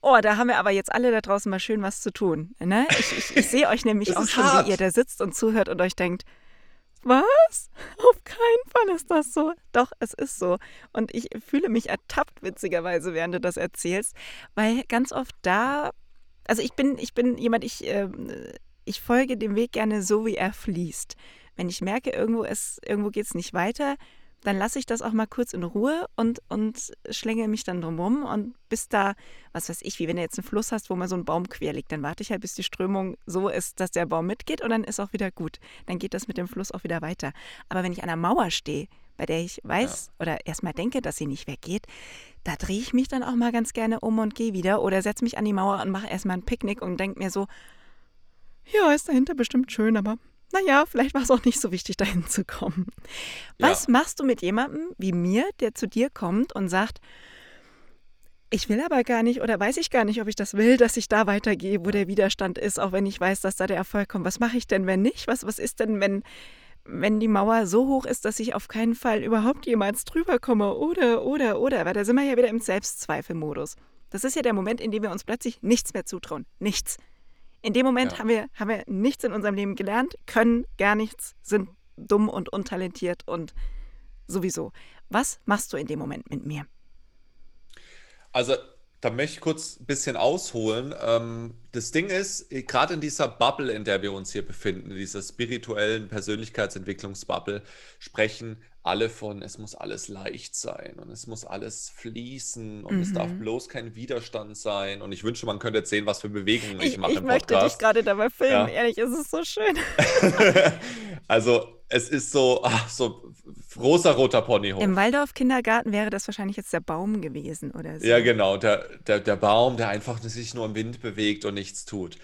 Oh, 0.00 0.18
da 0.20 0.36
haben 0.36 0.48
wir 0.48 0.58
aber 0.58 0.70
jetzt 0.70 0.90
alle 0.92 1.12
da 1.12 1.20
draußen 1.20 1.48
mal 1.48 1.60
schön 1.60 1.80
was 1.82 2.00
zu 2.00 2.12
tun. 2.12 2.54
Ne? 2.58 2.86
Ich, 2.98 3.12
ich, 3.16 3.36
ich 3.36 3.48
sehe 3.50 3.68
euch 3.68 3.84
nämlich 3.84 4.16
auch 4.16 4.26
schon, 4.26 4.42
hart. 4.44 4.66
wie 4.66 4.70
ihr 4.70 4.76
da 4.76 4.90
sitzt 4.90 5.20
und 5.20 5.34
zuhört 5.34 5.68
und 5.68 5.80
euch 5.80 5.94
denkt, 5.94 6.24
was? 7.04 7.70
Auf 7.98 8.24
keinen 8.24 8.38
Fall 8.68 8.94
ist 8.94 9.10
das 9.10 9.32
so. 9.32 9.52
Doch, 9.72 9.92
es 9.98 10.14
ist 10.14 10.38
so. 10.38 10.58
Und 10.92 11.14
ich 11.14 11.28
fühle 11.44 11.68
mich 11.68 11.88
ertappt, 11.88 12.42
witzigerweise, 12.42 13.14
während 13.14 13.34
du 13.34 13.40
das 13.40 13.56
erzählst, 13.56 14.14
weil 14.54 14.82
ganz 14.88 15.12
oft 15.12 15.34
da, 15.42 15.90
also 16.46 16.62
ich 16.62 16.72
bin, 16.74 16.98
ich 16.98 17.14
bin 17.14 17.38
jemand, 17.38 17.64
ich, 17.64 17.86
ähm, 17.86 18.30
ich 18.84 19.00
folge 19.00 19.36
dem 19.36 19.54
Weg 19.54 19.72
gerne 19.72 20.02
so, 20.02 20.26
wie 20.26 20.36
er 20.36 20.52
fließt. 20.52 21.16
Wenn 21.56 21.68
ich 21.68 21.80
merke, 21.80 22.10
irgendwo, 22.10 22.44
irgendwo 22.44 23.10
geht 23.10 23.26
es 23.26 23.34
nicht 23.34 23.52
weiter, 23.52 23.96
dann 24.42 24.58
lasse 24.58 24.78
ich 24.78 24.86
das 24.86 25.02
auch 25.02 25.12
mal 25.12 25.26
kurz 25.26 25.52
in 25.52 25.62
Ruhe 25.62 26.06
und, 26.16 26.42
und 26.48 26.92
schlänge 27.10 27.48
mich 27.48 27.64
dann 27.64 27.80
drumherum. 27.80 28.24
Und 28.24 28.54
bis 28.68 28.88
da, 28.88 29.14
was 29.52 29.68
weiß 29.68 29.82
ich, 29.82 29.98
wie 29.98 30.08
wenn 30.08 30.16
du 30.16 30.22
jetzt 30.22 30.38
einen 30.38 30.46
Fluss 30.46 30.72
hast, 30.72 30.90
wo 30.90 30.96
mal 30.96 31.08
so 31.08 31.16
ein 31.16 31.24
Baum 31.24 31.48
quer 31.48 31.72
liegt, 31.72 31.92
dann 31.92 32.02
warte 32.02 32.22
ich 32.22 32.30
halt, 32.30 32.40
bis 32.40 32.54
die 32.54 32.64
Strömung 32.64 33.16
so 33.24 33.48
ist, 33.48 33.78
dass 33.78 33.92
der 33.92 34.06
Baum 34.06 34.26
mitgeht 34.26 34.60
und 34.60 34.70
dann 34.70 34.84
ist 34.84 35.00
auch 35.00 35.12
wieder 35.12 35.30
gut. 35.30 35.58
Dann 35.86 35.98
geht 35.98 36.14
das 36.14 36.26
mit 36.26 36.38
dem 36.38 36.48
Fluss 36.48 36.72
auch 36.72 36.82
wieder 36.82 37.02
weiter. 37.02 37.32
Aber 37.68 37.82
wenn 37.82 37.92
ich 37.92 38.02
an 38.02 38.08
einer 38.08 38.16
Mauer 38.16 38.50
stehe, 38.50 38.88
bei 39.16 39.26
der 39.26 39.40
ich 39.40 39.60
weiß 39.62 40.10
oder 40.18 40.46
erstmal 40.46 40.72
denke, 40.72 41.00
dass 41.02 41.16
sie 41.16 41.26
nicht 41.26 41.46
weggeht, 41.46 41.86
da 42.42 42.56
drehe 42.56 42.80
ich 42.80 42.92
mich 42.92 43.08
dann 43.08 43.22
auch 43.22 43.36
mal 43.36 43.52
ganz 43.52 43.72
gerne 43.72 44.00
um 44.00 44.18
und 44.18 44.34
gehe 44.34 44.52
wieder 44.52 44.82
oder 44.82 45.02
setze 45.02 45.22
mich 45.22 45.38
an 45.38 45.44
die 45.44 45.52
Mauer 45.52 45.80
und 45.80 45.90
mache 45.90 46.08
erstmal 46.08 46.36
ein 46.36 46.44
Picknick 46.44 46.82
und 46.82 46.98
denke 46.98 47.20
mir 47.20 47.30
so, 47.30 47.46
ja, 48.72 48.92
ist 48.92 49.08
dahinter 49.08 49.34
bestimmt 49.34 49.70
schön, 49.70 49.96
aber 49.96 50.16
naja, 50.52 50.84
vielleicht 50.86 51.14
war 51.14 51.22
es 51.22 51.30
auch 51.30 51.44
nicht 51.44 51.60
so 51.60 51.72
wichtig, 51.72 51.96
dahin 51.96 52.26
zu 52.26 52.44
kommen. 52.44 52.86
Was 53.58 53.86
Ja. 53.86 53.92
machst 53.92 54.20
du 54.20 54.24
mit 54.24 54.42
jemandem 54.42 54.90
wie 54.98 55.12
mir, 55.12 55.44
der 55.60 55.74
zu 55.74 55.86
dir 55.88 56.10
kommt 56.10 56.54
und 56.54 56.68
sagt, 56.68 57.00
ich 58.50 58.68
will 58.68 58.80
aber 58.82 59.02
gar 59.02 59.22
nicht 59.22 59.40
oder 59.40 59.58
weiß 59.58 59.78
ich 59.78 59.90
gar 59.90 60.04
nicht, 60.04 60.20
ob 60.20 60.28
ich 60.28 60.34
das 60.36 60.54
will, 60.54 60.76
dass 60.76 60.98
ich 60.98 61.08
da 61.08 61.26
weitergehe, 61.26 61.80
wo 61.80 61.90
der 61.90 62.06
Widerstand 62.06 62.58
ist, 62.58 62.78
auch 62.78 62.92
wenn 62.92 63.06
ich 63.06 63.18
weiß, 63.18 63.40
dass 63.40 63.56
da 63.56 63.66
der 63.66 63.78
Erfolg 63.78 64.10
kommt. 64.10 64.26
Was 64.26 64.40
mache 64.40 64.58
ich 64.58 64.66
denn, 64.66 64.86
wenn 64.86 65.00
nicht? 65.00 65.26
Was, 65.26 65.46
was 65.46 65.58
ist 65.58 65.80
denn, 65.80 66.00
wenn, 66.00 66.22
wenn 66.84 67.18
die 67.18 67.28
Mauer 67.28 67.66
so 67.66 67.86
hoch 67.88 68.04
ist, 68.04 68.26
dass 68.26 68.38
ich 68.40 68.54
auf 68.54 68.68
keinen 68.68 68.94
Fall 68.94 69.22
überhaupt 69.24 69.64
jemals 69.64 70.04
drüber 70.04 70.38
komme? 70.38 70.74
Oder, 70.74 71.22
oder, 71.24 71.60
oder. 71.60 71.86
Weil 71.86 71.94
da 71.94 72.04
sind 72.04 72.16
wir 72.16 72.24
ja 72.24 72.36
wieder 72.36 72.48
im 72.48 72.60
Selbstzweifelmodus. 72.60 73.76
Das 74.10 74.22
ist 74.24 74.36
ja 74.36 74.42
der 74.42 74.52
Moment, 74.52 74.82
in 74.82 74.90
dem 74.90 75.02
wir 75.02 75.10
uns 75.12 75.24
plötzlich 75.24 75.62
nichts 75.62 75.94
mehr 75.94 76.04
zutrauen. 76.04 76.44
Nichts. 76.58 76.98
In 77.62 77.72
dem 77.72 77.86
Moment 77.86 78.12
Ja. 78.12 78.18
haben, 78.18 78.28
wir, 78.28 78.48
haben 78.54 78.68
wir 78.68 78.84
nichts 78.86 79.24
in 79.24 79.32
unserem 79.32 79.54
Leben 79.54 79.74
gelernt, 79.76 80.16
können 80.26 80.66
gar 80.78 80.94
nichts, 80.94 81.34
sind 81.42 81.70
dumm 81.96 82.28
und 82.28 82.48
untalentiert 82.52 83.22
und 83.26 83.54
sowieso. 84.26 84.72
Was 85.08 85.40
machst 85.44 85.72
du 85.72 85.76
in 85.76 85.86
dem 85.86 85.98
Moment 85.98 86.28
mit 86.30 86.44
mir? 86.44 86.66
Also, 88.32 88.56
da 89.00 89.10
möchte 89.10 89.34
ich 89.36 89.40
kurz 89.40 89.78
ein 89.80 89.86
bisschen 89.86 90.16
ausholen. 90.16 90.94
Ähm, 91.00 91.54
das 91.72 91.90
Ding 91.90 92.08
ist, 92.08 92.50
eh, 92.52 92.62
gerade 92.62 92.94
in 92.94 93.00
dieser 93.00 93.28
Bubble, 93.28 93.72
in 93.72 93.84
der 93.84 94.00
wir 94.02 94.12
uns 94.12 94.32
hier 94.32 94.46
befinden, 94.46 94.90
in 94.90 94.96
dieser 94.96 95.22
spirituellen 95.22 96.08
Persönlichkeitsentwicklungsbubble, 96.08 97.62
sprechen 97.98 98.62
alle 98.84 99.08
von, 99.08 99.42
es 99.42 99.58
muss 99.58 99.74
alles 99.76 100.08
leicht 100.08 100.56
sein 100.56 100.94
und 100.98 101.08
es 101.10 101.28
muss 101.28 101.44
alles 101.44 101.90
fließen 101.94 102.82
und 102.84 103.00
es 103.00 103.12
darf 103.12 103.30
Mhm. 103.30 103.38
bloß 103.38 103.68
kein 103.68 103.94
Widerstand 103.94 104.56
sein. 104.56 105.02
Und 105.02 105.12
ich 105.12 105.22
wünsche, 105.22 105.46
man 105.46 105.60
könnte 105.60 105.78
jetzt 105.78 105.90
sehen, 105.90 106.04
was 106.04 106.20
für 106.20 106.28
Bewegungen 106.28 106.80
ich, 106.80 106.94
Ich, 106.94 106.98
mache 106.98 107.12
ich 107.12 107.18
im 107.18 107.24
möchte 107.24 107.54
dich 107.54 107.58
Podcast. 107.58 107.78
gerade 107.78 108.02
dabei 108.02 108.28
filmen, 108.28 108.68
Ja. 108.68 108.74
ehrlich, 108.74 108.98
es 108.98 109.10
ist 109.12 109.30
so 109.30 109.44
schön. 109.44 109.76
Also, 111.28 111.66
es 111.88 112.08
ist 112.08 112.30
so, 112.32 112.60
ach, 112.64 112.88
so 112.88 113.32
rosa-roter 113.76 114.42
Ponyhof. 114.42 114.82
Im 114.82 114.96
Waldorf-Kindergarten 114.96 115.92
wäre 115.92 116.10
das 116.10 116.26
wahrscheinlich 116.26 116.56
jetzt 116.56 116.72
der 116.72 116.80
Baum 116.80 117.20
gewesen 117.20 117.70
oder 117.70 117.98
so. 118.00 118.06
Ja, 118.06 118.20
genau, 118.20 118.56
der, 118.56 118.84
der, 119.06 119.20
der 119.20 119.36
Baum, 119.36 119.76
der 119.76 119.88
einfach 119.88 120.20
sich 120.22 120.54
nur 120.54 120.66
im 120.66 120.74
Wind 120.74 121.00
bewegt 121.00 121.44
und 121.44 121.54
nichts 121.54 121.84
tut. 121.84 122.16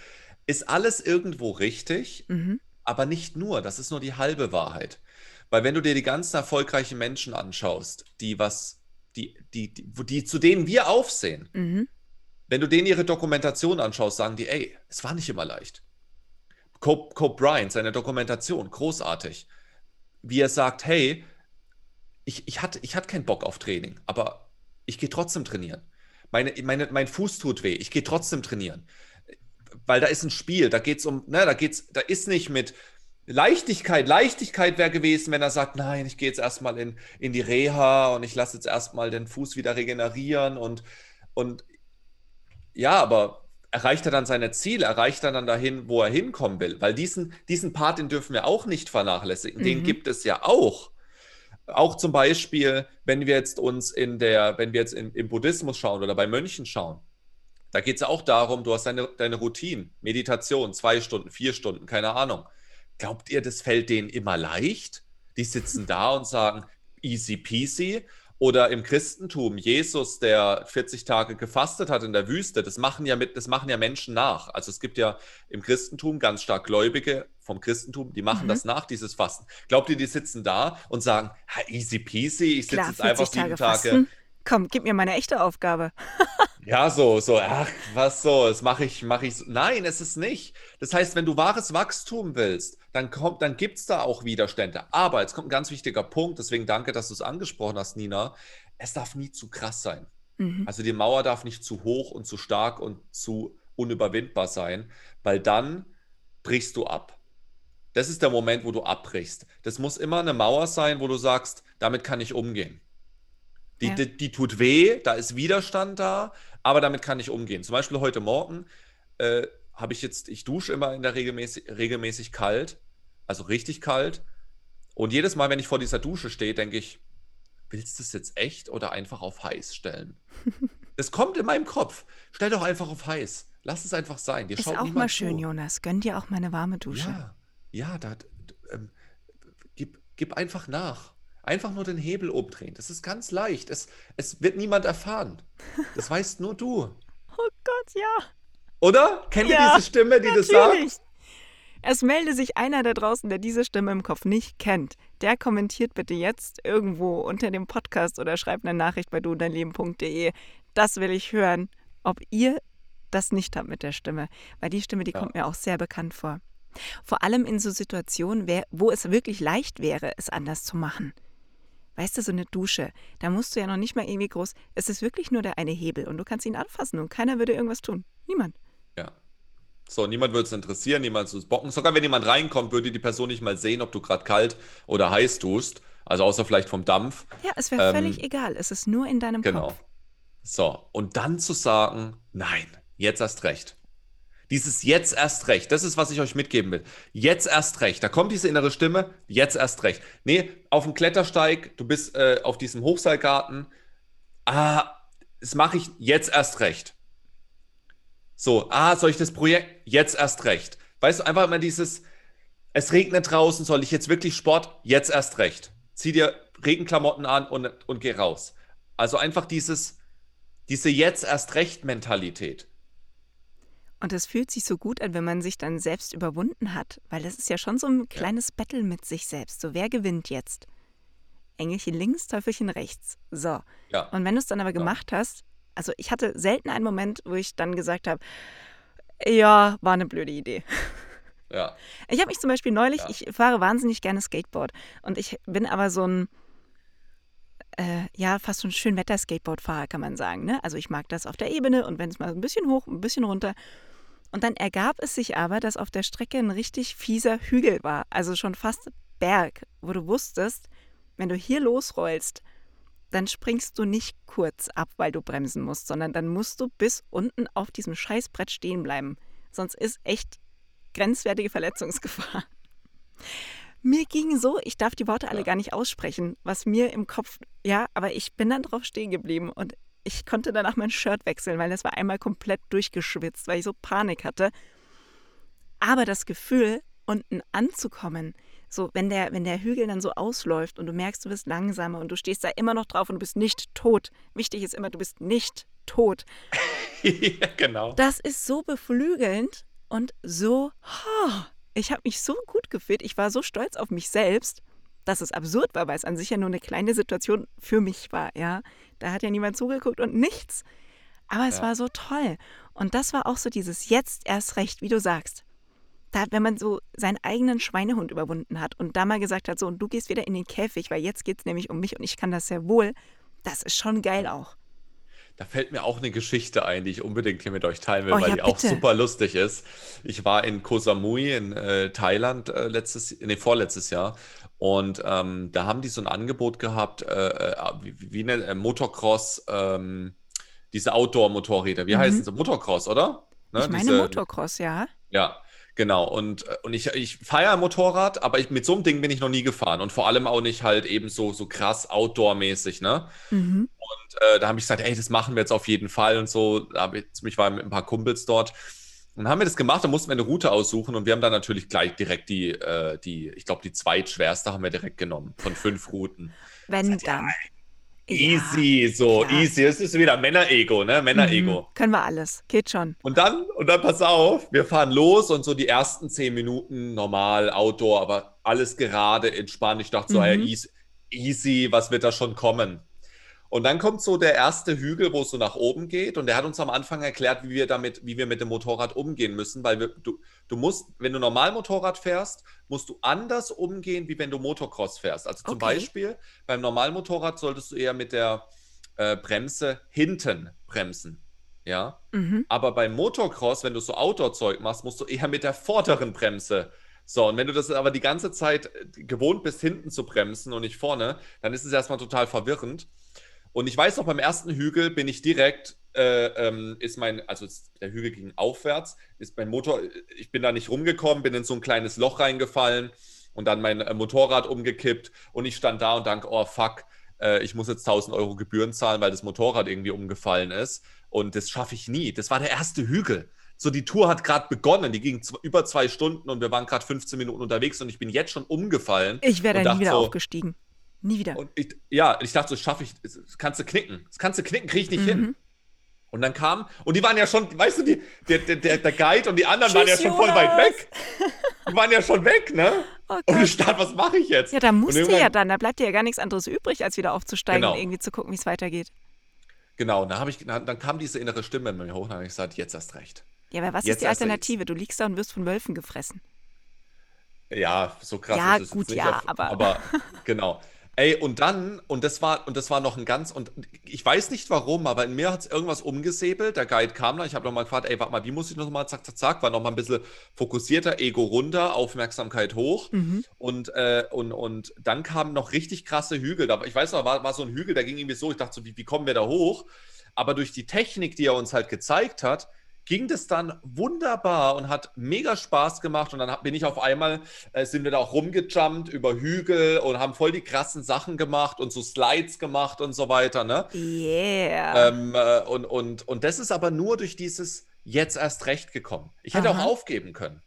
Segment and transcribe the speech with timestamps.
[0.46, 2.60] Ist alles irgendwo richtig, Mhm.
[2.84, 4.98] aber nicht nur, das ist nur die halbe Wahrheit.
[5.50, 8.80] Weil wenn du dir die ganzen erfolgreichen Menschen anschaust, die was,
[9.16, 11.88] die, die, die, die zu denen wir aufsehen, Mhm.
[12.48, 15.82] wenn du denen ihre Dokumentation anschaust, sagen die, ey, es war nicht immer leicht.
[16.80, 19.48] Cope, Cope Bryant, seine Dokumentation, großartig.
[20.22, 21.24] Wie er sagt, hey,
[22.24, 24.50] ich, ich, hatte, ich hatte keinen Bock auf Training, aber
[24.86, 25.82] ich gehe trotzdem trainieren.
[26.30, 28.86] Meine, meine, mein Fuß tut weh, ich gehe trotzdem trainieren.
[29.86, 32.50] Weil da ist ein Spiel, da geht es um, ne, da geht's, da ist nicht
[32.50, 32.74] mit
[33.30, 34.08] Leichtigkeit.
[34.08, 38.14] Leichtigkeit wäre gewesen, wenn er sagt, nein, ich gehe jetzt erstmal in, in die Reha
[38.14, 40.82] und ich lasse jetzt erstmal den Fuß wieder regenerieren und,
[41.34, 41.64] und
[42.74, 46.80] ja, aber erreicht er dann seine Ziele, erreicht er dann dahin, wo er hinkommen will?
[46.80, 49.62] Weil diesen, diesen Part, den dürfen wir auch nicht vernachlässigen.
[49.62, 49.84] Den Mhm.
[49.84, 50.90] gibt es ja auch.
[51.66, 55.76] Auch zum Beispiel, wenn wir jetzt uns in der, wenn wir jetzt in, im Buddhismus
[55.78, 57.00] schauen oder bei Mönchen schauen,
[57.72, 61.52] da geht es ja auch darum, du hast deine, deine Routine, Meditation, zwei Stunden, vier
[61.52, 62.44] Stunden, keine Ahnung.
[62.98, 65.04] Glaubt ihr, das fällt denen immer leicht?
[65.36, 66.64] Die sitzen da und sagen,
[67.00, 68.04] easy peasy.
[68.40, 73.16] Oder im Christentum, Jesus, der 40 Tage gefastet hat in der Wüste, das machen ja
[73.16, 74.48] mit, das machen ja Menschen nach.
[74.54, 78.48] Also es gibt ja im Christentum ganz stark Gläubige vom Christentum, die machen Mhm.
[78.48, 79.44] das nach, dieses Fasten.
[79.66, 83.42] Glaubt ihr, die sitzen da und sagen, "Ha, easy peasy, ich sitze jetzt einfach 40
[83.42, 84.06] sieben Tage Tage.
[84.44, 85.92] Komm, gib mir meine echte Aufgabe.
[86.64, 89.44] Ja, so, so, ach, was so, das mache ich, mache ich so.
[89.48, 90.54] Nein, es ist nicht.
[90.80, 94.92] Das heißt, wenn du wahres Wachstum willst, dann kommt, dann gibt es da auch Widerstände.
[94.92, 98.34] Aber jetzt kommt ein ganz wichtiger Punkt, deswegen danke, dass du es angesprochen hast, Nina.
[98.78, 100.06] Es darf nie zu krass sein.
[100.38, 100.64] Mhm.
[100.66, 104.90] Also die Mauer darf nicht zu hoch und zu stark und zu unüberwindbar sein,
[105.22, 105.84] weil dann
[106.42, 107.18] brichst du ab.
[107.92, 109.46] Das ist der Moment, wo du abbrichst.
[109.62, 112.80] Das muss immer eine Mauer sein, wo du sagst, damit kann ich umgehen.
[113.80, 113.94] Die, Ja.
[113.94, 116.32] die, die tut weh, da ist Widerstand da,
[116.62, 117.62] aber damit kann ich umgehen.
[117.62, 118.66] Zum Beispiel heute Morgen
[119.18, 119.46] äh,
[119.78, 122.80] habe ich jetzt, ich dusche immer in der regelmäßig, regelmäßig kalt,
[123.28, 124.24] also richtig kalt.
[124.94, 126.98] Und jedes Mal, wenn ich vor dieser Dusche stehe, denke ich,
[127.70, 130.16] willst du es jetzt echt oder einfach auf heiß stellen?
[131.00, 132.04] Es kommt in meinem Kopf.
[132.32, 133.46] Stell doch einfach auf heiß.
[133.62, 134.48] Lass es einfach sein.
[134.48, 135.42] Dir Ist auch mal schön, zu.
[135.42, 135.80] Jonas.
[135.80, 137.08] Gönn dir auch mal eine warme Dusche.
[137.08, 137.36] Ja,
[137.70, 138.16] ja, da,
[138.72, 138.90] ähm,
[139.76, 141.12] gib, gib einfach nach.
[141.44, 142.74] Einfach nur den Hebel umdrehen.
[142.74, 143.70] Das ist ganz leicht.
[143.70, 145.40] Es, es wird niemand erfahren.
[145.94, 146.82] Das weißt nur du.
[146.82, 148.24] Oh Gott, ja.
[148.80, 149.26] Oder?
[149.30, 150.92] Kennt ihr Ja, diese Stimme, die das Natürlich.
[150.94, 151.02] sagt?
[151.82, 154.94] Es melde sich einer da draußen, der diese Stimme im Kopf nicht kennt.
[155.20, 159.52] Der kommentiert bitte jetzt irgendwo unter dem Podcast oder schreibt eine Nachricht bei dudein
[160.74, 161.68] Das will ich hören,
[162.02, 162.58] ob ihr
[163.10, 164.28] das nicht habt mit der Stimme.
[164.60, 165.20] Weil die Stimme, die Ja.
[165.20, 166.40] kommt mir auch sehr bekannt vor.
[167.04, 171.12] Vor allem in so Situationen, wo es wirklich leicht wäre, es anders zu machen.
[171.96, 174.54] Weißt du, so eine Dusche, da musst du ja noch nicht mal irgendwie groß.
[174.74, 177.52] Es ist wirklich nur der eine Hebel und du kannst ihn anfassen und keiner würde
[177.54, 178.04] irgendwas tun.
[178.28, 178.54] Niemand.
[178.98, 179.12] Ja.
[179.88, 181.70] So, niemand würde es interessieren, niemand würde es bocken.
[181.70, 185.10] Sogar wenn jemand reinkommt, würde die Person nicht mal sehen, ob du gerade kalt oder
[185.10, 185.80] heiß tust.
[186.04, 187.26] Also außer vielleicht vom Dampf.
[187.42, 188.56] Ja, es wäre Ähm, völlig egal.
[188.56, 189.68] Es ist nur in deinem Genau.
[189.68, 189.84] Kopf.
[190.42, 193.76] So, und dann zu sagen, nein, jetzt erst recht.
[194.50, 196.82] Dieses jetzt erst recht, das ist, was ich euch mitgeben will.
[197.12, 198.02] Jetzt erst recht.
[198.02, 200.00] Da kommt diese innere Stimme, jetzt erst recht.
[200.24, 203.66] Nee, auf dem Klettersteig, du bist äh, auf diesem Hochseilgarten.
[204.46, 204.90] Ah,
[205.40, 206.94] das mache ich jetzt erst recht.
[208.40, 210.78] So, ah, soll ich das Projekt jetzt erst recht?
[211.00, 212.02] Weißt du, einfach immer dieses,
[212.72, 214.78] es regnet draußen, soll ich jetzt wirklich Sport?
[214.84, 215.72] Jetzt erst recht.
[215.94, 218.54] Zieh dir Regenklamotten an und, und geh raus.
[218.96, 219.98] Also einfach dieses,
[220.68, 222.68] diese jetzt erst recht Mentalität.
[223.98, 227.24] Und es fühlt sich so gut an, wenn man sich dann selbst überwunden hat, weil
[227.24, 229.60] das ist ja schon so ein kleines Battle mit sich selbst.
[229.60, 230.68] So, wer gewinnt jetzt?
[231.56, 233.18] Engelchen links, Teufelchen rechts.
[233.32, 233.58] So.
[233.88, 234.08] Ja.
[234.10, 235.42] Und wenn du es dann aber gemacht hast,
[235.78, 238.20] also ich hatte selten einen Moment, wo ich dann gesagt habe,
[239.24, 240.62] ja, war eine blöde Idee.
[241.50, 241.74] Ja.
[242.10, 243.08] Ich habe mich zum Beispiel neulich, Ja.
[243.08, 244.70] ich fahre wahnsinnig gerne Skateboard
[245.00, 246.28] und ich bin aber so ein,
[247.78, 250.44] äh, ja, fast so ein Schönwetter-Skateboard-Fahrer, kann man sagen.
[250.44, 250.62] Ne?
[250.62, 253.00] Also ich mag das auf der Ebene und wenn es mal ein bisschen hoch, ein
[253.00, 253.54] bisschen runter.
[254.30, 258.04] Und dann ergab es sich aber, dass auf der Strecke ein richtig fieser Hügel war,
[258.10, 260.68] also schon fast Berg, wo du wusstest,
[261.16, 262.42] wenn du hier losrollst,
[263.10, 267.04] dann springst du nicht kurz ab, weil du bremsen musst, sondern dann musst du bis
[267.10, 269.16] unten auf diesem Scheißbrett stehen bleiben.
[269.50, 270.38] Sonst ist echt
[270.94, 272.44] grenzwertige Verletzungsgefahr.
[273.82, 275.44] Mir ging so, ich darf die Worte alle Ja.
[275.44, 279.50] gar nicht aussprechen, was mir im Kopf, ja, aber ich bin dann drauf stehen geblieben
[279.50, 283.64] und ich konnte danach mein Shirt wechseln, weil das war einmal komplett durchgeschwitzt, weil ich
[283.64, 284.50] so Panik hatte.
[285.80, 288.34] Aber das Gefühl, unten anzukommen,
[288.68, 291.98] so wenn der, wenn der Hügel dann so ausläuft und du merkst, du bist langsamer
[291.98, 294.10] und du stehst da immer noch drauf und du bist nicht tot.
[294.34, 296.24] Wichtig ist immer, du bist nicht tot.
[297.02, 297.92] ja, genau.
[297.92, 300.70] Das ist so beflügelnd und so.
[300.84, 301.30] oh,
[301.74, 303.02] Ich habe mich so gut gefühlt.
[303.02, 304.62] Ich war so stolz auf mich selbst,
[305.04, 308.12] dass es absurd war, weil es an sich ja nur eine kleine Situation für mich
[308.12, 308.30] war.
[308.36, 308.60] Ja,
[308.98, 310.62] da hat ja niemand zugeguckt und nichts.
[311.28, 311.62] Aber es Ja.
[311.62, 312.36] war so toll.
[312.74, 315.44] Und das war auch so dieses Jetzt erst recht, wie du sagst.
[316.10, 319.66] Da, wenn man so seinen eigenen Schweinehund überwunden hat und da mal gesagt hat, so,
[319.66, 322.02] und du gehst wieder in den Käfig, weil jetzt geht es nämlich um mich und
[322.04, 322.94] ich kann das sehr wohl,
[323.42, 324.56] das ist schon geil auch.
[325.36, 328.14] Da fällt mir auch eine Geschichte ein, die ich unbedingt hier mit euch teilen will,
[328.14, 328.70] Oh, weil ja, die auch bitte.
[328.70, 329.64] super lustig ist.
[330.02, 334.16] Ich war in Koh Samui in äh, Thailand äh, letztes, nee, vorletztes Jahr
[334.56, 338.54] und ähm, da haben die so ein Angebot gehabt, äh, äh, wie, wie eine äh,
[338.56, 340.14] Motocross, ähm,
[340.72, 341.86] diese Outdoor-Motorräder.
[341.86, 342.00] Wie Mhm.
[342.00, 342.32] heißen sie?
[342.32, 343.28] Motocross, oder?
[343.52, 344.88] Ne, ich meine diese- Motocross, ja.
[345.10, 345.36] Ja,
[345.78, 346.04] genau.
[346.04, 349.20] Und, äh, und ich, ich feiere Motorrad, aber ich, mit so einem Ding bin ich
[349.20, 349.80] noch nie gefahren.
[349.80, 353.08] Und vor allem auch nicht halt eben so, so krass Outdoor-mäßig, ne?
[353.30, 353.70] Mhm.
[353.78, 356.28] Und äh, da habe ich gesagt, ey, das machen wir jetzt auf jeden Fall und
[356.28, 356.60] so.
[356.60, 358.52] Da ich, ich war mit ein paar Kumpels dort.
[359.14, 361.20] Und dann haben wir das gemacht, da mussten wir eine Route aussuchen und wir haben
[361.20, 365.34] dann natürlich gleich direkt die, äh, die ich glaube, die zweitschwerste haben wir direkt genommen
[365.38, 366.32] von fünf Routen.
[366.68, 367.26] Wenn dann.
[367.26, 367.28] Ja.
[368.08, 369.40] Easy, so klar.
[369.40, 369.64] easy.
[369.64, 371.02] Das ist wieder Männerego, ne?
[371.02, 371.60] Männerego.
[371.62, 371.66] Mhm.
[371.74, 372.42] Können wir alles.
[372.48, 372.96] Geht schon.
[373.02, 376.94] Und dann, und dann pass auf, wir fahren los und so die ersten zehn Minuten
[376.94, 379.80] normal, Outdoor, aber alles gerade, entspannt.
[379.82, 380.24] Ich dachte so, Mhm.
[380.24, 380.68] hey, easy,
[381.10, 382.80] easy, was wird da schon kommen?
[383.50, 386.18] Und dann kommt so der erste Hügel, wo es so nach oben geht.
[386.18, 388.94] Und der hat uns am Anfang erklärt, wie wir damit, wie wir mit dem Motorrad
[388.94, 393.50] umgehen müssen, weil wir, du, du musst, wenn du normal Motorrad fährst, musst du anders
[393.50, 395.26] umgehen, wie wenn du Motocross fährst.
[395.26, 395.64] Also zum Okay.
[395.64, 398.44] Beispiel beim Normalmotorrad solltest du eher mit der
[398.96, 401.24] äh, Bremse hinten bremsen.
[401.64, 402.00] Ja.
[402.12, 402.44] Mhm.
[402.48, 406.70] Aber beim Motocross, wenn du so Outdoor-Zeug machst, musst du eher mit der vorderen Bremse.
[407.04, 410.60] So, und wenn du das aber die ganze Zeit gewohnt bist, hinten zu bremsen und
[410.60, 412.88] nicht vorne, dann ist es erstmal total verwirrend.
[413.58, 417.44] Und ich weiß noch, beim ersten Hügel bin ich direkt, äh, ähm, ist mein, also
[417.80, 419.80] der Hügel ging aufwärts, ist mein Motor,
[420.16, 422.92] ich bin da nicht rumgekommen, bin in so ein kleines Loch reingefallen
[423.34, 426.84] und dann mein äh, Motorrad umgekippt und ich stand da und dachte, oh fuck,
[427.20, 430.84] äh, ich muss jetzt 1000 Euro Gebühren zahlen, weil das Motorrad irgendwie umgefallen ist.
[431.10, 432.12] Und das schaffe ich nie.
[432.12, 433.28] Das war der erste Hügel.
[433.56, 434.92] So, die Tour hat gerade begonnen.
[434.92, 438.08] Die ging über zwei Stunden und wir waren gerade 15 Minuten unterwegs und ich bin
[438.08, 439.18] jetzt schon umgefallen.
[439.20, 440.54] Ich wäre und da dachte nie wieder so, aufgestiegen.
[441.00, 441.36] Nie wieder.
[441.36, 444.04] Und ich, ja, ich dachte, so schaffe ich, das kannst du knicken.
[444.08, 445.36] Das kannst du knicken, kriege ich nicht hin.
[446.10, 449.28] Und dann kam, und die waren ja schon, weißt du, die, der, der, der Guide
[449.28, 450.88] und die anderen waren ja Tschüss, schon voll weit weg.
[451.68, 452.82] Die waren ja schon weg, ne?
[453.10, 454.52] Oh Und ich dachte, was mache ich jetzt?
[454.54, 455.48] Ja, da musst du ja dann.
[455.50, 457.74] Da bleibt dir ja gar nichts anderes übrig, als wieder aufzusteigen Genau.
[457.74, 458.88] und irgendwie zu gucken, wie es weitergeht.
[459.76, 462.22] Genau, und dann, ich, dann, dann kam diese innere Stimme in mir hoch und habe
[462.22, 463.24] ich gesagt, jetzt erst recht.
[463.50, 464.06] Ja, aber was Jetzt ist die.
[464.08, 464.64] Alternative?
[464.64, 466.20] Du liegst da und wirst von Wölfen gefressen.
[467.50, 468.96] Ja, so krass Ja, ist es gut, nicht.
[468.98, 469.78] ja, aber- aber
[470.24, 470.60] genau.
[470.98, 473.52] Ey, und dann, und das war, und das war noch ein ganz, und
[473.84, 476.56] ich weiß nicht warum, aber in mir hat es irgendwas umgesäbelt.
[476.56, 478.88] Der Guide kam da, ich habe nochmal gefragt, ey, warte mal, wie muss ich nochmal,
[478.88, 480.00] zack, zack, zack, war nochmal ein bisschen
[480.34, 482.90] fokussierter, Ego runter, Aufmerksamkeit hoch.
[482.90, 483.24] Mhm.
[483.38, 486.48] Und, äh, und, und dann kamen noch richtig krasse Hügel.
[486.48, 488.54] Da, ich weiß noch, war, war so ein Hügel, der ging irgendwie so, ich dachte
[488.54, 489.66] so, wie, wie kommen wir da hoch?
[490.16, 492.48] Aber durch die Technik, die er uns halt gezeigt hat,
[492.88, 496.14] ging das dann wunderbar und hat mega Spaß gemacht.
[496.14, 497.20] Und dann bin ich auf einmal,
[497.52, 501.60] äh, sind wir da auch rumgejumpt über Hügel und haben voll die krassen Sachen gemacht
[501.60, 503.44] und so Slides gemacht und so weiter.
[503.44, 503.68] Ne?
[503.74, 504.88] Yeah.
[504.88, 509.10] Ähm, äh, und, und, und das ist aber nur durch dieses jetzt erst recht gekommen.
[509.22, 509.64] Ich hätte Aha.
[509.64, 510.42] auch aufgeben können.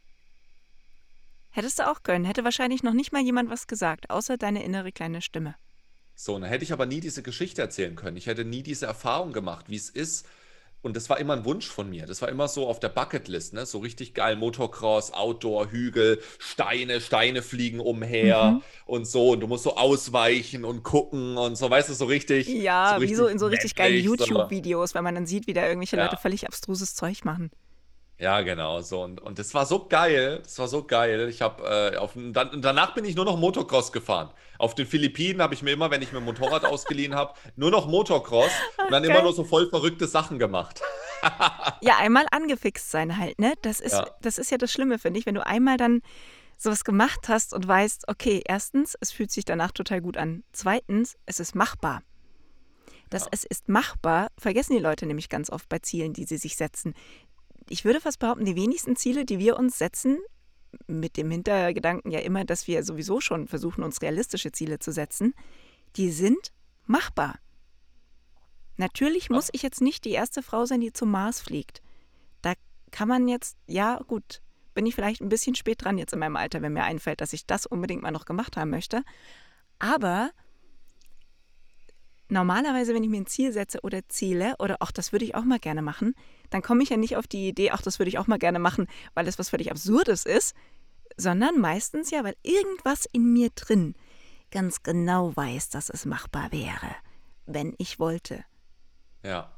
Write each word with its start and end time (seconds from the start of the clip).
Hättest 1.50 1.78
du 1.78 1.88
auch 1.88 2.02
können. 2.02 2.24
Hätte 2.24 2.44
wahrscheinlich 2.44 2.82
noch 2.82 2.94
nicht 2.94 3.12
mal 3.12 3.22
jemand 3.22 3.50
was 3.50 3.68
gesagt, 3.68 4.10
außer 4.10 4.36
deine 4.36 4.64
innere 4.64 4.90
kleine 4.90 5.22
Stimme. 5.22 5.54
So, 6.14 6.38
dann 6.38 6.48
hätte 6.48 6.64
ich 6.64 6.72
aber 6.72 6.86
nie 6.86 7.00
diese 7.00 7.22
Geschichte 7.22 7.62
erzählen 7.62 7.94
können. 7.94 8.16
Ich 8.16 8.26
hätte 8.26 8.44
nie 8.44 8.62
diese 8.62 8.86
Erfahrung 8.86 9.32
gemacht, 9.32 9.66
wie 9.68 9.76
es 9.76 9.90
ist. 9.90 10.26
Und 10.82 10.96
das 10.96 11.08
war 11.08 11.18
immer 11.20 11.34
ein 11.34 11.44
Wunsch 11.44 11.68
von 11.68 11.88
mir. 11.88 12.06
Das 12.06 12.22
war 12.22 12.28
immer 12.28 12.48
so 12.48 12.66
auf 12.66 12.80
der 12.80 12.88
Bucketlist, 12.88 13.54
ne? 13.54 13.66
So 13.66 13.78
richtig 13.78 14.14
geil 14.14 14.34
Motocross, 14.34 15.12
Outdoor, 15.12 15.70
Hügel, 15.70 16.20
Steine, 16.40 17.00
Steine 17.00 17.42
fliegen 17.42 17.78
umher 17.78 18.52
Mhm. 18.54 18.62
und 18.86 19.06
so. 19.06 19.30
Und 19.30 19.40
du 19.40 19.46
musst 19.46 19.62
so 19.62 19.76
ausweichen 19.76 20.64
und 20.64 20.82
gucken 20.82 21.36
und 21.38 21.56
so, 21.56 21.70
weißt 21.70 21.88
du, 21.88 21.94
so 21.94 22.06
richtig. 22.06 22.48
Ja, 22.48 23.00
wie 23.00 23.14
so 23.14 23.28
in 23.28 23.38
so 23.38 23.46
richtig 23.46 23.76
geilen 23.76 24.02
so. 24.02 24.10
YouTube-Videos, 24.16 24.94
wenn 24.94 25.04
man 25.04 25.14
dann 25.14 25.26
sieht, 25.26 25.46
wie 25.46 25.52
da 25.52 25.64
irgendwelche 25.66 25.96
Ja. 25.96 26.04
Leute 26.04 26.16
völlig 26.16 26.46
abstruses 26.46 26.94
Zeug 26.96 27.24
machen. 27.24 27.50
Ja, 28.22 28.40
genau, 28.42 28.80
so. 28.82 29.02
Und, 29.02 29.20
und 29.20 29.40
das 29.40 29.52
war 29.52 29.66
so 29.66 29.86
geil. 29.88 30.38
Das 30.44 30.56
war 30.60 30.68
so 30.68 30.84
geil. 30.84 31.28
Ich 31.28 31.42
habe 31.42 31.92
äh, 31.92 31.96
auf 31.96 32.12
dann, 32.14 32.62
danach 32.62 32.94
bin 32.94 33.04
ich 33.04 33.16
nur 33.16 33.24
noch 33.24 33.36
Motocross 33.36 33.90
gefahren. 33.90 34.30
Auf 34.58 34.76
den 34.76 34.86
Philippinen 34.86 35.42
habe 35.42 35.54
ich 35.54 35.62
mir 35.64 35.72
immer, 35.72 35.90
wenn 35.90 36.02
ich 36.02 36.12
mir 36.12 36.18
ein 36.18 36.24
Motorrad 36.24 36.64
ausgeliehen 36.72 37.16
habe, 37.16 37.34
nur 37.56 37.72
noch 37.72 37.88
Motocross 37.88 38.52
und 38.78 38.92
dann 38.92 39.02
immer 39.02 39.14
geil. 39.14 39.24
nur 39.24 39.32
so 39.32 39.42
voll 39.42 39.68
verrückte 39.68 40.06
Sachen 40.06 40.38
gemacht. 40.38 40.80
Ja, 41.82 41.98
einmal 41.98 42.26
angefixt 42.32 42.90
sein 42.90 43.16
halt, 43.16 43.38
ne? 43.38 43.54
Das 43.62 43.78
ist, 43.80 43.92
Ja. 43.92 44.08
das 44.22 44.38
ist 44.38 44.50
ja 44.50 44.58
das 44.58 44.72
Schlimme, 44.72 44.98
finde 44.98 45.20
ich, 45.20 45.26
wenn 45.26 45.36
du 45.36 45.46
einmal 45.46 45.76
dann 45.76 46.00
sowas 46.58 46.82
gemacht 46.82 47.28
hast 47.28 47.54
und 47.54 47.66
weißt, 47.66 48.08
okay, 48.08 48.42
erstens, 48.44 48.96
es 49.00 49.12
fühlt 49.12 49.30
sich 49.30 49.44
danach 49.44 49.70
total 49.70 50.00
gut 50.00 50.16
an. 50.16 50.42
Zweitens, 50.52 51.16
es 51.26 51.38
ist 51.38 51.54
machbar. 51.54 52.02
Das 53.10 53.22
Ja. 53.22 53.28
es 53.32 53.44
ist 53.44 53.68
machbar, 53.68 54.28
vergessen 54.38 54.72
die 54.74 54.82
Leute 54.82 55.06
nämlich 55.06 55.28
ganz 55.28 55.48
oft 55.50 55.68
bei 55.68 55.78
Zielen, 55.78 56.12
die 56.12 56.24
sie 56.24 56.38
sich 56.38 56.56
setzen. 56.56 56.94
Ich 57.68 57.84
würde 57.84 58.00
fast 58.00 58.18
behaupten, 58.18 58.44
die 58.44 58.56
wenigsten 58.56 58.96
Ziele, 58.96 59.24
die 59.24 59.38
wir 59.38 59.56
uns 59.56 59.78
setzen, 59.78 60.18
mit 60.86 61.16
dem 61.16 61.30
Hintergedanken 61.30 62.10
ja 62.10 62.20
immer, 62.20 62.44
dass 62.44 62.66
wir 62.66 62.82
sowieso 62.82 63.20
schon 63.20 63.46
versuchen, 63.46 63.84
uns 63.84 64.02
realistische 64.02 64.52
Ziele 64.52 64.78
zu 64.78 64.92
setzen, 64.92 65.34
die 65.96 66.10
sind 66.10 66.52
machbar. 66.86 67.38
Natürlich 68.76 69.30
muss 69.30 69.50
ich 69.52 69.62
jetzt 69.62 69.80
nicht 69.80 70.04
die 70.04 70.12
erste 70.12 70.42
Frau 70.42 70.64
sein, 70.64 70.80
die 70.80 70.92
zum 70.92 71.10
Mars 71.10 71.40
fliegt. 71.40 71.82
Da 72.40 72.54
kann 72.90 73.08
man 73.08 73.28
jetzt, 73.28 73.56
ja 73.66 74.00
gut, 74.06 74.42
bin 74.74 74.86
ich 74.86 74.94
vielleicht 74.94 75.20
ein 75.20 75.28
bisschen 75.28 75.54
spät 75.54 75.84
dran 75.84 75.98
jetzt 75.98 76.14
in 76.14 76.18
meinem 76.18 76.36
Alter, 76.36 76.62
wenn 76.62 76.72
mir 76.72 76.84
einfällt, 76.84 77.20
dass 77.20 77.34
ich 77.34 77.46
das 77.46 77.66
unbedingt 77.66 78.02
mal 78.02 78.10
noch 78.10 78.24
gemacht 78.24 78.56
haben 78.56 78.70
möchte. 78.70 79.02
Aber 79.78 80.30
normalerweise, 82.28 82.94
wenn 82.94 83.04
ich 83.04 83.10
mir 83.10 83.20
ein 83.20 83.26
Ziel 83.26 83.52
setze 83.52 83.80
oder 83.82 84.08
Ziele 84.08 84.54
oder 84.58 84.76
auch 84.80 84.90
das 84.90 85.12
würde 85.12 85.26
ich 85.26 85.34
auch 85.34 85.44
mal 85.44 85.58
gerne 85.58 85.82
machen, 85.82 86.14
dann 86.52 86.62
komme 86.62 86.82
ich 86.82 86.90
ja 86.90 86.96
nicht 86.96 87.16
auf 87.16 87.26
die 87.26 87.48
Idee, 87.48 87.70
ach, 87.70 87.82
das 87.82 87.98
würde 87.98 88.08
ich 88.10 88.18
auch 88.18 88.26
mal 88.26 88.38
gerne 88.38 88.58
machen, 88.58 88.86
weil 89.14 89.26
es 89.26 89.38
was 89.38 89.48
völlig 89.50 89.70
Absurdes 89.70 90.26
ist, 90.26 90.54
sondern 91.16 91.58
meistens 91.60 92.10
ja, 92.10 92.24
weil 92.24 92.36
irgendwas 92.42 93.06
in 93.12 93.32
mir 93.32 93.50
drin 93.54 93.94
ganz 94.50 94.82
genau 94.82 95.34
weiß, 95.34 95.70
dass 95.70 95.88
es 95.88 96.04
machbar 96.04 96.52
wäre, 96.52 96.94
wenn 97.46 97.74
ich 97.78 97.98
wollte. 97.98 98.44
Ja. 99.24 99.50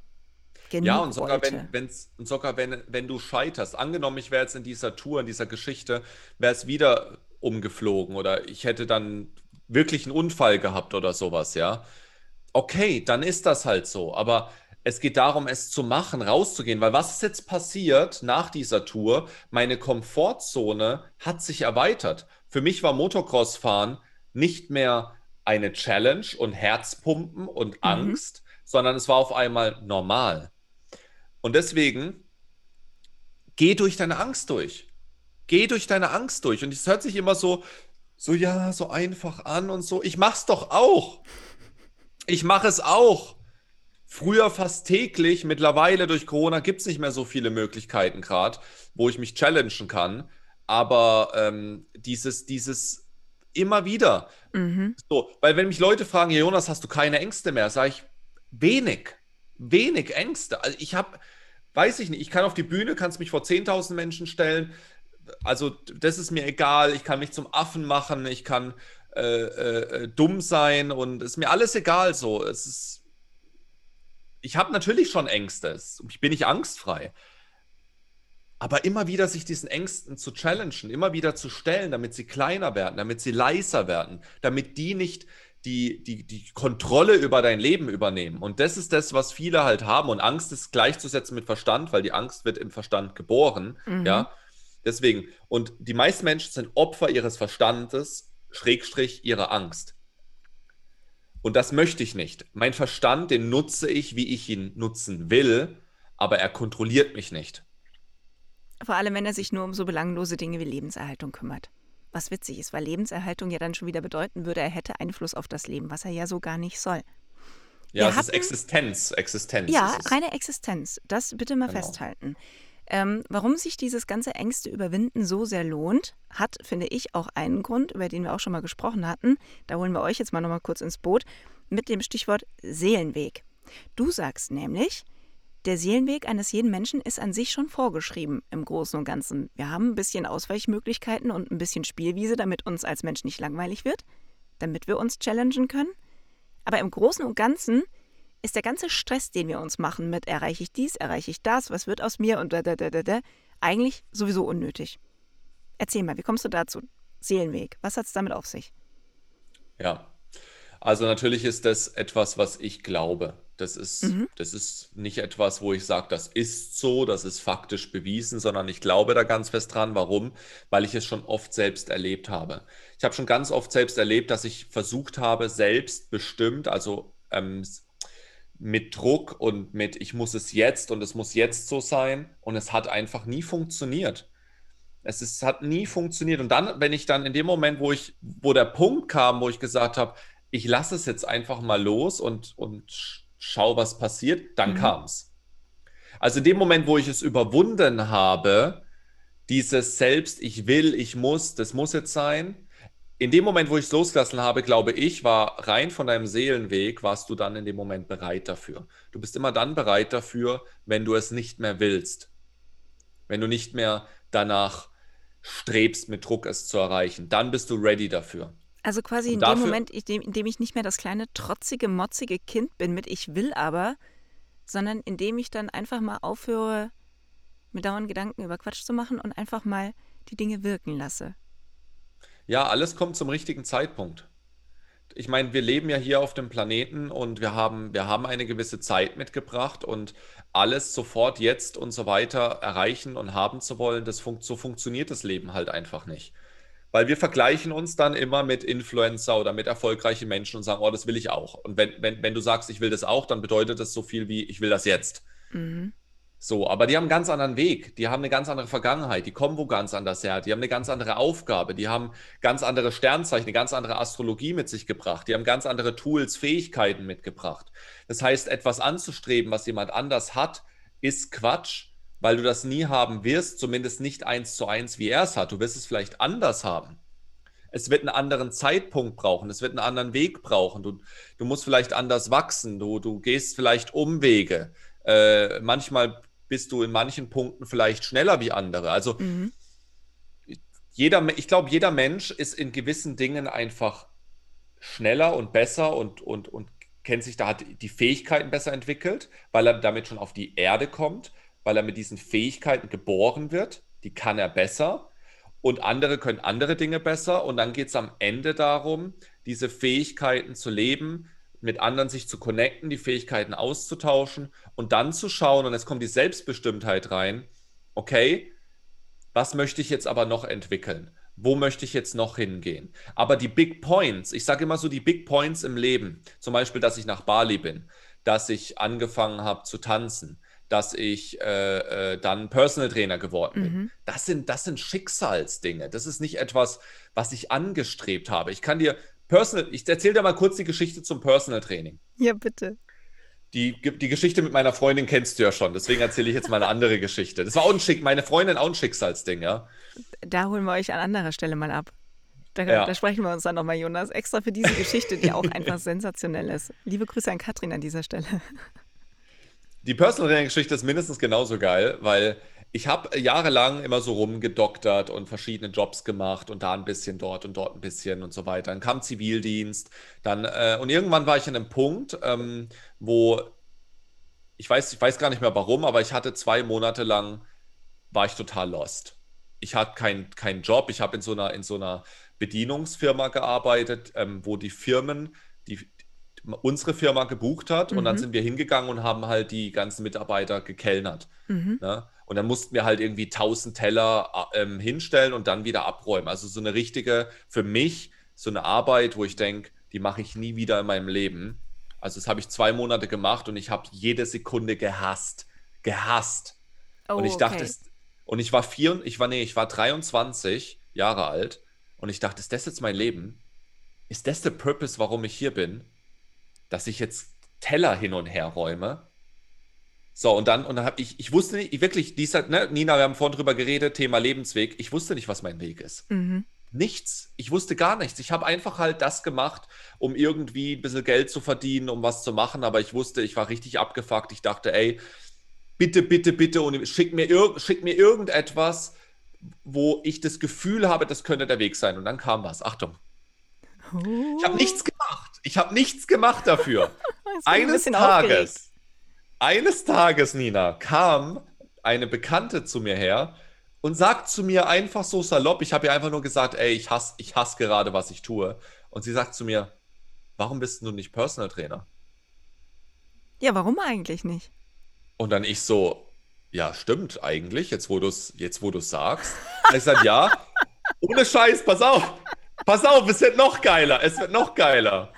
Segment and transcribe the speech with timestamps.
[0.70, 1.68] Genug Ja, und sogar wollte.
[1.72, 5.26] wenn, und sogar wenn, wenn du scheiterst, angenommen, ich wäre jetzt in dieser Tour, in
[5.26, 6.02] dieser Geschichte,
[6.38, 9.32] wäre es wieder umgeflogen oder ich hätte dann
[9.68, 11.84] wirklich einen Unfall gehabt oder sowas, ja.
[12.52, 14.14] Okay, dann ist das halt so.
[14.14, 14.52] Aber
[14.84, 19.28] es geht darum, es zu machen, rauszugehen, weil was ist jetzt passiert nach dieser Tour?
[19.50, 22.26] Meine Komfortzone hat sich erweitert.
[22.48, 23.98] Für mich war Motocross-Fahren
[24.34, 30.50] nicht mehr eine Challenge und Herzpumpen und Angst, sondern es war auf einmal normal.
[31.40, 32.24] Und deswegen
[33.56, 34.88] geh durch deine Angst durch.
[35.46, 36.62] Geh durch deine Angst durch.
[36.62, 37.64] Und es hört sich immer so,
[38.16, 40.02] so ja, so einfach an und so.
[40.02, 41.22] Ich mach's doch auch.
[42.26, 43.36] Ich mache es auch.
[44.16, 48.60] Früher fast täglich, mittlerweile durch Corona gibt es nicht mehr so viele Möglichkeiten gerade,
[48.94, 50.30] wo ich mich challengen kann.
[50.68, 53.08] Aber ähm, dieses, dieses
[53.54, 54.28] immer wieder.
[54.52, 54.94] Mhm.
[55.10, 58.04] So, weil wenn mich Leute fragen, ja, Jonas, hast du keine Ängste mehr, sage ich,
[58.52, 59.16] wenig,
[59.58, 60.62] wenig Ängste.
[60.62, 61.18] Also ich habe,
[61.72, 64.74] weiß ich nicht, ich kann auf die Bühne, kannst mich vor 10.000 Menschen stellen.
[65.42, 66.94] Also das ist mir egal.
[66.94, 68.74] Ich kann mich zum Affen machen, ich kann
[69.16, 72.44] äh, äh, dumm sein und es ist mir alles egal so.
[72.44, 73.03] Es ist,
[74.44, 75.80] ich habe natürlich schon Ängste.
[76.10, 77.14] Ich bin nicht angstfrei.
[78.58, 82.74] Aber immer wieder sich diesen Ängsten zu challengen, immer wieder zu stellen, damit sie kleiner
[82.74, 85.26] werden, damit sie leiser werden, damit die nicht
[85.64, 88.42] die, die, die Kontrolle über dein Leben übernehmen.
[88.42, 90.10] Und das ist das, was viele halt haben.
[90.10, 93.78] Und Angst ist gleichzusetzen mit Verstand, weil die Angst wird im Verstand geboren.
[93.86, 94.04] Mhm.
[94.04, 94.30] Ja,
[94.84, 95.26] deswegen.
[95.48, 99.94] Und die meisten Menschen sind Opfer ihres Verstandes, Schrägstrich ihrer Angst.
[101.44, 102.46] Und das möchte ich nicht.
[102.54, 105.76] Mein Verstand, den nutze ich, wie ich ihn nutzen will,
[106.16, 107.66] aber er kontrolliert mich nicht.
[108.82, 111.68] Vor allem, wenn er sich nur um so belanglose Dinge wie Lebenserhaltung kümmert.
[112.12, 115.46] Was witzig ist, weil Lebenserhaltung ja dann schon wieder bedeuten würde, er hätte Einfluss auf
[115.46, 117.02] das Leben, was er ja so gar nicht soll.
[117.92, 119.10] Ja, Wir es ist hatten- Existenz.
[119.10, 120.98] Existenz Ja, ist reine Existenz.
[121.06, 121.78] Das bitte mal Genau.
[121.82, 122.36] festhalten.
[122.86, 127.62] Ähm, warum sich dieses ganze Ängste überwinden so sehr lohnt, hat, finde ich, auch einen
[127.62, 129.38] Grund, über den wir auch schon mal gesprochen hatten.
[129.66, 131.24] Da holen wir euch jetzt mal nochmal kurz ins Boot
[131.70, 133.44] mit dem Stichwort Seelenweg.
[133.96, 135.04] Du sagst nämlich,
[135.64, 139.48] der Seelenweg eines jeden Menschen ist an sich schon vorgeschrieben im Großen und Ganzen.
[139.54, 143.86] Wir haben ein bisschen Ausweichmöglichkeiten und ein bisschen Spielwiese, damit uns als Mensch nicht langweilig
[143.86, 144.04] wird,
[144.58, 145.90] damit wir uns challengen können.
[146.66, 147.82] Aber im Großen und Ganzen
[148.44, 151.70] ist der ganze Stress, den wir uns machen mit erreiche ich dies, erreiche ich das,
[151.70, 153.20] was wird aus mir und da, da, da, da, da,
[153.60, 155.00] eigentlich sowieso unnötig.
[155.78, 156.82] Erzähl mal, wie kommst du dazu?
[157.20, 158.74] Seelenweg, was hat es damit auf sich?
[159.80, 160.06] Ja,
[160.78, 163.32] also natürlich ist das etwas, was ich glaube.
[163.56, 164.28] Das ist, mhm.
[164.36, 168.68] das ist nicht etwas, wo ich sage, das ist so, das ist faktisch bewiesen, sondern
[168.68, 169.94] ich glaube da ganz fest dran.
[169.94, 170.32] Warum?
[170.68, 172.66] Weil ich es schon oft selbst erlebt habe.
[172.98, 177.62] Ich habe schon ganz oft selbst erlebt, dass ich versucht habe, selbstbestimmt, also ähm,
[178.64, 182.30] mit Druck und mit, ich muss es jetzt und es muss jetzt so sein.
[182.40, 184.30] Und es hat einfach nie funktioniert.
[185.02, 186.40] Es ist, hat nie funktioniert.
[186.40, 189.50] Und dann, wenn ich dann in dem Moment, wo ich, wo der Punkt kam, wo
[189.50, 190.14] ich gesagt habe,
[190.50, 194.76] ich lasse es jetzt einfach mal los und, und schau, was passiert, dann mhm.
[194.76, 195.34] kam es.
[196.18, 198.82] Also in dem Moment, wo ich es überwunden habe,
[199.50, 202.66] dieses Selbst, ich will, ich muss, das muss jetzt sein,
[203.18, 207.02] in dem Moment, wo ich es losgelassen habe, glaube ich, war rein von deinem Seelenweg,
[207.02, 208.86] warst du dann in dem Moment bereit dafür.
[209.12, 212.30] Du bist immer dann bereit dafür, wenn du es nicht mehr willst.
[213.28, 214.88] Wenn du nicht mehr danach
[215.42, 217.28] strebst, mit Druck es zu erreichen.
[217.28, 218.52] Dann bist du ready dafür.
[218.82, 221.26] Also quasi in dafür, dem Moment, in dem, in dem ich nicht mehr das kleine,
[221.34, 223.96] trotzige, motzige Kind bin mit ich will aber,
[224.66, 226.90] sondern in dem ich dann einfach mal aufhöre,
[227.72, 229.92] mir dauernd Gedanken über Quatsch zu machen und einfach mal
[230.28, 231.34] die Dinge wirken lasse.
[232.46, 234.28] Ja, alles kommt zum richtigen Zeitpunkt.
[235.14, 238.46] Ich meine, wir leben ja hier auf dem Planeten und wir haben, wir haben eine
[238.46, 240.12] gewisse Zeit mitgebracht und
[240.52, 245.10] alles sofort jetzt und so weiter erreichen und haben zu wollen, das fun so funktioniert
[245.10, 246.32] das Leben halt einfach nicht.
[246.90, 250.90] Weil wir vergleichen uns dann immer mit Influencer oder mit erfolgreichen Menschen und sagen, oh,
[250.90, 251.54] das will ich auch.
[251.54, 254.28] Und wenn, wenn, wenn du sagst, ich will das auch, dann bedeutet das so viel
[254.28, 255.24] wie, ich will das jetzt.
[255.50, 255.92] Mhm.
[256.38, 259.32] So, aber die haben einen ganz anderen Weg, die haben eine ganz andere Vergangenheit, die
[259.32, 262.12] kommen wo ganz anders her, die haben eine ganz andere Aufgabe, die haben
[262.42, 266.36] ganz andere Sternzeichen, eine ganz andere Astrologie mit sich gebracht, die haben ganz andere Tools,
[266.36, 267.72] Fähigkeiten mitgebracht.
[268.08, 270.64] Das heißt, etwas anzustreben, was jemand anders hat,
[271.00, 271.88] ist Quatsch,
[272.20, 275.52] weil du das nie haben wirst, zumindest nicht eins zu eins, wie er es hat.
[275.52, 276.98] Du wirst es vielleicht anders haben.
[277.70, 280.82] Es wird einen anderen Zeitpunkt brauchen, es wird einen anderen Weg brauchen.
[280.82, 281.00] Du,
[281.38, 284.72] du musst vielleicht anders wachsen, du, du gehst vielleicht Umwege.
[285.04, 288.90] Äh, manchmal bist du in manchen Punkten vielleicht schneller wie andere.
[288.90, 289.52] Also mhm.
[290.92, 294.06] jeder, ich glaube, jeder Mensch ist in gewissen Dingen einfach
[294.80, 296.68] schneller und besser und, und, und
[297.02, 300.86] kennt sich, da hat die Fähigkeiten besser entwickelt, weil er damit schon auf die Erde
[300.86, 301.32] kommt,
[301.62, 303.82] weil er mit diesen Fähigkeiten geboren wird.
[304.02, 305.08] Die kann er besser.
[305.60, 307.44] Und andere können andere Dinge besser.
[307.44, 309.14] Und dann geht es am Ende darum,
[309.46, 311.30] diese Fähigkeiten zu leben,
[311.64, 316.02] mit anderen sich zu connecten, die Fähigkeiten auszutauschen und dann zu schauen, und jetzt kommt
[316.02, 317.44] die Selbstbestimmtheit rein,
[317.94, 318.52] okay,
[319.32, 321.10] was möchte ich jetzt aber noch entwickeln?
[321.36, 322.92] Wo möchte ich jetzt noch hingehen?
[323.16, 326.82] Aber die Big Points, ich sage immer so die Big Points im Leben, zum Beispiel,
[326.82, 327.90] dass ich nach Bali bin,
[328.24, 330.38] dass ich angefangen habe zu tanzen,
[330.68, 333.72] dass ich äh, äh, dann Personal Trainer geworden bin.
[333.72, 333.90] Mhm.
[334.04, 335.88] Das, sind, das sind Schicksalsdinge.
[335.88, 336.78] Das ist nicht etwas,
[337.14, 338.52] was ich angestrebt habe.
[338.52, 338.96] Ich kann dir
[339.28, 341.98] Personal, ich erzähle dir mal kurz die Geschichte zum Personal Training.
[342.16, 342.76] Ja, bitte.
[343.52, 346.56] Die, die Geschichte mit meiner Freundin kennst du ja schon, deswegen erzähle ich jetzt mal
[346.56, 347.44] eine andere Geschichte.
[347.44, 349.68] Das war auch ein Schick, meine Freundin auch ein Schicksalsding, ja.
[350.20, 351.92] Da holen wir euch an anderer Stelle mal ab.
[352.54, 352.84] Da, ja.
[352.84, 356.48] da sprechen wir uns dann nochmal, Jonas, extra für diese Geschichte, die auch einfach sensationell
[356.50, 356.72] ist.
[356.84, 358.26] Liebe Grüße an Katrin an dieser Stelle.
[359.82, 362.36] Die Personal Training Geschichte ist mindestens genauso geil, weil
[362.76, 367.44] ich habe jahrelang immer so rumgedoktert und verschiedene Jobs gemacht und da ein bisschen, dort
[367.44, 368.72] und dort ein bisschen und so weiter.
[368.72, 369.90] Dann kam Zivildienst,
[370.24, 372.68] dann äh, und irgendwann war ich an einem Punkt, ähm,
[372.98, 373.40] wo
[374.56, 377.42] ich weiß, ich weiß gar nicht mehr warum, aber ich hatte zwei Monate lang
[378.10, 379.20] war ich total lost.
[379.60, 382.02] Ich hatte keinen kein Job, ich habe in so einer in so einer
[382.40, 385.36] Bedienungsfirma gearbeitet, ähm, wo die Firmen
[385.68, 385.78] die
[386.62, 387.98] unsere Firma gebucht hat mhm.
[387.98, 388.20] und dann mhm.
[388.20, 391.28] sind wir hingegangen und haben halt die ganzen Mitarbeiter gekellnert.
[391.46, 391.78] Mhm.
[391.80, 392.08] Ne?
[392.26, 396.28] Und dann mussten wir halt irgendwie 1000 Teller äh, ähm, hinstellen und dann wieder abräumen.
[396.28, 400.34] Also so eine richtige, für mich, so eine Arbeit, wo ich denke, die mache ich
[400.34, 401.60] nie wieder in meinem Leben.
[402.00, 405.46] Also das habe ich zwei Monate gemacht und ich habe jede Sekunde gehasst.
[405.82, 406.58] Gehasst.
[407.08, 407.72] Oh, und ich dachte, okay.
[408.24, 411.62] und ich war vier, ich war, nee, ich war 23 Jahre alt
[411.98, 413.38] und ich dachte, ist das jetzt mein Leben?
[414.08, 415.84] Ist das der Purpose, warum ich hier bin?
[416.68, 419.06] Dass ich jetzt Teller hin und her räume?
[420.16, 422.96] So, und dann, und dann habe ich, ich wusste nicht, ich wirklich, dieser, ne, Nina,
[422.96, 424.78] wir haben vorhin drüber geredet, Thema Lebensweg.
[424.78, 426.08] Ich wusste nicht, was mein Weg ist.
[426.08, 426.44] Mhm.
[426.70, 427.32] Nichts.
[427.36, 428.20] Ich wusste gar nichts.
[428.20, 429.62] Ich habe einfach halt das gemacht,
[429.98, 432.62] um irgendwie ein bisschen Geld zu verdienen, um was zu machen.
[432.62, 434.30] Aber ich wusste, ich war richtig abgefuckt.
[434.30, 435.00] Ich dachte, ey,
[435.78, 438.94] bitte, bitte, bitte, und schick mir, ir schick mir irgendetwas,
[439.64, 441.98] wo ich das Gefühl habe, das könnte der Weg sein.
[441.98, 442.62] Und dann kam was.
[442.62, 442.96] Achtung.
[443.92, 444.36] Oh.
[444.38, 445.40] Ich habe nichts gemacht.
[445.42, 446.92] Ich habe nichts gemacht dafür.
[447.44, 448.70] Ein eines bisschen Tages.
[449.38, 451.40] Eines Tages, Nina, kam
[451.82, 453.34] eine Bekannte zu mir her
[453.80, 456.90] und sagt zu mir einfach so salopp, ich habe ihr einfach nur gesagt, ey, ich
[456.90, 458.58] hasse ich hasse gerade, was ich tue.
[458.90, 459.72] Und sie sagt zu mir,
[460.36, 461.86] warum bist du nicht Personal Trainer?
[463.40, 464.52] Ja, warum eigentlich nicht?
[465.16, 466.10] Und dann ich so,
[466.50, 469.34] ja, stimmt eigentlich, jetzt wo du es jetzt wo du's sagst.
[469.68, 470.30] Und ich sage, ja,
[471.00, 472.14] ohne Scheiß, pass auf,
[472.64, 475.12] pass auf, es wird noch geiler, es wird noch geiler.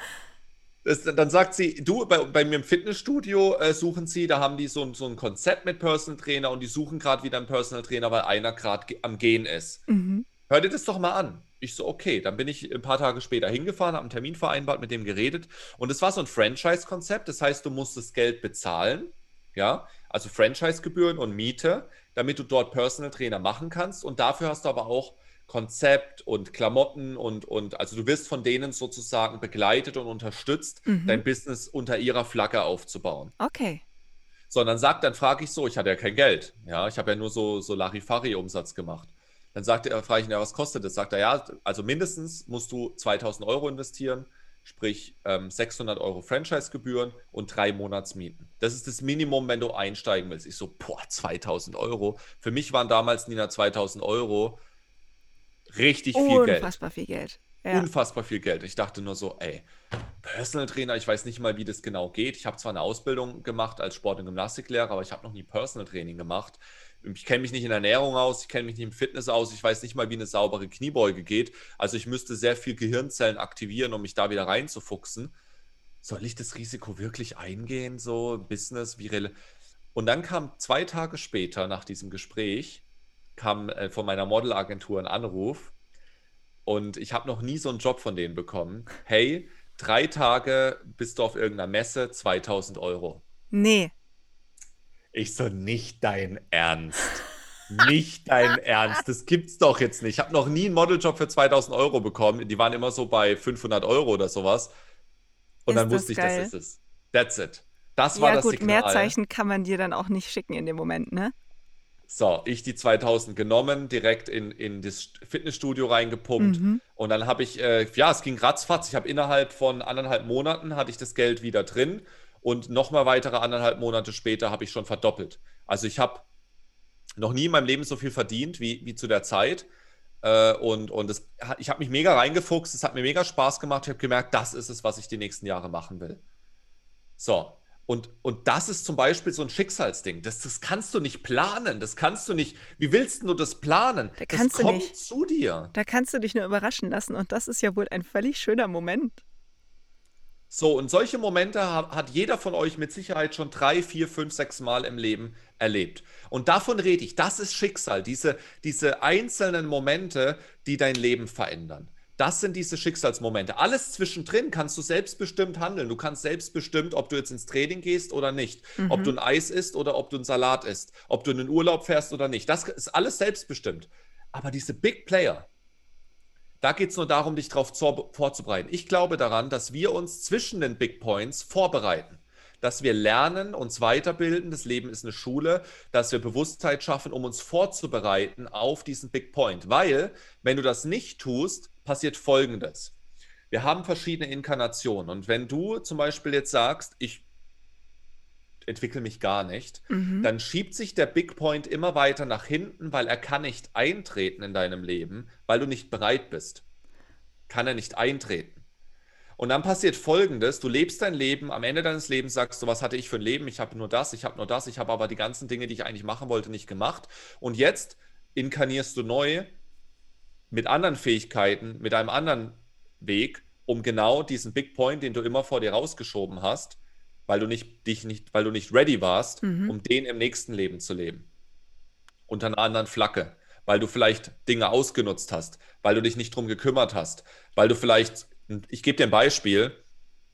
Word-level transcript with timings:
Das, 0.87 1.03
dann 1.03 1.31
sagt 1.31 1.55
sie, 1.55 1.83
du, 1.83 2.07
bei, 2.07 2.19
bei 2.19 2.45
mir 2.45 2.55
im 2.57 2.63
Fitnessstudio 2.65 3.57
äh, 3.59 3.75
suchen 3.75 4.07
sie, 4.07 4.29
da 4.29 4.39
haben 4.39 4.57
die 4.57 4.69
so, 4.69 4.83
ein- 4.83 4.95
so 4.95 5.07
ein 5.07 5.17
Konzept 5.17 5.65
mit 5.65 5.81
Personal 5.81 6.17
Trainer 6.17 6.51
und 6.53 6.61
die 6.61 6.67
suchen 6.69 7.01
gerade 7.01 7.25
wieder 7.25 7.39
einen 7.39 7.49
Personal 7.49 7.83
Trainer, 7.83 8.13
weil 8.13 8.21
einer 8.23 8.53
gerade 8.53 8.87
ge 8.87 8.99
am 9.03 9.19
Gehen 9.19 9.47
ist. 9.47 9.87
Mhm. 9.89 10.25
Hör 10.49 10.61
dir 10.61 10.69
das 10.69 10.85
doch 10.85 11.01
mal 11.01 11.15
an. 11.15 11.43
Ich 11.59 11.75
so, 11.75 11.89
okay. 11.89 12.21
Dann 12.21 12.37
bin 12.37 12.47
ich 12.47 12.73
ein 12.73 12.83
paar 12.83 12.99
Tage 12.99 13.21
später 13.21 13.49
hingefahren, 13.49 13.95
habe 13.97 14.03
einen 14.03 14.11
Termin 14.11 14.37
vereinbart, 14.37 14.81
mit 14.81 14.93
dem 14.93 15.05
geredet. 15.05 15.49
Und 15.77 15.91
es 15.91 16.01
war 16.03 16.13
so 16.13 16.21
ein 16.21 16.29
Franchise-Konzept. 16.29 17.27
Das 17.29 17.43
heißt, 17.43 17.67
du 17.67 17.71
musst 17.71 17.97
das 17.97 18.13
Geld 18.13 18.41
bezahlen. 18.41 19.13
Ja, 19.57 19.89
also 20.09 20.29
Franchise-Gebühren 20.29 21.19
und 21.19 21.35
Miete, 21.35 21.89
damit 22.15 22.39
du 22.39 22.45
dort 22.45 22.71
Personal 22.71 23.11
Trainer 23.11 23.41
machen 23.41 23.71
kannst. 23.71 24.05
Und 24.05 24.21
dafür 24.21 24.49
hast 24.51 24.65
du 24.65 24.69
aber 24.69 24.87
auch 24.87 25.15
Konzept 25.47 26.23
und 26.23 26.53
Klamotten 26.53 27.17
und, 27.17 27.45
und 27.45 27.79
also 27.79 27.97
du 27.97 28.07
wirst 28.07 28.29
von 28.29 28.43
denen 28.43 28.73
sozusagen 28.73 29.41
begleitet 29.41 29.97
und 29.97 30.07
unterstützt, 30.07 30.83
Mhm. 30.87 31.07
dein 31.07 31.25
Business 31.25 31.69
unter 31.69 31.99
ihrer 31.99 32.25
Flagge 32.25 32.63
aufzubauen. 32.63 33.33
Okay. 33.39 33.83
So, 34.49 34.61
und 34.61 34.67
dann 34.67 34.79
sagt, 34.79 35.05
dann 35.05 35.15
frage 35.15 35.45
ich 35.45 35.51
so, 35.51 35.67
ich 35.67 35.77
hatte 35.79 35.89
ja 35.89 35.97
kein 35.97 36.15
Geld. 36.15 36.55
Ja, 36.67 36.87
ich 36.89 36.99
habe 36.99 37.13
ja 37.13 37.17
nur 37.17 37.31
so, 37.31 37.61
so 37.61 37.75
Larifari-Umsatz 37.75 38.75
gemacht. 38.75 39.09
Dann 39.55 39.65
sagt 39.65 39.87
er, 39.87 40.03
frage 40.03 40.23
ich 40.23 40.29
ihn, 40.29 40.33
ja, 40.33 40.41
was 40.41 40.53
kostet 40.53 40.85
das? 40.85 40.95
Sagt 40.95 41.13
er, 41.13 41.19
ja, 41.19 41.45
also 41.65 41.83
mindestens 41.83 42.47
musst 42.47 42.71
du 42.73 42.91
2000 42.97 43.49
Euro 43.49 43.69
investieren, 43.69 44.27
sprich 44.63 45.17
ähm, 45.25 45.51
600 45.51 45.99
Euro 45.99 46.23
Franchise-Gebühren 46.23 47.13
und 47.33 47.55
drei 47.57 47.73
Monatsmieten. 47.73 48.49
Das 48.59 48.75
ist 48.75 48.87
das 48.87 49.01
Minimum, 49.01 49.49
wenn 49.49 49.61
du 49.61 49.73
einsteigen 49.73 50.29
willst. 50.31 50.47
Ich 50.47 50.57
so, 50.57 50.75
boah, 50.79 51.01
2000 51.09 51.77
Euro. 51.77 52.19
Für 52.39 52.51
mich 52.51 52.73
waren 52.73 52.89
damals, 52.89 53.29
Nina, 53.29 53.49
2000 53.49 54.03
Euro 54.05 54.59
richtig 55.79 56.17
viel 56.17 56.45
Geld. 56.45 56.59
Unfassbar 56.59 56.91
viel 56.91 57.07
Geld. 57.07 57.41
Ja. 57.67 57.81
Unfassbar 57.81 58.23
viel 58.23 58.39
Geld. 58.39 58.63
Ich 58.63 58.77
dachte 58.77 59.03
nur 59.03 59.17
so, 59.17 59.39
ey, 59.41 59.65
Personal 60.23 60.67
Trainer, 60.67 60.95
ich 60.95 61.09
weiß 61.09 61.25
nicht 61.25 61.41
mal, 61.41 61.57
wie 61.57 61.65
das 61.65 61.83
genau 61.83 62.11
geht. 62.11 62.37
Ich 62.37 62.47
habe 62.47 62.57
zwar 62.59 62.71
eine 62.71 62.81
Ausbildung 62.81 63.43
gemacht 63.43 63.81
als 63.81 63.97
Sport- 63.97 64.21
und 64.21 64.27
Gymnastiklehrer, 64.27 64.91
aber 64.93 65.03
ich 65.03 65.11
habe 65.11 65.27
noch 65.27 65.33
nie 65.33 65.43
Personal 65.43 65.85
Training 65.85 66.17
gemacht. 66.17 66.61
Ich 67.03 67.25
kenne 67.25 67.43
mich 67.43 67.51
nicht 67.51 67.65
in 67.65 67.73
Ernährung 67.73 68.15
aus, 68.15 68.43
ich 68.43 68.49
kenne 68.49 68.67
mich 68.67 68.77
nicht 68.77 68.85
im 68.85 68.93
Fitness 68.93 69.29
aus, 69.29 69.53
ich 69.53 69.63
weiß 69.63 69.83
nicht 69.83 69.97
mal, 69.97 70.11
wie 70.11 70.15
eine 70.15 70.27
saubere 70.27 70.69
Kniebeuge 70.69 71.25
geht. 71.25 71.53
Also 71.77 71.97
ich 71.97 72.07
müsste 72.07 72.37
sehr 72.37 72.55
viel 72.55 72.77
Gehirnzellen 72.77 73.37
aktivieren, 73.37 73.93
um 73.93 74.03
mich 74.03 74.15
da 74.15 74.31
wieder 74.31 74.47
reinzufuchsen. 74.47 75.35
Soll 76.01 76.25
ich 76.25 76.37
das 76.37 76.55
Risiko 76.55 76.99
wirklich 76.99 77.37
eingehen, 77.37 77.99
so 77.99 78.39
Business, 78.49 78.99
wie 78.99 79.29
Und 79.93 80.07
dann 80.07 80.23
kam 80.23 80.53
zwei 80.59 80.85
Tage 80.85 81.19
später 81.19 81.67
nach 81.67 81.85
diesem 81.85 82.11
Gespräch, 82.11 82.86
kam 83.37 83.69
äh, 83.69 83.91
von 83.91 84.07
meiner 84.07 84.27
Modelagentur 84.27 84.99
ein 84.99 85.07
Anruf, 85.07 85.73
und 86.65 86.97
ich 86.97 87.13
habe 87.13 87.29
noch 87.29 87.43
nie 87.43 87.59
so 87.59 87.69
einen 87.69 87.79
Job 87.79 88.01
von 88.01 88.17
denen 88.17 88.35
bekommen. 88.35 88.87
Hey, 89.05 89.49
drei 89.77 90.09
Tage 90.09 90.81
bist 90.85 91.19
du 91.19 91.23
auf 91.23 91.37
irgendeiner 91.37 91.69
Messe, 91.69 92.11
2000 92.11 92.77
Euro. 92.79 93.23
Nee. 93.51 93.93
Ich 95.13 95.37
so, 95.37 95.49
nicht 95.49 96.03
dein 96.03 96.41
Ernst. 96.51 97.23
Nicht 97.69 98.29
dein 98.29 98.59
Ernst. 98.65 99.09
Das 99.09 99.27
gibt's 99.27 99.59
doch 99.59 99.81
jetzt 99.81 100.03
nicht. 100.03 100.15
Ich 100.15 100.19
habe 100.19 100.33
noch 100.33 100.49
nie 100.49 100.67
einen 100.67 100.75
Modeljob 100.75 101.17
für 101.19 101.29
2000 101.29 101.75
Euro 101.77 102.01
bekommen. 102.01 102.49
Die 102.49 102.59
waren 102.59 102.73
immer 102.73 102.91
so 102.91 103.07
bei 103.07 103.37
500 103.37 103.85
Euro 103.85 104.11
oder 104.15 104.29
sowas. 104.29 104.73
Und 105.65 105.77
Ist 105.77 105.77
dann 105.77 105.91
wusste 105.91 106.13
ich, 106.13 106.19
geil. 106.19 106.41
das 106.41 106.53
ist 106.53 106.55
es. 106.55 106.81
That's 107.13 107.39
it. 107.39 107.65
Das 107.95 108.21
war 108.21 108.31
Ja 108.31 108.35
das 108.35 108.43
gut, 108.43 108.59
Signal. 108.59 108.83
Mehrzeichen 108.83 109.29
kann 109.29 109.47
man 109.47 109.65
dir 109.65 109.79
dann 109.79 109.93
auch 109.93 110.09
nicht 110.09 110.31
schicken 110.31 110.55
in 110.55 110.67
dem 110.67 110.77
Moment, 110.77 111.13
ne? 111.13 111.33
So, 112.09 112.43
ich 112.45 112.63
die 112.63 112.75
2000 112.77 113.35
genommen, 113.37 113.89
direkt 113.89 114.29
in, 114.29 114.53
in 114.53 114.81
das 114.81 115.11
Fitnessstudio 115.29 115.87
reingepumpt. 115.87 116.61
Mhm. 116.61 116.81
Und 116.95 117.09
dann 117.09 117.27
habe 117.27 117.43
ich, 117.43 117.61
äh, 117.61 117.87
ja, 117.95 118.13
es 118.13 118.23
ging 118.23 118.39
ratzfatz. 118.39 118.89
Ich 118.89 118.95
habe 118.95 119.09
innerhalb 119.09 119.53
von 119.53 119.83
anderthalb 119.83 120.25
Monaten 120.25 120.77
hatte 120.77 120.91
ich 120.91 120.97
das 120.99 121.15
Geld 121.17 121.43
wieder 121.43 121.65
drin 121.65 122.03
und 122.41 122.71
nochmal 122.71 123.07
weitere 123.07 123.37
anderthalb 123.37 123.81
Monate 123.81 124.13
später 124.13 124.51
habe 124.53 124.63
ich 124.65 124.71
schon 124.71 124.85
verdoppelt. 124.85 125.41
Also 125.67 125.89
ich 125.89 125.99
habe 125.99 126.21
noch 127.17 127.33
nie 127.33 127.47
in 127.47 127.51
meinem 127.51 127.67
Leben 127.67 127.83
so 127.83 127.97
viel 127.97 128.13
verdient 128.13 128.61
wie, 128.61 128.85
wie 128.85 128.95
zu 128.95 129.09
der 129.09 129.25
Zeit. 129.25 129.67
Äh, 130.23 130.53
und 130.55 130.93
und 130.93 131.11
hat- 131.41 131.59
ich 131.61 131.69
habe 131.71 131.81
mich 131.81 131.91
mega 131.91 132.15
reingefuchst, 132.17 132.75
es 132.75 132.85
hat 132.85 132.95
mir 132.95 133.03
mega 133.03 133.25
Spaß 133.25 133.59
gemacht. 133.59 133.83
Ich 133.85 133.89
habe 133.89 133.99
gemerkt, 133.99 134.33
das 134.33 134.55
ist 134.55 134.69
es, 134.69 134.85
was 134.85 134.99
ich 134.99 135.09
die 135.09 135.19
nächsten 135.19 135.47
Jahre 135.47 135.69
machen 135.69 135.99
will. 136.01 136.21
So. 137.17 137.53
Und, 137.87 138.11
und 138.23 138.49
das 138.49 138.69
ist 138.69 138.85
zum 138.85 138.97
Beispiel 138.97 139.33
so 139.33 139.43
ein 139.43 139.49
Schicksalsding. 139.49 140.23
Das, 140.23 140.41
das 140.41 140.61
kannst 140.61 140.93
du 140.95 141.01
nicht 141.01 141.23
planen. 141.23 141.79
Das 141.79 141.95
kannst 141.95 142.29
du 142.29 142.35
nicht. 142.35 142.57
Wie 142.79 142.91
willst 142.93 143.23
du 143.23 143.33
das 143.35 143.61
planen? 143.61 144.11
Da 144.19 144.25
das 144.27 144.49
kommt 144.51 144.79
nicht. 144.79 144.97
zu 144.97 145.25
dir. 145.25 145.71
Da 145.73 145.85
kannst 145.85 146.13
du 146.13 146.19
dich 146.19 146.35
nur 146.35 146.45
überraschen 146.45 146.91
lassen 146.91 147.15
und 147.15 147.31
das 147.33 147.47
ist 147.49 147.63
ja 147.63 147.77
wohl 147.77 147.87
ein 147.91 148.03
völlig 148.03 148.39
schöner 148.39 148.67
Moment. 148.69 149.23
So, 150.49 150.77
und 150.79 150.91
solche 150.91 151.19
Momente 151.19 151.61
ha- 151.61 151.91
hat 151.95 152.11
jeder 152.11 152.39
von 152.39 152.55
euch 152.55 152.79
mit 152.79 152.93
Sicherheit 152.93 153.35
schon 153.35 153.51
drei, 153.51 153.83
vier, 153.83 154.09
fünf, 154.09 154.33
sechs 154.33 154.61
Mal 154.61 154.85
im 154.85 154.97
Leben 154.97 155.35
erlebt. 155.59 156.03
Und 156.31 156.49
davon 156.49 156.79
rede 156.81 157.05
ich. 157.05 157.15
Das 157.17 157.41
ist 157.41 157.53
Schicksal. 157.55 158.03
Diese, 158.03 158.39
diese 158.65 159.03
einzelnen 159.03 159.67
Momente, 159.67 160.39
die 160.67 160.77
dein 160.77 160.95
Leben 160.95 161.27
verändern. 161.29 161.89
Das 162.17 162.41
sind 162.41 162.57
diese 162.57 162.79
Schicksalsmomente. 162.79 163.59
Alles 163.59 163.93
zwischendrin 163.93 164.51
kannst 164.51 164.79
du 164.79 164.83
selbstbestimmt 164.83 165.59
handeln. 165.59 165.89
Du 165.89 165.97
kannst 165.97 166.23
selbstbestimmt, 166.23 166.95
ob 166.95 167.11
du 167.11 167.17
jetzt 167.17 167.31
ins 167.31 167.45
Training 167.45 167.83
gehst 167.83 168.13
oder 168.13 168.33
nicht. 168.33 168.63
Ob 168.89 169.05
du 169.05 169.11
ein 169.11 169.19
Eis 169.19 169.51
isst 169.51 169.77
oder 169.77 169.97
ob 169.97 170.09
du 170.09 170.17
einen 170.17 170.25
Salat 170.25 170.65
isst. 170.65 170.93
Ob 171.09 171.25
du 171.25 171.33
in 171.33 171.37
den 171.37 171.51
Urlaub 171.51 171.85
fährst 171.85 172.15
oder 172.15 172.29
nicht. 172.29 172.49
Das 172.49 172.65
ist 172.69 172.89
alles 172.89 173.19
selbstbestimmt. 173.19 173.91
Aber 174.33 174.51
diese 174.51 174.73
Big 174.73 175.05
Player, 175.05 175.47
da 176.61 176.73
geht 176.73 176.91
es 176.91 176.97
nur 176.97 177.07
darum, 177.07 177.37
dich 177.37 177.51
darauf 177.51 177.73
vorzubereiten. 178.13 178.71
Ich 178.73 178.87
glaube 178.87 179.19
daran, 179.19 179.51
dass 179.51 179.75
wir 179.75 179.93
uns 179.93 180.23
zwischen 180.23 180.63
den 180.63 180.79
Big 180.79 181.01
Points 181.01 181.43
vorbereiten. 181.43 182.19
Dass 182.63 182.83
wir 182.83 182.95
lernen, 182.95 183.55
uns 183.55 183.83
weiterbilden. 183.83 184.51
Das 184.51 184.65
Leben 184.65 184.89
ist 184.89 185.05
eine 185.05 185.13
Schule, 185.13 185.63
dass 185.93 186.13
wir 186.13 186.19
Bewusstheit 186.19 186.83
schaffen, 186.83 187.13
um 187.13 187.25
uns 187.25 187.43
vorzubereiten 187.43 188.49
auf 188.49 188.85
diesen 188.85 189.11
Big 189.11 189.33
Point. 189.33 189.69
Weil, 189.69 190.15
wenn 190.43 190.57
du 190.57 190.63
das 190.63 190.87
nicht 190.87 191.21
tust, 191.21 191.71
passiert 191.87 192.19
Folgendes. 192.19 192.95
Wir 193.49 193.63
haben 193.63 193.85
verschiedene 193.85 194.31
Inkarnationen. 194.31 195.09
Und 195.09 195.29
wenn 195.29 195.49
du 195.49 195.79
zum 195.79 195.97
Beispiel 195.97 196.35
jetzt 196.35 196.51
sagst, 196.51 196.95
ich 196.99 197.25
entwickle 198.67 199.01
mich 199.01 199.21
gar 199.21 199.45
nicht, 199.45 199.83
Mhm. 199.89 200.23
dann 200.23 200.41
schiebt 200.41 200.75
sich 200.75 200.95
der 200.95 201.07
Big 201.07 201.37
Point 201.37 201.67
immer 201.69 201.95
weiter 201.95 202.27
nach 202.27 202.45
hinten, 202.45 202.93
weil 202.93 203.07
er 203.07 203.17
kann 203.17 203.43
nicht 203.43 203.71
eintreten 203.75 204.43
in 204.43 204.53
deinem 204.53 204.83
Leben, 204.83 205.29
weil 205.47 205.61
du 205.61 205.67
nicht 205.67 205.89
bereit 205.89 206.29
bist. 206.31 206.65
Kann 207.49 207.69
er 207.69 207.75
nicht 207.75 207.97
eintreten. 207.97 208.65
Und 209.37 209.51
dann 209.51 209.63
passiert 209.63 209.95
Folgendes, 209.95 210.61
du 210.61 210.69
lebst 210.69 211.01
dein 211.03 211.15
Leben, 211.15 211.53
am 211.53 211.63
Ende 211.63 211.83
deines 211.83 212.09
Lebens 212.09 212.35
sagst 212.35 212.61
du, 212.63 212.67
was 212.67 212.83
hatte 212.83 212.97
ich 212.97 213.09
für 213.09 213.17
ein 213.17 213.23
Leben? 213.23 213.47
Ich 213.47 213.61
habe 213.61 213.77
nur 213.79 213.89
das, 213.89 214.13
ich 214.15 214.25
habe 214.25 214.37
nur 214.37 214.47
das, 214.47 214.67
ich 214.67 214.79
habe 214.79 214.93
aber 214.93 215.07
die 215.09 215.15
ganzen 215.15 215.47
Dinge, 215.47 215.67
die 215.67 215.75
ich 215.75 215.85
eigentlich 215.85 216.05
machen 216.05 216.29
wollte, 216.29 216.51
nicht 216.51 216.67
gemacht. 216.67 217.07
Und 217.39 217.57
jetzt 217.57 217.99
inkarnierst 218.35 218.97
du 218.97 219.03
neu 219.03 219.45
mit 220.51 220.67
anderen 220.67 220.97
Fähigkeiten, 220.97 221.79
mit 221.81 221.95
einem 221.95 222.09
anderen 222.09 222.53
Weg, 223.01 223.45
um 223.65 223.83
genau 223.83 224.23
diesen 224.23 224.53
Big 224.53 224.75
Point, 224.75 225.03
den 225.03 225.13
du 225.13 225.21
immer 225.23 225.45
vor 225.45 225.61
dir 225.61 225.73
rausgeschoben 225.73 226.43
hast, 226.43 226.79
weil 227.27 227.41
du 227.41 227.47
nicht 227.47 227.87
dich 227.87 228.05
nicht, 228.05 228.33
weil 228.33 228.45
du 228.45 228.51
nicht 228.51 228.73
ready 228.73 229.01
warst, 229.01 229.43
Mhm. 229.43 229.71
um 229.71 229.83
den 229.83 230.05
im 230.05 230.19
nächsten 230.19 230.55
Leben 230.55 230.79
zu 230.81 230.95
leben. 230.95 231.31
Unter 232.27 232.47
einer 232.49 232.59
anderen 232.59 232.87
Flagge, 232.87 233.37
weil 233.65 233.81
du 233.81 233.87
vielleicht 233.87 234.33
Dinge 234.49 234.69
ausgenutzt 234.69 235.33
hast, 235.33 235.59
weil 235.83 235.95
du 235.95 236.03
dich 236.03 236.17
nicht 236.17 236.35
drum 236.35 236.47
gekümmert 236.47 236.95
hast, 236.95 237.25
weil 237.55 237.69
du 237.69 237.75
vielleicht, 237.75 238.27
ich 238.69 238.83
gebe 238.83 238.97
dir 238.97 239.05
ein 239.05 239.11
Beispiel, 239.11 239.73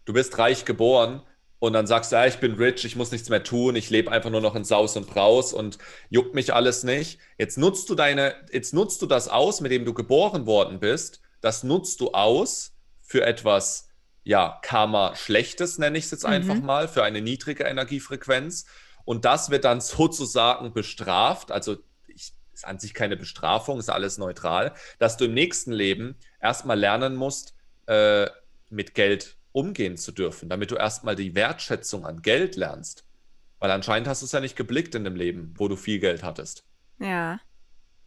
du 0.05 0.13
bist 0.13 0.39
reich 0.39 0.65
geboren 0.65 1.23
und 1.63 1.75
dann 1.75 1.87
sagst 1.87 2.11
du, 2.11 2.17
ja, 2.17 2.27
ich 2.27 2.39
bin 2.39 2.55
rich, 2.55 2.85
ich 2.85 2.97
muss 2.97 3.13
nichts 3.13 3.29
mehr 3.29 3.45
tun, 3.45 3.77
ich 3.77 3.89
lebe 3.89 4.11
einfach 4.11 4.31
nur 4.31 4.41
noch 4.41 4.57
in 4.57 4.65
Saus 4.65 4.97
und 4.97 5.07
Braus 5.07 5.53
und 5.53 5.79
juckt 6.11 6.35
mich 6.35 6.53
alles 6.53 6.83
nicht. 6.83 7.21
Jetzt 7.39 7.57
nutzt 7.57 7.89
du 7.89 7.95
deine, 7.95 8.35
jetzt 8.51 8.75
nutzt 8.75 9.01
du 9.01 9.07
das 9.07 9.29
aus, 9.29 9.61
mit 9.61 9.71
dem 9.71 9.85
du 9.85 9.95
geboren 9.95 10.45
worden 10.45 10.81
bist. 10.81 11.23
Das 11.41 11.63
nutzt 11.63 12.01
du 12.01 12.11
aus 12.15 12.73
für 13.01 13.25
etwas, 13.25 13.89
ja, 14.25 14.59
Karma 14.63 15.15
Schlechtes, 15.15 15.79
nenne 15.79 15.99
ich 15.99 16.07
es 16.07 16.11
jetzt 16.11 16.25
mhm. 16.25 16.33
einfach 16.33 16.61
mal, 16.61 16.89
für 16.89 17.05
eine 17.05 17.21
niedrige 17.21 17.63
Energiefrequenz. 17.63 18.67
Und 19.05 19.25
das 19.25 19.51
wird 19.51 19.65
dann 19.65 19.81
sozusagen 19.81 20.73
bestraft. 20.73 21.53
Also 21.53 21.77
ich, 22.09 22.33
ist 22.53 22.67
an 22.67 22.81
sich 22.81 22.93
keine 22.93 23.17
Bestrafung, 23.17 23.79
ist 23.79 23.89
alles 23.89 24.19
neutral, 24.19 24.75
dass 24.99 25.17
du 25.17 25.27
im 25.27 25.35
nächsten 25.35 25.71
Leben 25.71 26.17
erstmal 26.41 26.77
lernen 26.77 27.15
musst, 27.15 27.55
äh, 27.87 28.29
mit 28.69 28.97
Geld 28.97 29.37
umgehen 29.53 29.97
zu 29.97 30.13
dürfen, 30.13 30.49
damit 30.49 30.71
du 30.71 30.77
erstmal 30.77 31.17
die 31.17 31.35
Wertschätzung 31.35 32.07
an 32.07 32.23
Geld 32.23 32.57
lernst. 32.57 33.05
Weil 33.59 33.71
anscheinend 33.71 34.09
hast 34.09 34.23
du 34.23 34.27
es 34.27 34.33
ja 34.33 34.41
nicht 34.41 34.57
geblickt 34.57 34.95
in 34.95 35.05
dem 35.05 35.15
Leben, 35.15 35.55
wo 35.57 35.69
du 35.69 35.77
viel 35.77 36.01
Geld 36.01 36.23
hattest. 36.23 36.65
Ja. 36.99 37.39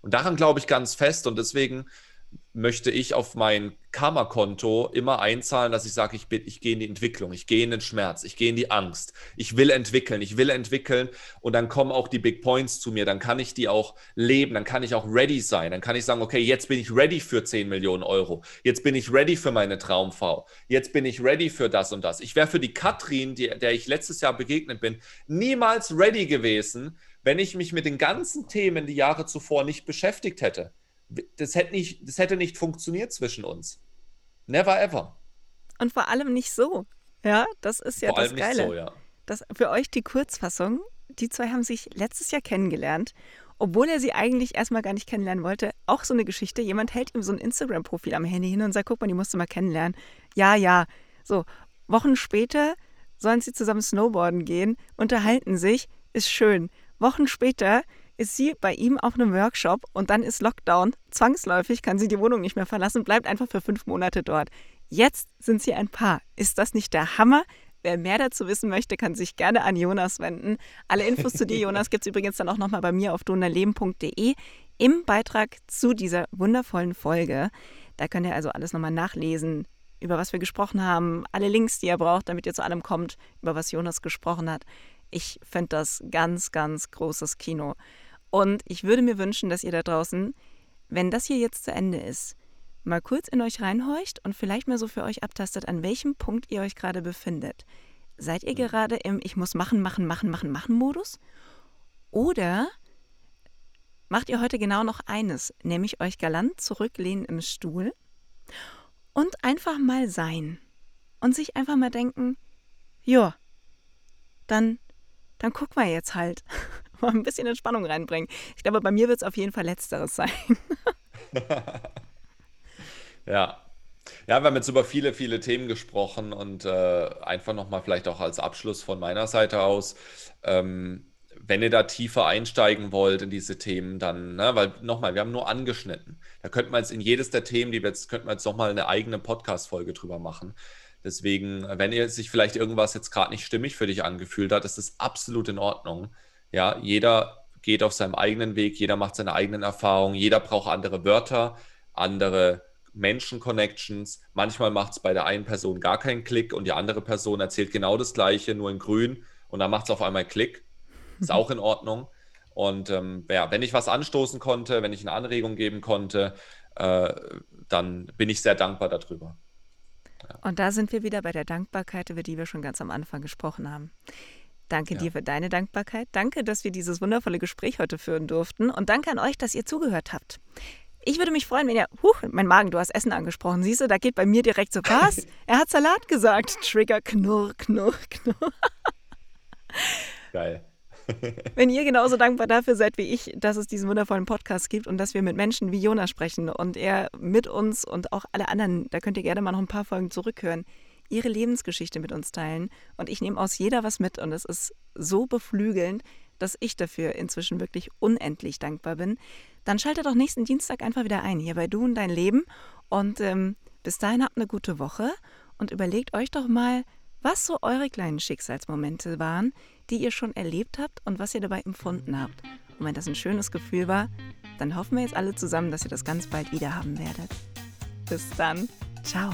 Und 0.01 0.13
daran 0.13 0.35
glaube 0.35 0.59
ich 0.59 0.67
ganz 0.67 0.95
fest 0.95 1.27
und 1.27 1.37
deswegen 1.37 1.85
möchte 2.53 2.89
ich 2.89 3.13
auf 3.13 3.35
mein 3.35 3.75
Karma-Konto 3.91 4.89
immer 4.93 5.19
einzahlen, 5.19 5.71
dass 5.71 5.85
ich 5.85 5.93
sage, 5.93 6.15
ich, 6.15 6.27
ich 6.29 6.61
gehe 6.61 6.73
in 6.73 6.79
die 6.79 6.87
Entwicklung, 6.87 7.33
ich 7.33 7.47
gehe 7.47 7.63
in 7.63 7.71
den 7.71 7.81
Schmerz, 7.81 8.23
ich 8.23 8.35
gehe 8.35 8.49
in 8.49 8.55
die 8.55 8.71
Angst, 8.71 9.13
ich 9.35 9.57
will 9.57 9.69
entwickeln, 9.69 10.21
ich 10.21 10.37
will 10.37 10.49
entwickeln 10.49 11.09
und 11.41 11.53
dann 11.53 11.69
kommen 11.69 11.91
auch 11.91 12.07
die 12.07 12.19
Big 12.19 12.41
Points 12.41 12.79
zu 12.79 12.91
mir, 12.91 13.05
dann 13.05 13.19
kann 13.19 13.39
ich 13.39 13.53
die 13.53 13.67
auch 13.67 13.95
leben, 14.15 14.53
dann 14.53 14.63
kann 14.63 14.83
ich 14.83 14.95
auch 14.95 15.05
ready 15.07 15.41
sein, 15.41 15.71
dann 15.71 15.81
kann 15.81 15.95
ich 15.95 16.05
sagen, 16.05 16.21
okay, 16.21 16.39
jetzt 16.39 16.67
bin 16.67 16.79
ich 16.79 16.95
ready 16.95 17.19
für 17.19 17.43
10 17.43 17.67
Millionen 17.67 18.03
Euro, 18.03 18.43
jetzt 18.63 18.83
bin 18.83 18.95
ich 18.95 19.11
ready 19.11 19.35
für 19.35 19.51
meine 19.51 19.77
Traumfrau, 19.77 20.47
jetzt 20.67 20.93
bin 20.93 21.05
ich 21.05 21.23
ready 21.23 21.49
für 21.49 21.69
das 21.69 21.91
und 21.91 22.03
das. 22.03 22.19
Ich 22.19 22.35
wäre 22.35 22.47
für 22.47 22.59
die 22.59 22.73
Katrin, 22.73 23.35
die, 23.35 23.49
der 23.49 23.73
ich 23.73 23.87
letztes 23.87 24.21
Jahr 24.21 24.35
begegnet 24.35 24.81
bin, 24.81 24.99
niemals 25.27 25.97
ready 25.97 26.25
gewesen, 26.25 26.97
wenn 27.23 27.39
ich 27.39 27.55
mich 27.55 27.73
mit 27.73 27.85
den 27.85 27.97
ganzen 27.97 28.47
Themen 28.47 28.85
die 28.85 28.95
Jahre 28.95 29.25
zuvor 29.25 29.63
nicht 29.63 29.85
beschäftigt 29.85 30.41
hätte 30.41 30.73
das 31.09 31.55
hätte 31.55 31.71
nicht, 31.71 32.07
das 32.07 32.17
hätte 32.17 32.35
nicht 32.35 32.57
funktioniert 32.57 33.13
zwischen 33.13 33.43
uns. 33.43 33.79
Never 34.47 34.81
ever. 34.81 35.17
Und 35.79 35.93
vor 35.93 36.07
allem 36.07 36.33
nicht 36.33 36.51
so. 36.51 36.85
Ja, 37.23 37.45
das 37.61 37.79
ist 37.79 38.01
ja 38.01 38.09
vor 38.09 38.21
das 38.21 38.35
Geile. 38.35 38.67
So, 38.67 38.73
ja. 38.73 38.91
Das 39.25 39.43
für 39.55 39.69
euch 39.69 39.89
die 39.89 40.03
Kurzfassung. 40.03 40.79
Die 41.09 41.29
zwei 41.29 41.49
haben 41.49 41.63
sich 41.63 41.89
letztes 41.93 42.31
Jahr 42.31 42.41
kennengelernt, 42.41 43.13
obwohl 43.57 43.87
er 43.89 43.99
sie 43.99 44.13
eigentlich 44.13 44.55
erstmal 44.55 44.81
gar 44.81 44.93
nicht 44.93 45.07
kennenlernen 45.07 45.43
wollte. 45.43 45.71
Auch 45.85 46.03
so 46.03 46.13
eine 46.13 46.25
Geschichte. 46.25 46.61
Jemand 46.61 46.93
hält 46.93 47.15
ihm 47.15 47.23
so 47.23 47.31
ein 47.31 47.37
Instagram-Profil 47.37 48.13
am 48.13 48.25
Handy 48.25 48.49
hin 48.49 48.61
und 48.61 48.73
sagt: 48.73 48.87
Guck 48.87 49.01
mal, 49.01 49.07
die 49.07 49.13
musst 49.13 49.33
du 49.33 49.37
mal 49.37 49.45
kennenlernen. 49.45 49.95
Ja, 50.35 50.55
ja. 50.55 50.85
So, 51.23 51.45
Wochen 51.87 52.15
später 52.15 52.75
sollen 53.17 53.41
sie 53.41 53.53
zusammen 53.53 53.81
Snowboarden 53.81 54.45
gehen, 54.45 54.77
unterhalten 54.97 55.57
sich, 55.57 55.87
ist 56.13 56.29
schön. 56.29 56.69
Wochen 56.99 57.27
später 57.27 57.83
ist 58.17 58.35
sie 58.35 58.55
bei 58.59 58.73
ihm 58.73 58.97
auf 58.97 59.15
einem 59.15 59.33
Workshop 59.33 59.85
und 59.93 60.09
dann 60.09 60.23
ist 60.23 60.41
Lockdown. 60.41 60.93
Zwangsläufig 61.11 61.81
kann 61.81 61.99
sie 61.99 62.07
die 62.07 62.19
Wohnung 62.19 62.41
nicht 62.41 62.55
mehr 62.55 62.65
verlassen, 62.65 63.03
bleibt 63.03 63.27
einfach 63.27 63.47
für 63.49 63.61
fünf 63.61 63.85
Monate 63.85 64.23
dort. 64.23 64.49
Jetzt 64.89 65.29
sind 65.39 65.61
sie 65.61 65.73
ein 65.73 65.87
Paar. 65.87 66.21
Ist 66.35 66.57
das 66.57 66.73
nicht 66.73 66.93
der 66.93 67.17
Hammer? 67.17 67.43
Wer 67.83 67.97
mehr 67.97 68.17
dazu 68.17 68.47
wissen 68.47 68.69
möchte, 68.69 68.97
kann 68.97 69.13
sich 69.13 69.35
gerne 69.35 69.63
an 69.63 69.75
Jonas 69.75 70.19
wenden. 70.19 70.57
Alle 70.87 71.07
Infos 71.07 71.33
zu 71.33 71.45
dir, 71.45 71.59
Jonas, 71.59 71.91
gibt 71.91 72.05
es 72.05 72.09
übrigens 72.09 72.37
dann 72.37 72.49
auch 72.49 72.57
nochmal 72.57 72.81
bei 72.81 72.91
mir 72.91 73.13
auf 73.13 73.23
donnerleben.de 73.23 74.33
im 74.77 75.03
Beitrag 75.05 75.57
zu 75.67 75.93
dieser 75.93 76.25
wundervollen 76.31 76.93
Folge. 76.95 77.49
Da 77.97 78.07
könnt 78.07 78.25
ihr 78.25 78.33
also 78.33 78.49
alles 78.49 78.73
nochmal 78.73 78.91
nachlesen, 78.91 79.67
über 79.99 80.17
was 80.17 80.33
wir 80.33 80.39
gesprochen 80.39 80.83
haben, 80.83 81.25
alle 81.31 81.47
Links, 81.47 81.79
die 81.79 81.87
ihr 81.87 81.97
braucht, 81.97 82.27
damit 82.27 82.45
ihr 82.45 82.53
zu 82.53 82.63
allem 82.63 82.83
kommt, 82.83 83.17
über 83.41 83.55
was 83.55 83.71
Jonas 83.71 84.01
gesprochen 84.01 84.49
hat. 84.49 84.63
Ich 85.11 85.39
finde 85.43 85.69
das 85.69 86.03
ganz, 86.09 86.51
ganz 86.51 86.91
großes 86.91 87.37
Kino. 87.37 87.75
Und 88.35 88.63
ich 88.65 88.83
würde 88.83 89.01
mir 89.01 89.17
wünschen, 89.17 89.49
dass 89.49 89.63
ihr 89.63 89.71
da 89.71 89.81
draußen, 89.81 90.35
wenn 90.89 91.09
das 91.09 91.23
hier 91.23 91.37
jetzt 91.37 91.63
zu 91.63 91.71
Ende 91.71 91.99
ist, 91.99 92.35
mal 92.83 92.99
kurz 92.99 93.29
in 93.29 93.41
euch 93.41 93.61
reinhorcht 93.61 94.19
und 94.25 94.35
vielleicht 94.35 94.67
mal 94.67 94.77
so 94.77 94.89
für 94.89 95.03
euch 95.03 95.23
abtastet, 95.23 95.69
an 95.69 95.83
welchem 95.83 96.15
Punkt 96.15 96.51
ihr 96.51 96.59
euch 96.59 96.75
gerade 96.75 97.01
befindet. 97.01 97.65
Seid 98.17 98.43
ihr 98.43 98.51
mhm. 98.51 98.57
gerade 98.57 98.97
im 98.97 99.21
Ich 99.23 99.37
muss 99.37 99.55
machen, 99.55 99.81
machen, 99.81 100.05
machen, 100.05 100.29
machen, 100.29 100.51
machen 100.51 100.75
Modus? 100.75 101.17
Oder 102.11 102.67
macht 104.09 104.27
ihr 104.27 104.41
heute 104.41 104.59
genau 104.59 104.83
noch 104.83 104.99
eines, 105.05 105.53
nämlich 105.63 106.01
euch 106.01 106.17
galant 106.17 106.59
zurücklehnen 106.59 107.23
im 107.23 107.39
Stuhl 107.39 107.93
und 109.13 109.45
einfach 109.45 109.77
mal 109.79 110.09
sein 110.09 110.59
und 111.21 111.33
sich 111.33 111.55
einfach 111.55 111.77
mal 111.77 111.89
denken, 111.89 112.35
ja, 113.01 113.33
dann, 114.47 114.77
dann 115.37 115.53
guck 115.53 115.77
mal 115.77 115.87
jetzt 115.87 116.15
halt. 116.15 116.43
mal 117.01 117.11
ein 117.11 117.23
bisschen 117.23 117.47
Entspannung 117.47 117.85
reinbringen. 117.85 118.29
Ich 118.55 118.63
glaube, 118.63 118.81
bei 118.81 118.91
mir 118.91 119.07
wird 119.07 119.21
es 119.21 119.27
auf 119.27 119.37
jeden 119.37 119.51
Fall 119.51 119.65
Letzteres 119.65 120.15
sein. 120.15 120.31
ja. 123.25 123.61
Ja, 124.27 124.39
wir 124.39 124.45
haben 124.47 124.55
jetzt 124.55 124.67
über 124.67 124.83
viele, 124.83 125.13
viele 125.13 125.39
Themen 125.39 125.67
gesprochen 125.67 126.31
und 126.31 126.63
äh, 126.65 127.09
einfach 127.21 127.53
nochmal 127.53 127.81
vielleicht 127.81 128.07
auch 128.07 128.19
als 128.19 128.37
Abschluss 128.39 128.83
von 128.83 128.99
meiner 128.99 129.25
Seite 129.25 129.61
aus. 129.61 129.95
Ähm, 130.43 131.07
wenn 131.47 131.61
ihr 131.61 131.69
da 131.69 131.83
tiefer 131.83 132.25
einsteigen 132.25 132.91
wollt 132.91 133.21
in 133.21 133.29
diese 133.29 133.57
Themen, 133.57 133.99
dann, 133.99 134.35
ne, 134.35 134.55
weil 134.55 134.73
nochmal, 134.81 135.13
wir 135.13 135.21
haben 135.21 135.31
nur 135.31 135.47
angeschnitten. 135.47 136.19
Da 136.41 136.49
könnten 136.49 136.71
wir 136.71 136.79
jetzt 136.79 136.91
in 136.91 137.01
jedes 137.01 137.29
der 137.29 137.43
Themen, 137.43 137.71
die 137.71 137.81
wir 137.81 137.89
jetzt, 137.89 138.09
könnten 138.09 138.27
wir 138.27 138.33
jetzt 138.33 138.45
nochmal 138.45 138.69
eine 138.69 138.87
eigene 138.87 139.19
Podcast-Folge 139.19 139.93
drüber 139.93 140.19
machen. 140.19 140.53
Deswegen, 141.03 141.67
wenn 141.77 141.91
ihr 141.91 142.09
sich 142.09 142.31
vielleicht 142.31 142.55
irgendwas 142.55 142.95
jetzt 142.95 143.11
gerade 143.11 143.31
nicht 143.31 143.45
stimmig 143.45 143.75
für 143.75 143.85
dich 143.85 144.03
angefühlt 144.03 144.51
hat, 144.51 144.65
ist 144.65 144.79
das 144.79 144.99
absolut 144.99 145.47
in 145.49 145.59
Ordnung. 145.59 146.09
Ja, 146.55 146.77
jeder 146.81 147.45
geht 147.63 147.83
auf 147.83 147.91
seinem 147.91 148.15
eigenen 148.15 148.55
Weg, 148.55 148.79
jeder 148.79 148.95
macht 148.95 149.17
seine 149.17 149.33
eigenen 149.33 149.61
Erfahrungen, 149.61 150.15
jeder 150.15 150.39
braucht 150.39 150.69
andere 150.69 151.03
Wörter, 151.03 151.57
andere 151.91 152.61
Menschen-Connections. 152.93 154.21
Manchmal 154.33 154.71
macht 154.71 154.93
es 154.93 154.99
bei 155.01 155.11
der 155.11 155.25
einen 155.25 155.43
Person 155.43 155.81
gar 155.81 155.99
keinen 155.99 156.23
Klick 156.23 156.53
und 156.53 156.63
die 156.63 156.71
andere 156.71 157.01
Person 157.01 157.41
erzählt 157.41 157.73
genau 157.73 157.97
das 157.97 158.13
Gleiche, 158.13 158.55
nur 158.55 158.71
in 158.71 158.79
grün 158.79 159.25
und 159.49 159.59
dann 159.59 159.69
macht 159.69 159.83
es 159.83 159.89
auf 159.89 160.01
einmal 160.01 160.23
Klick. 160.23 160.63
Ist 161.19 161.29
auch 161.29 161.51
in 161.51 161.59
Ordnung. 161.59 162.07
Und 162.53 162.89
ähm, 162.89 163.25
ja, 163.29 163.51
wenn 163.51 163.61
ich 163.61 163.73
was 163.73 163.89
anstoßen 163.89 164.39
konnte, 164.39 164.81
wenn 164.81 164.93
ich 164.93 165.01
eine 165.01 165.11
Anregung 165.11 165.57
geben 165.57 165.81
konnte, 165.81 166.35
äh, 166.77 167.13
dann 167.67 168.05
bin 168.15 168.29
ich 168.29 168.41
sehr 168.41 168.55
dankbar 168.55 168.87
darüber. 168.87 169.35
Ja. 170.23 170.39
Und 170.41 170.59
da 170.59 170.71
sind 170.71 170.93
wir 170.93 171.03
wieder 171.03 171.21
bei 171.21 171.33
der 171.33 171.43
Dankbarkeit, 171.43 172.11
über 172.11 172.23
die 172.23 172.37
wir 172.37 172.45
schon 172.45 172.61
ganz 172.61 172.79
am 172.79 172.91
Anfang 172.91 173.21
gesprochen 173.21 173.69
haben. 173.69 173.91
Danke 174.69 174.95
ja. 174.95 174.99
dir 174.99 175.11
für 175.11 175.21
deine 175.21 175.49
Dankbarkeit. 175.49 176.07
Danke, 176.11 176.43
dass 176.43 176.63
wir 176.63 176.71
dieses 176.71 177.01
wundervolle 177.01 177.39
Gespräch 177.39 177.79
heute 177.79 177.97
führen 177.97 178.27
durften. 178.27 178.69
Und 178.69 178.89
danke 178.89 179.11
an 179.11 179.19
euch, 179.19 179.37
dass 179.37 179.55
ihr 179.55 179.65
zugehört 179.65 180.13
habt. 180.13 180.39
Ich 181.03 181.19
würde 181.19 181.31
mich 181.31 181.45
freuen, 181.45 181.67
wenn 181.67 181.75
ihr. 181.75 181.85
Huch, 182.01 182.15
mein 182.31 182.47
Magen, 182.47 182.71
du 182.71 182.79
hast 182.79 182.89
Essen 182.89 183.11
angesprochen. 183.11 183.61
Siehst 183.61 183.81
du, 183.81 183.87
da 183.87 183.97
geht 183.97 184.15
bei 184.15 184.25
mir 184.25 184.41
direkt 184.41 184.73
so 184.73 184.81
was. 184.83 185.27
Er 185.45 185.59
hat 185.59 185.69
Salat 185.69 186.07
gesagt. 186.07 186.57
Trigger, 186.63 186.99
knurr, 187.01 187.53
knurr, 187.57 187.93
knurr. 188.09 188.51
Geil. 190.33 190.65
Wenn 191.55 191.69
ihr 191.69 191.83
genauso 191.83 192.17
dankbar 192.17 192.47
dafür 192.47 192.75
seid 192.75 192.97
wie 192.97 193.13
ich, 193.13 193.31
dass 193.35 193.57
es 193.57 193.67
diesen 193.67 193.87
wundervollen 193.87 194.25
Podcast 194.25 194.71
gibt 194.71 194.87
und 194.87 194.97
dass 194.97 195.13
wir 195.13 195.21
mit 195.21 195.35
Menschen 195.35 195.71
wie 195.71 195.79
Jonas 195.79 196.09
sprechen 196.09 196.49
und 196.49 196.77
er 196.77 197.09
mit 197.19 197.45
uns 197.45 197.85
und 197.85 198.11
auch 198.11 198.25
alle 198.31 198.47
anderen, 198.47 198.87
da 198.89 198.99
könnt 198.99 199.17
ihr 199.17 199.23
gerne 199.23 199.41
mal 199.41 199.51
noch 199.51 199.59
ein 199.59 199.67
paar 199.67 199.85
Folgen 199.85 200.09
zurückhören 200.09 200.65
ihre 201.09 201.29
Lebensgeschichte 201.29 201.99
mit 201.99 202.11
uns 202.11 202.31
teilen. 202.31 202.69
Und 202.97 203.09
ich 203.09 203.21
nehme 203.21 203.39
aus 203.39 203.57
jeder 203.57 203.83
was 203.83 203.99
mit 203.99 204.17
und 204.19 204.31
es 204.31 204.45
ist 204.45 204.73
so 204.95 205.25
beflügelnd, 205.25 206.03
dass 206.39 206.57
ich 206.59 206.75
dafür 206.75 207.15
inzwischen 207.15 207.59
wirklich 207.59 207.89
unendlich 207.99 208.59
dankbar 208.59 208.97
bin. 208.97 209.17
Dann 209.63 209.79
schaltet 209.79 210.05
doch 210.05 210.15
nächsten 210.15 210.45
Dienstag 210.45 210.81
einfach 210.83 211.03
wieder 211.03 211.23
ein, 211.23 211.39
hier 211.39 211.55
bei 211.55 211.67
Du 211.67 211.83
und 211.83 211.95
dein 211.95 212.09
Leben. 212.09 212.43
Und 212.89 213.21
ähm, 213.21 213.55
bis 213.83 213.97
dahin 213.97 214.23
habt 214.23 214.37
eine 214.37 214.47
gute 214.47 214.79
Woche 214.79 215.11
und 215.57 215.71
überlegt 215.71 216.13
euch 216.13 216.31
doch 216.31 216.47
mal, 216.47 216.83
was 217.21 217.45
so 217.45 217.57
eure 217.61 217.89
kleinen 217.89 218.19
Schicksalsmomente 218.19 219.17
waren, 219.17 219.53
die 219.89 219.97
ihr 219.97 220.11
schon 220.11 220.35
erlebt 220.35 220.77
habt 220.77 221.01
und 221.05 221.17
was 221.17 221.33
ihr 221.33 221.41
dabei 221.41 221.61
empfunden 221.61 222.21
habt. 222.21 222.43
Und 222.77 222.85
wenn 222.85 222.93
das 222.93 223.07
ein 223.07 223.15
schönes 223.15 223.51
Gefühl 223.51 223.87
war, 223.87 224.09
dann 224.59 224.75
hoffen 224.75 224.97
wir 224.97 225.03
jetzt 225.03 225.15
alle 225.15 225.33
zusammen, 225.33 225.71
dass 225.71 225.83
ihr 225.83 225.89
das 225.89 226.05
ganz 226.05 226.27
bald 226.27 226.51
wieder 226.51 226.75
haben 226.75 226.99
werdet. 226.99 227.31
Bis 228.07 228.29
dann. 228.37 228.69
Ciao. 229.03 229.33